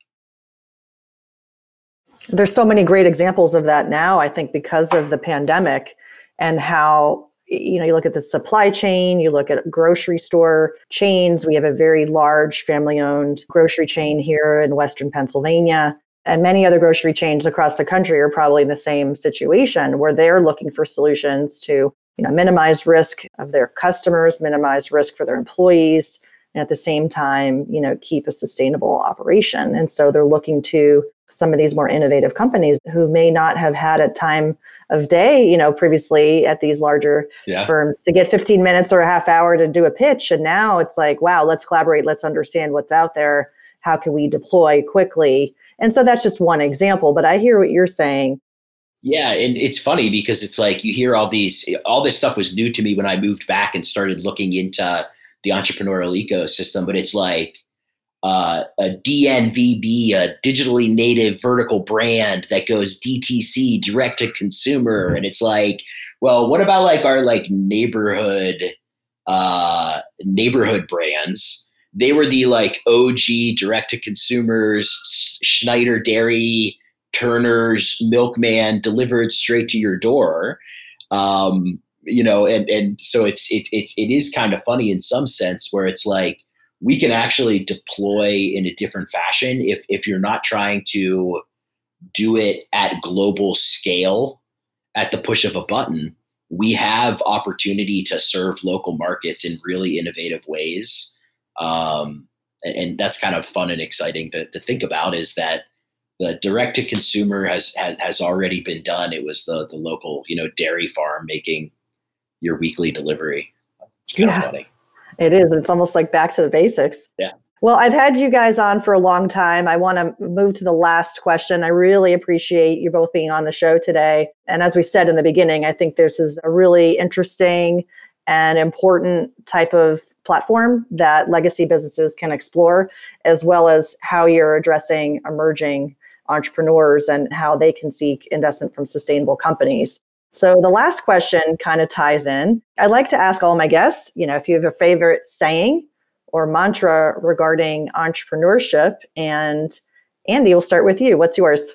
There's 2.29 2.53
so 2.53 2.65
many 2.65 2.85
great 2.85 3.07
examples 3.07 3.55
of 3.55 3.65
that 3.65 3.89
now 3.89 4.21
i 4.21 4.29
think 4.29 4.53
because 4.53 4.95
of 4.95 5.11
the 5.11 5.19
pandemic 5.19 5.97
and 6.39 6.61
how 6.61 7.30
you 7.51 7.79
know 7.79 7.85
you 7.85 7.93
look 7.93 8.07
at 8.07 8.15
the 8.15 8.21
supply 8.21 8.71
chain 8.71 9.21
you 9.21 9.31
look 9.31 9.51
at 9.51 9.69
grocery 9.71 10.19
store 10.19 10.75
chains. 10.89 11.45
We 11.45 11.55
have 11.55 11.65
a 11.65 11.73
very 11.73 12.07
large 12.07 12.63
family 12.63 13.01
owned 13.01 13.45
grocery 13.49 13.87
chain 13.87 14.19
here 14.21 14.61
in 14.61 14.77
western 14.77 15.11
pennsylvania 15.11 15.97
and 16.25 16.43
many 16.43 16.65
other 16.65 16.79
grocery 16.79 17.13
chains 17.13 17.47
across 17.47 17.77
the 17.77 17.85
country 17.85 18.19
are 18.21 18.31
probably 18.31 18.63
in 18.63 18.69
the 18.69 18.77
same 18.77 19.17
situation 19.17 19.99
where 19.99 20.15
they're 20.15 20.43
looking 20.43 20.71
for 20.71 20.85
solutions 20.85 21.61
to 21.61 21.93
you 22.17 22.25
know 22.25 22.31
minimize 22.31 22.87
risk 22.87 23.23
of 23.39 23.53
their 23.53 23.69
customers 23.69 24.41
minimize 24.41 24.93
risk 24.93 25.17
for 25.17 25.27
their 25.27 25.37
employees 25.37 26.21
and 26.55 26.63
at 26.63 26.69
the 26.69 26.77
same 26.77 27.09
time 27.09 27.67
you 27.69 27.81
know 27.81 27.97
keep 28.01 28.27
a 28.27 28.33
sustainable 28.33 29.01
operation. 29.01 29.75
And 29.75 29.91
so 29.91 30.11
they're 30.11 30.25
looking 30.25 30.63
to 30.63 31.05
some 31.31 31.53
of 31.53 31.59
these 31.59 31.75
more 31.75 31.89
innovative 31.89 32.35
companies 32.35 32.79
who 32.93 33.09
may 33.09 33.31
not 33.31 33.57
have 33.57 33.75
had 33.75 34.01
a 34.01 34.09
time 34.09 34.57
of 34.91 35.09
day, 35.09 35.49
you 35.49 35.57
know, 35.57 35.73
previously 35.73 36.47
at 36.47 36.61
these 36.61 36.81
larger 36.81 37.29
yeah. 37.47 37.65
firms 37.65 38.03
to 38.03 38.13
get 38.13 38.29
15 38.29 38.63
minutes 38.63 38.93
or 38.93 39.01
a 39.01 39.07
half 39.07 39.29
hour 39.29 39.57
to 39.57 39.67
do 39.69 39.85
a 39.85 39.91
pitch. 39.91 40.31
And 40.31 40.43
now 40.43 40.79
it's 40.79 40.99
like, 40.99 41.23
wow, 41.23 41.45
let's 41.45 41.65
collaborate, 41.65 42.05
let's 42.05 42.25
understand 42.25 42.73
what's 42.73 42.93
out 42.93 43.15
there. 43.15 43.51
How 43.81 43.97
can 43.97 44.13
we 44.13 44.29
deploy 44.29 44.83
quickly? 44.83 45.55
And 45.79 45.93
so 45.93 46.05
that's 46.05 46.23
just 46.23 46.41
one 46.41 46.61
example, 46.61 47.13
but 47.13 47.25
I 47.25 47.39
hear 47.39 47.59
what 47.59 47.71
you're 47.71 47.87
saying. 47.87 48.41
Yeah, 49.03 49.33
and 49.33 49.57
it's 49.57 49.79
funny 49.79 50.11
because 50.11 50.43
it's 50.43 50.59
like 50.59 50.85
you 50.85 50.93
hear 50.93 51.17
all 51.17 51.29
these 51.29 51.67
all 51.87 52.03
this 52.03 52.19
stuff 52.19 52.37
was 52.37 52.55
new 52.55 52.71
to 52.71 52.83
me 52.83 52.95
when 52.95 53.07
I 53.07 53.17
moved 53.17 53.47
back 53.47 53.75
and 53.75 53.87
started 53.87 54.21
looking 54.21 54.53
into 54.53 55.09
the 55.43 55.51
entrepreneurial 55.51 56.13
ecosystem, 56.13 56.85
but 56.85 56.97
it's 56.97 57.15
like 57.15 57.57
uh, 58.23 58.65
a 58.79 58.91
DNVB, 58.91 60.13
a 60.13 60.37
digitally 60.45 60.93
native 60.93 61.41
vertical 61.41 61.81
brand 61.81 62.47
that 62.51 62.67
goes 62.67 63.01
DTC, 63.01 63.81
direct 63.81 64.19
to 64.19 64.31
consumer, 64.33 65.15
and 65.15 65.25
it's 65.25 65.41
like, 65.41 65.83
well, 66.21 66.51
what 66.51 66.61
about 66.61 66.83
like 66.83 67.05
our 67.05 67.23
like 67.23 67.47
neighborhood 67.49 68.63
uh, 69.27 70.01
neighborhood 70.21 70.87
brands? 70.87 71.71
They 71.95 72.13
were 72.13 72.29
the 72.29 72.47
like 72.47 72.81
OG 72.87 73.57
direct 73.57 73.91
to 73.91 74.01
consumers, 74.01 75.39
Schneider 75.43 75.99
Dairy, 75.99 76.79
Turner's 77.13 77.99
Milkman 78.03 78.81
delivered 78.81 79.33
straight 79.33 79.69
to 79.69 79.79
your 79.79 79.97
door. 79.97 80.59
Um, 81.11 81.81
you 82.03 82.23
know, 82.23 82.47
and 82.47 82.69
and 82.69 83.01
so 83.01 83.25
it's 83.25 83.51
it, 83.51 83.69
it 83.73 83.91
it 83.97 84.11
is 84.11 84.31
kind 84.31 84.53
of 84.53 84.63
funny 84.63 84.91
in 84.91 85.01
some 85.01 85.27
sense 85.27 85.69
where 85.71 85.87
it's 85.87 86.07
like 86.07 86.41
we 86.81 86.99
can 86.99 87.11
actually 87.11 87.59
deploy 87.63 88.31
in 88.31 88.67
a 88.67 88.75
different 88.75 89.09
fashion 89.09 89.61
if 89.61 89.85
if 89.89 90.07
you're 90.07 90.19
not 90.19 90.45
trying 90.45 90.83
to 90.89 91.43
do 92.15 92.37
it 92.37 92.65
at 92.73 93.03
global 93.03 93.55
scale 93.55 94.41
at 94.95 95.13
the 95.13 95.19
push 95.19 95.45
of 95.45 95.57
a 95.57 95.65
button. 95.65 96.17
We 96.49 96.73
have 96.73 97.23
opportunity 97.27 98.03
to 98.05 98.19
serve 98.19 98.65
local 98.65 98.97
markets 98.97 99.45
in 99.45 99.61
really 99.65 99.99
innovative 99.99 100.45
ways. 100.49 101.17
Um, 101.61 102.27
and, 102.65 102.75
and, 102.75 102.99
that's 102.99 103.21
kind 103.21 103.35
of 103.37 103.45
fun 103.45 103.71
and 103.71 103.81
exciting 103.81 104.31
to, 104.33 104.47
to 104.47 104.59
think 104.59 104.83
about 104.83 105.15
is 105.15 105.35
that 105.35 105.65
the 106.19 106.39
direct 106.43 106.75
to 106.77 106.85
consumer 106.85 107.45
has, 107.45 107.75
has 107.77 107.97
has 107.99 108.21
already 108.21 108.61
been 108.63 108.83
done. 108.83 109.13
It 109.13 109.25
was 109.25 109.45
the 109.45 109.67
the 109.67 109.77
local 109.77 110.25
you 110.27 110.37
know 110.37 110.49
dairy 110.57 110.87
farm 110.87 111.27
making 111.27 111.71
your 112.41 112.57
weekly 112.57 112.91
delivery. 112.91 113.53
It's 114.05 114.15
kind 114.15 114.31
yeah. 114.31 114.39
of 114.39 114.45
funny 114.47 114.70
it 115.21 115.33
is. 115.33 115.55
It's 115.55 115.71
almost 115.71 115.95
like 115.95 116.11
back 116.11 116.33
to 116.33 116.43
the 116.43 116.49
basics. 116.49 117.09
Yeah. 117.19 117.31
Well, 117.63 117.77
I've 117.77 117.93
had 117.93 118.17
you 118.17 118.31
guys 118.31 118.59
on 118.59 118.81
for 118.81 118.95
a 118.95 118.99
long 118.99 119.29
time. 119.29 119.69
I 119.69 119.77
want 119.77 119.99
to 119.99 120.15
move 120.29 120.55
to 120.55 120.65
the 120.65 120.73
last 120.73 121.21
question. 121.21 121.63
I 121.63 121.69
really 121.69 122.15
appreciate 122.15 122.79
you 122.79 122.91
both 122.91 123.13
being 123.13 123.31
on 123.31 123.45
the 123.45 123.53
show 123.53 123.79
today. 123.79 124.29
And 124.49 124.63
as 124.63 124.75
we 124.75 124.83
said 124.83 125.11
in 125.11 125.17
the 125.17 125.23
beginning, 125.23 125.67
I 125.67 125.73
think 125.73 125.97
this 125.97 126.19
is 126.19 126.41
a 126.43 126.51
really 126.51 126.97
interesting 126.97 127.85
and 128.27 128.59
important 128.59 129.33
type 129.47 129.75
of 129.75 130.01
platform 130.25 130.87
that 130.91 131.29
legacy 131.29 131.67
businesses 131.67 132.15
can 132.15 132.33
explore, 132.33 132.91
as 133.27 133.45
well 133.45 133.69
as 133.69 133.95
how 134.01 134.25
you're 134.25 134.57
addressing 134.57 135.21
emerging 135.27 135.97
entrepreneurs 136.29 137.09
and 137.09 137.31
how 137.33 137.57
they 137.57 137.73
can 137.73 137.91
seek 137.91 138.27
investment 138.31 138.75
from 138.75 138.87
sustainable 138.87 139.37
companies. 139.37 140.01
So 140.33 140.61
the 140.61 140.69
last 140.69 141.03
question 141.03 141.43
kind 141.59 141.81
of 141.81 141.89
ties 141.89 142.27
in. 142.27 142.63
I 142.79 142.87
like 142.87 143.09
to 143.11 143.17
ask 143.17 143.43
all 143.43 143.57
my 143.57 143.67
guests, 143.67 144.13
you 144.15 144.27
know, 144.27 144.37
if 144.37 144.49
you 144.49 144.55
have 144.55 144.65
a 144.65 144.71
favorite 144.71 145.27
saying 145.27 145.87
or 146.29 146.47
mantra 146.47 147.19
regarding 147.21 147.89
entrepreneurship. 147.89 148.97
And 149.17 149.79
Andy, 150.29 150.55
we'll 150.55 150.61
start 150.61 150.85
with 150.85 151.01
you. 151.01 151.19
What's 151.19 151.37
yours? 151.37 151.73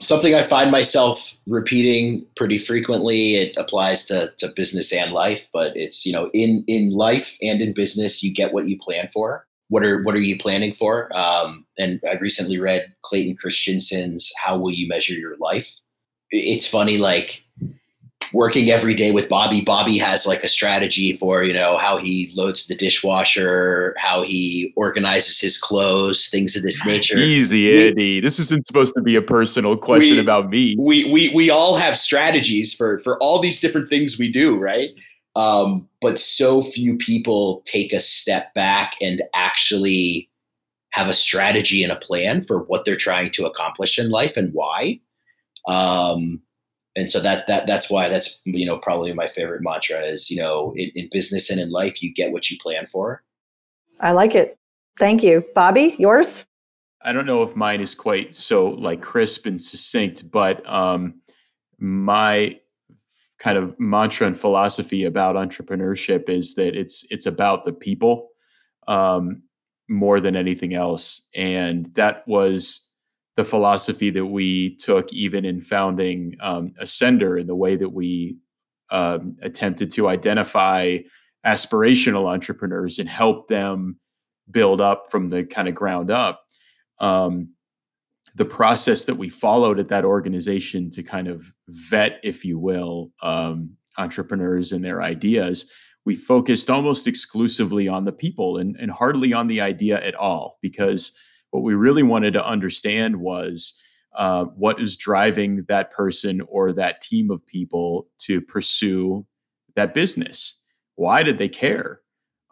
Something 0.00 0.36
I 0.36 0.42
find 0.42 0.70
myself 0.70 1.34
repeating 1.48 2.24
pretty 2.36 2.56
frequently. 2.58 3.34
It 3.34 3.56
applies 3.56 4.06
to, 4.06 4.32
to 4.38 4.52
business 4.54 4.92
and 4.92 5.10
life, 5.12 5.48
but 5.52 5.76
it's, 5.76 6.06
you 6.06 6.12
know, 6.12 6.30
in 6.32 6.62
in 6.68 6.92
life 6.92 7.36
and 7.42 7.60
in 7.60 7.74
business, 7.74 8.22
you 8.22 8.32
get 8.32 8.52
what 8.52 8.68
you 8.68 8.78
plan 8.78 9.08
for. 9.08 9.44
What 9.70 9.84
are 9.84 10.04
what 10.04 10.14
are 10.14 10.20
you 10.20 10.38
planning 10.38 10.72
for? 10.72 11.14
Um, 11.16 11.66
and 11.78 12.00
I 12.08 12.16
recently 12.18 12.60
read 12.60 12.94
Clayton 13.02 13.38
Christensen's 13.38 14.32
"How 14.40 14.56
Will 14.56 14.70
You 14.70 14.86
Measure 14.86 15.14
Your 15.14 15.36
Life." 15.38 15.80
It's 16.30 16.66
funny, 16.66 16.98
like 16.98 17.42
working 18.32 18.70
every 18.70 18.94
day 18.94 19.10
with 19.10 19.28
Bobby. 19.28 19.60
Bobby 19.60 19.98
has 19.98 20.26
like 20.26 20.44
a 20.44 20.48
strategy 20.48 21.12
for, 21.12 21.42
you 21.42 21.52
know, 21.52 21.78
how 21.78 21.96
he 21.96 22.30
loads 22.34 22.66
the 22.66 22.74
dishwasher, 22.74 23.94
how 23.98 24.22
he 24.22 24.72
organizes 24.76 25.40
his 25.40 25.58
clothes, 25.58 26.28
things 26.28 26.56
of 26.56 26.62
this 26.62 26.84
nature. 26.84 27.16
Easy, 27.16 27.88
Andy. 27.88 28.20
this 28.20 28.38
isn't 28.38 28.66
supposed 28.66 28.94
to 28.96 29.02
be 29.02 29.16
a 29.16 29.22
personal 29.22 29.76
question 29.76 30.16
we, 30.16 30.20
about 30.20 30.50
me. 30.50 30.76
We, 30.78 31.10
we, 31.10 31.34
we 31.34 31.50
all 31.50 31.76
have 31.76 31.96
strategies 31.96 32.74
for, 32.74 32.98
for 32.98 33.18
all 33.22 33.40
these 33.40 33.60
different 33.60 33.88
things 33.88 34.18
we 34.18 34.30
do, 34.30 34.56
right? 34.58 34.90
Um, 35.36 35.88
but 36.00 36.18
so 36.18 36.62
few 36.62 36.96
people 36.96 37.62
take 37.64 37.92
a 37.92 38.00
step 38.00 38.52
back 38.54 38.94
and 39.00 39.22
actually 39.34 40.28
have 40.90 41.08
a 41.08 41.14
strategy 41.14 41.82
and 41.82 41.92
a 41.92 41.96
plan 41.96 42.40
for 42.40 42.62
what 42.64 42.84
they're 42.84 42.96
trying 42.96 43.30
to 43.30 43.46
accomplish 43.46 43.98
in 43.98 44.10
life 44.10 44.36
and 44.36 44.52
why. 44.52 45.00
Um, 45.68 46.40
and 46.98 47.08
so 47.08 47.20
that 47.20 47.46
that 47.46 47.66
that's 47.66 47.88
why 47.88 48.08
that's 48.08 48.40
you 48.44 48.66
know 48.66 48.78
probably 48.78 49.12
my 49.12 49.28
favorite 49.28 49.62
mantra 49.62 50.00
is 50.00 50.30
you 50.30 50.36
know 50.36 50.74
in, 50.76 50.90
in 50.96 51.08
business 51.12 51.48
and 51.48 51.60
in 51.60 51.70
life 51.70 52.02
you 52.02 52.12
get 52.12 52.32
what 52.32 52.50
you 52.50 52.58
plan 52.60 52.86
for. 52.86 53.22
I 54.00 54.12
like 54.12 54.34
it. 54.34 54.58
Thank 54.98 55.22
you, 55.22 55.44
Bobby. 55.54 55.94
Yours. 55.98 56.44
I 57.02 57.12
don't 57.12 57.26
know 57.26 57.44
if 57.44 57.54
mine 57.54 57.80
is 57.80 57.94
quite 57.94 58.34
so 58.34 58.70
like 58.70 59.00
crisp 59.00 59.46
and 59.46 59.60
succinct, 59.60 60.28
but 60.30 60.68
um, 60.68 61.20
my 61.78 62.58
kind 63.38 63.56
of 63.56 63.78
mantra 63.78 64.26
and 64.26 64.38
philosophy 64.38 65.04
about 65.04 65.36
entrepreneurship 65.36 66.28
is 66.28 66.56
that 66.56 66.74
it's 66.74 67.06
it's 67.10 67.26
about 67.26 67.62
the 67.62 67.72
people 67.72 68.30
um, 68.88 69.42
more 69.88 70.20
than 70.20 70.34
anything 70.34 70.74
else, 70.74 71.28
and 71.36 71.86
that 71.94 72.26
was 72.26 72.87
the 73.38 73.44
philosophy 73.44 74.10
that 74.10 74.26
we 74.26 74.74
took 74.78 75.12
even 75.12 75.44
in 75.44 75.60
founding 75.60 76.34
um, 76.40 76.72
Ascender 76.82 77.38
and 77.38 77.48
the 77.48 77.54
way 77.54 77.76
that 77.76 77.90
we 77.90 78.36
um, 78.90 79.36
attempted 79.42 79.92
to 79.92 80.08
identify 80.08 80.98
aspirational 81.46 82.28
entrepreneurs 82.28 82.98
and 82.98 83.08
help 83.08 83.46
them 83.46 83.96
build 84.50 84.80
up 84.80 85.04
from 85.08 85.28
the 85.28 85.44
kind 85.44 85.68
of 85.68 85.76
ground 85.76 86.10
up. 86.10 86.42
Um, 86.98 87.50
the 88.34 88.44
process 88.44 89.04
that 89.04 89.14
we 89.14 89.28
followed 89.28 89.78
at 89.78 89.86
that 89.86 90.04
organization 90.04 90.90
to 90.90 91.04
kind 91.04 91.28
of 91.28 91.54
vet, 91.68 92.18
if 92.24 92.44
you 92.44 92.58
will, 92.58 93.12
um, 93.22 93.70
entrepreneurs 93.98 94.72
and 94.72 94.84
their 94.84 95.00
ideas, 95.00 95.72
we 96.04 96.16
focused 96.16 96.70
almost 96.70 97.06
exclusively 97.06 97.86
on 97.86 98.04
the 98.04 98.10
people 98.10 98.56
and, 98.56 98.74
and 98.80 98.90
hardly 98.90 99.32
on 99.32 99.46
the 99.46 99.60
idea 99.60 100.04
at 100.04 100.16
all 100.16 100.58
because 100.60 101.16
what 101.50 101.62
we 101.62 101.74
really 101.74 102.02
wanted 102.02 102.32
to 102.34 102.46
understand 102.46 103.16
was 103.16 103.80
uh, 104.16 104.44
what 104.44 104.80
is 104.80 104.96
driving 104.96 105.64
that 105.68 105.90
person 105.90 106.40
or 106.48 106.72
that 106.72 107.00
team 107.00 107.30
of 107.30 107.46
people 107.46 108.08
to 108.18 108.40
pursue 108.40 109.26
that 109.76 109.94
business. 109.94 110.60
Why 110.96 111.22
did 111.22 111.38
they 111.38 111.48
care? 111.48 112.00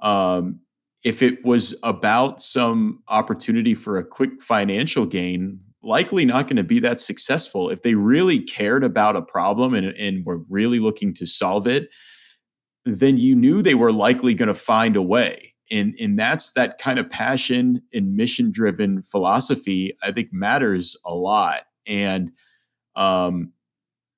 Um, 0.01 0.61
if 1.05 1.23
it 1.23 1.45
was 1.45 1.79
about 1.83 2.41
some 2.41 3.03
opportunity 3.09 3.75
for 3.75 3.99
a 3.99 4.05
quick 4.05 4.41
financial 4.41 5.07
gain, 5.07 5.61
likely 5.83 6.25
not 6.25 6.47
going 6.47 6.57
to 6.57 6.65
be 6.65 6.81
that 6.81 7.01
successful. 7.01 7.71
If 7.71 7.83
they 7.83 7.95
really 7.95 8.41
cared 8.41 8.85
about 8.85 9.17
a 9.17 9.23
problem 9.23 9.75
and, 9.75 9.87
and 9.87 10.25
were 10.25 10.43
really 10.49 10.81
looking 10.81 11.15
to 11.15 11.27
solve 11.27 11.67
it, 11.67 11.91
then 12.85 13.19
you 13.19 13.35
knew 13.35 13.63
they 13.63 13.75
were 13.75 13.93
likely 13.93 14.35
going 14.35 14.49
to 14.49 14.55
find 14.55 14.97
a 14.97 15.03
way 15.03 15.56
and 15.71 15.95
and 16.01 16.19
that's 16.19 16.53
that 16.53 16.79
kind 16.79 16.99
of 16.99 17.11
passion 17.11 17.83
and 17.93 18.17
mission 18.17 18.51
driven 18.51 19.03
philosophy 19.03 19.97
i 20.03 20.13
think 20.13 20.33
matters 20.33 20.97
a 21.05 21.15
lot. 21.15 21.63
And 21.87 22.33
um 22.95 23.53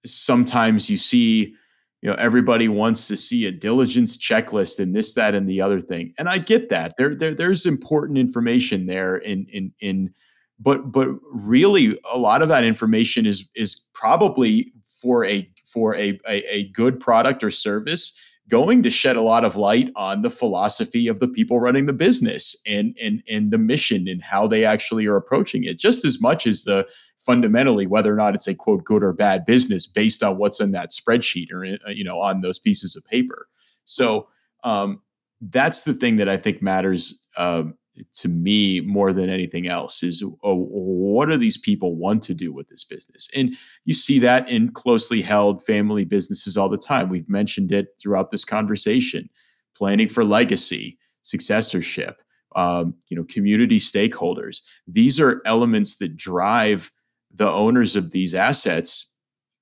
sometimes 0.07 0.89
you 0.89 0.97
see 0.97 1.55
you 2.03 2.11
know 2.11 2.15
everybody 2.15 2.69
wants 2.69 3.09
to 3.09 3.17
see 3.17 3.47
a 3.47 3.53
diligence 3.53 4.17
checklist 4.17 4.79
and 4.79 4.95
this 4.95 5.15
that 5.15 5.35
and 5.35 5.49
the 5.49 5.61
other 5.61 5.81
thing. 5.81 6.15
And 6.19 6.29
i 6.29 6.39
get 6.39 6.69
that. 6.69 6.95
There, 6.97 7.15
there 7.15 7.35
there's 7.35 7.67
important 7.67 8.19
information 8.19 8.87
there 8.87 9.17
in 9.17 9.47
in 9.47 9.73
in 9.81 10.15
but 10.61 10.91
but 10.93 11.09
really 11.33 11.99
a 12.11 12.19
lot 12.19 12.43
of 12.43 12.49
that 12.49 12.65
information 12.65 13.27
is 13.27 13.49
is 13.55 13.85
probably 13.95 14.73
for 15.01 15.25
a 15.25 15.49
for 15.67 15.95
a, 15.97 16.19
a, 16.27 16.55
a 16.55 16.69
good 16.71 16.99
product 16.99 17.45
or 17.45 17.51
service 17.51 18.19
going 18.49 18.83
to 18.83 18.91
shed 18.91 19.17
a 19.17 19.23
lot 19.23 19.45
of 19.45 19.57
light 19.57 19.91
on 19.95 20.23
the 20.23 20.31
philosophy 20.31 21.07
of 21.07 21.21
the 21.21 21.29
people 21.29 21.61
running 21.61 21.87
the 21.87 21.93
business 21.93 22.57
and 22.67 22.97
and 23.01 23.23
and 23.29 23.51
the 23.51 23.59
mission 23.59 24.09
and 24.09 24.23
how 24.23 24.47
they 24.47 24.65
actually 24.65 25.07
are 25.07 25.17
approaching 25.17 25.65
it 25.65 25.79
just 25.79 26.05
as 26.05 26.21
much 26.21 26.47
as 26.47 26.65
the 26.65 26.87
fundamentally 27.19 27.87
whether 27.87 28.13
or 28.13 28.17
not 28.17 28.35
it's 28.35 28.49
a 28.49 28.55
quote 28.55 28.85
good 28.85 29.03
or 29.03 29.13
bad 29.13 29.45
business 29.45 29.87
based 29.87 30.23
on 30.23 30.39
what's 30.39 30.61
in 30.61 30.73
that 30.73 30.91
spreadsheet 30.91 31.53
or 31.53 31.65
uh, 31.65 31.91
you 31.91 32.05
know 32.05 32.21
on 32.21 32.41
those 32.41 32.59
pieces 32.59 32.97
of 32.97 33.05
paper. 33.05 33.49
So 33.85 34.29
um, 34.65 35.03
that's 35.41 35.83
the 35.83 35.95
thing 35.95 36.17
that 36.17 36.29
i 36.29 36.37
think 36.37 36.61
matters 36.61 37.25
um, 37.37 37.78
to 38.15 38.29
me 38.29 38.81
more 38.81 39.13
than 39.13 39.29
anything 39.29 39.69
else 39.69 40.03
is 40.03 40.23
oh, 40.43 40.55
what 40.55 41.29
do 41.29 41.37
these 41.37 41.59
people 41.59 41.97
want 41.97 42.23
to 42.25 42.35
do 42.35 42.53
with 42.53 42.69
this 42.69 42.85
business? 42.85 43.29
And 43.35 43.57
you 43.85 43.95
see 43.95 44.19
that 44.21 44.49
in 44.49 44.73
closely 44.73 45.23
held 45.23 45.65
family 45.65 46.05
businesses 46.05 46.57
all 46.57 46.69
the 46.69 46.79
time. 46.79 47.09
We've 47.09 47.29
mentioned 47.29 47.73
it 47.73 47.89
throughout 48.01 48.31
this 48.31 48.45
conversation. 48.45 49.29
Planning 49.77 50.09
for 50.09 50.25
legacy 50.25 50.99
successorship 51.23 52.21
um, 52.57 52.95
you 53.09 53.17
know 53.17 53.25
community 53.25 53.79
stakeholders. 53.79 54.63
These 54.87 55.21
are 55.21 55.43
elements 55.45 55.97
that 55.99 56.17
drive 56.17 56.91
the 57.35 57.49
owners 57.49 57.95
of 57.95 58.11
these 58.11 58.35
assets 58.35 59.13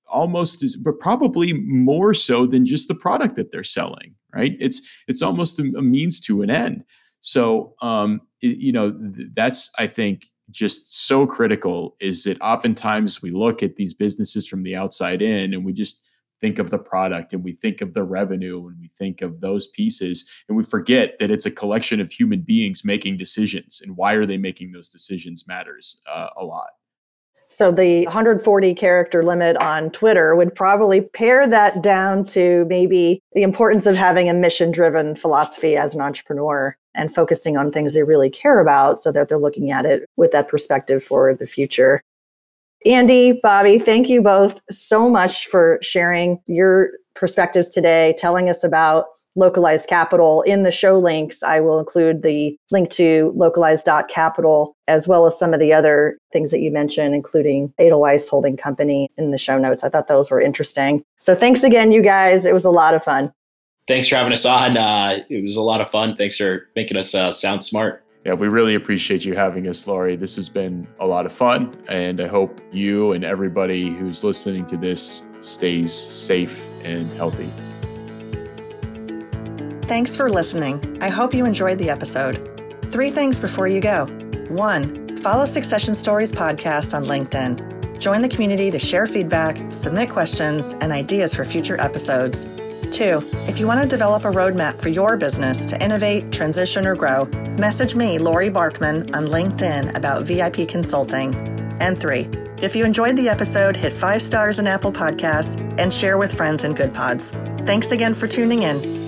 almost 0.08 0.62
as 0.62 0.76
but 0.76 1.00
probably 1.00 1.52
more 1.52 2.14
so 2.14 2.46
than 2.46 2.64
just 2.64 2.86
the 2.86 2.94
product 2.94 3.34
that 3.34 3.50
they're 3.50 3.64
selling 3.64 4.14
right? 4.36 4.56
It's 4.60 4.82
it's 5.08 5.22
almost 5.22 5.58
a, 5.58 5.72
a 5.76 5.82
means 5.82 6.20
to 6.22 6.42
an 6.42 6.50
end. 6.50 6.84
So, 7.22 7.74
um, 7.80 8.20
you 8.40 8.72
know, 8.72 8.96
that's, 9.34 9.70
I 9.78 9.86
think, 9.86 10.26
just 10.50 11.06
so 11.06 11.26
critical 11.26 11.96
is 12.00 12.24
that 12.24 12.40
oftentimes 12.40 13.20
we 13.20 13.30
look 13.30 13.62
at 13.62 13.76
these 13.76 13.94
businesses 13.94 14.46
from 14.46 14.62
the 14.62 14.76
outside 14.76 15.20
in 15.20 15.52
and 15.52 15.64
we 15.64 15.72
just 15.72 16.06
think 16.40 16.58
of 16.58 16.70
the 16.70 16.78
product 16.78 17.32
and 17.32 17.42
we 17.42 17.52
think 17.52 17.80
of 17.80 17.94
the 17.94 18.04
revenue 18.04 18.66
and 18.68 18.78
we 18.80 18.90
think 18.96 19.22
of 19.22 19.40
those 19.40 19.68
pieces 19.68 20.28
and 20.48 20.56
we 20.56 20.62
forget 20.62 21.18
that 21.18 21.30
it's 21.30 21.46
a 21.46 21.50
collection 21.50 22.00
of 22.00 22.10
human 22.10 22.42
beings 22.42 22.84
making 22.84 23.16
decisions 23.16 23.80
and 23.82 23.96
why 23.96 24.12
are 24.12 24.26
they 24.26 24.36
making 24.36 24.70
those 24.72 24.88
decisions 24.88 25.48
matters 25.48 26.00
uh, 26.10 26.28
a 26.36 26.44
lot 26.44 26.70
so 27.56 27.72
the 27.72 28.04
140 28.04 28.74
character 28.74 29.24
limit 29.24 29.56
on 29.56 29.90
Twitter 29.90 30.36
would 30.36 30.54
probably 30.54 31.00
pare 31.00 31.48
that 31.48 31.82
down 31.82 32.26
to 32.26 32.66
maybe 32.68 33.22
the 33.32 33.42
importance 33.42 33.86
of 33.86 33.96
having 33.96 34.28
a 34.28 34.34
mission 34.34 34.70
driven 34.70 35.16
philosophy 35.16 35.74
as 35.74 35.94
an 35.94 36.02
entrepreneur 36.02 36.76
and 36.94 37.14
focusing 37.14 37.56
on 37.56 37.72
things 37.72 37.94
they 37.94 38.02
really 38.02 38.28
care 38.28 38.60
about 38.60 38.98
so 38.98 39.10
that 39.10 39.30
they're 39.30 39.38
looking 39.38 39.70
at 39.70 39.86
it 39.86 40.04
with 40.16 40.32
that 40.32 40.48
perspective 40.48 41.02
for 41.02 41.34
the 41.34 41.46
future. 41.46 42.02
Andy, 42.84 43.40
Bobby, 43.42 43.78
thank 43.78 44.10
you 44.10 44.20
both 44.20 44.60
so 44.70 45.08
much 45.08 45.46
for 45.46 45.78
sharing 45.80 46.38
your 46.46 46.90
perspectives 47.14 47.70
today, 47.70 48.14
telling 48.18 48.50
us 48.50 48.64
about 48.64 49.06
localized 49.36 49.88
capital. 49.88 50.42
In 50.42 50.62
the 50.62 50.72
show 50.72 50.98
links, 50.98 51.42
I 51.42 51.60
will 51.60 51.78
include 51.78 52.22
the 52.22 52.56
link 52.70 52.90
to 52.92 53.32
localized.capital 53.36 54.74
as 54.88 55.06
well 55.06 55.26
as 55.26 55.38
some 55.38 55.54
of 55.54 55.60
the 55.60 55.72
other 55.72 56.18
things 56.32 56.50
that 56.50 56.60
you 56.60 56.70
mentioned, 56.70 57.14
including 57.14 57.72
Edelweiss 57.78 58.28
Holding 58.28 58.56
Company 58.56 59.08
in 59.16 59.30
the 59.30 59.38
show 59.38 59.58
notes. 59.58 59.84
I 59.84 59.88
thought 59.88 60.08
those 60.08 60.30
were 60.30 60.40
interesting. 60.40 61.02
So 61.18 61.34
thanks 61.34 61.62
again, 61.62 61.92
you 61.92 62.02
guys. 62.02 62.46
It 62.46 62.54
was 62.54 62.64
a 62.64 62.70
lot 62.70 62.94
of 62.94 63.04
fun. 63.04 63.32
Thanks 63.86 64.08
for 64.08 64.16
having 64.16 64.32
us 64.32 64.44
on. 64.44 64.76
Uh, 64.76 65.20
it 65.28 65.42
was 65.42 65.56
a 65.56 65.62
lot 65.62 65.80
of 65.80 65.88
fun. 65.88 66.16
Thanks 66.16 66.36
for 66.36 66.68
making 66.74 66.96
us 66.96 67.14
uh, 67.14 67.30
sound 67.30 67.62
smart. 67.62 68.02
Yeah, 68.24 68.34
we 68.34 68.48
really 68.48 68.74
appreciate 68.74 69.24
you 69.24 69.34
having 69.34 69.68
us, 69.68 69.86
Laurie. 69.86 70.16
This 70.16 70.34
has 70.34 70.48
been 70.48 70.88
a 70.98 71.06
lot 71.06 71.26
of 71.26 71.32
fun, 71.32 71.80
and 71.88 72.20
I 72.20 72.26
hope 72.26 72.60
you 72.72 73.12
and 73.12 73.24
everybody 73.24 73.90
who's 73.90 74.24
listening 74.24 74.66
to 74.66 74.76
this 74.76 75.28
stays 75.38 75.92
safe 75.92 76.68
and 76.82 77.08
healthy. 77.12 77.48
Thanks 79.86 80.16
for 80.16 80.28
listening. 80.28 80.98
I 81.00 81.08
hope 81.08 81.32
you 81.32 81.46
enjoyed 81.46 81.78
the 81.78 81.90
episode. 81.90 82.42
Three 82.90 83.08
things 83.08 83.38
before 83.38 83.68
you 83.68 83.80
go. 83.80 84.06
One, 84.48 85.16
follow 85.18 85.44
Succession 85.44 85.94
Stories 85.94 86.32
podcast 86.32 86.92
on 86.92 87.04
LinkedIn. 87.04 88.00
Join 88.00 88.20
the 88.20 88.28
community 88.28 88.68
to 88.72 88.80
share 88.80 89.06
feedback, 89.06 89.58
submit 89.72 90.10
questions, 90.10 90.74
and 90.80 90.90
ideas 90.90 91.36
for 91.36 91.44
future 91.44 91.80
episodes. 91.80 92.46
Two, 92.90 93.22
if 93.46 93.60
you 93.60 93.68
want 93.68 93.80
to 93.80 93.86
develop 93.86 94.24
a 94.24 94.30
roadmap 94.30 94.80
for 94.82 94.88
your 94.88 95.16
business 95.16 95.64
to 95.66 95.80
innovate, 95.80 96.32
transition, 96.32 96.84
or 96.84 96.96
grow, 96.96 97.26
message 97.56 97.94
me, 97.94 98.18
Laurie 98.18 98.50
Barkman, 98.50 99.14
on 99.14 99.28
LinkedIn 99.28 99.96
about 99.96 100.24
VIP 100.24 100.68
consulting. 100.68 101.32
And 101.80 101.96
three, 101.96 102.28
if 102.60 102.74
you 102.74 102.84
enjoyed 102.84 103.16
the 103.16 103.28
episode, 103.28 103.76
hit 103.76 103.92
five 103.92 104.20
stars 104.20 104.58
in 104.58 104.66
Apple 104.66 104.90
Podcasts 104.90 105.60
and 105.78 105.94
share 105.94 106.18
with 106.18 106.34
friends 106.34 106.64
in 106.64 106.74
Goodpods. 106.74 107.30
Thanks 107.66 107.92
again 107.92 108.14
for 108.14 108.26
tuning 108.26 108.62
in. 108.62 109.05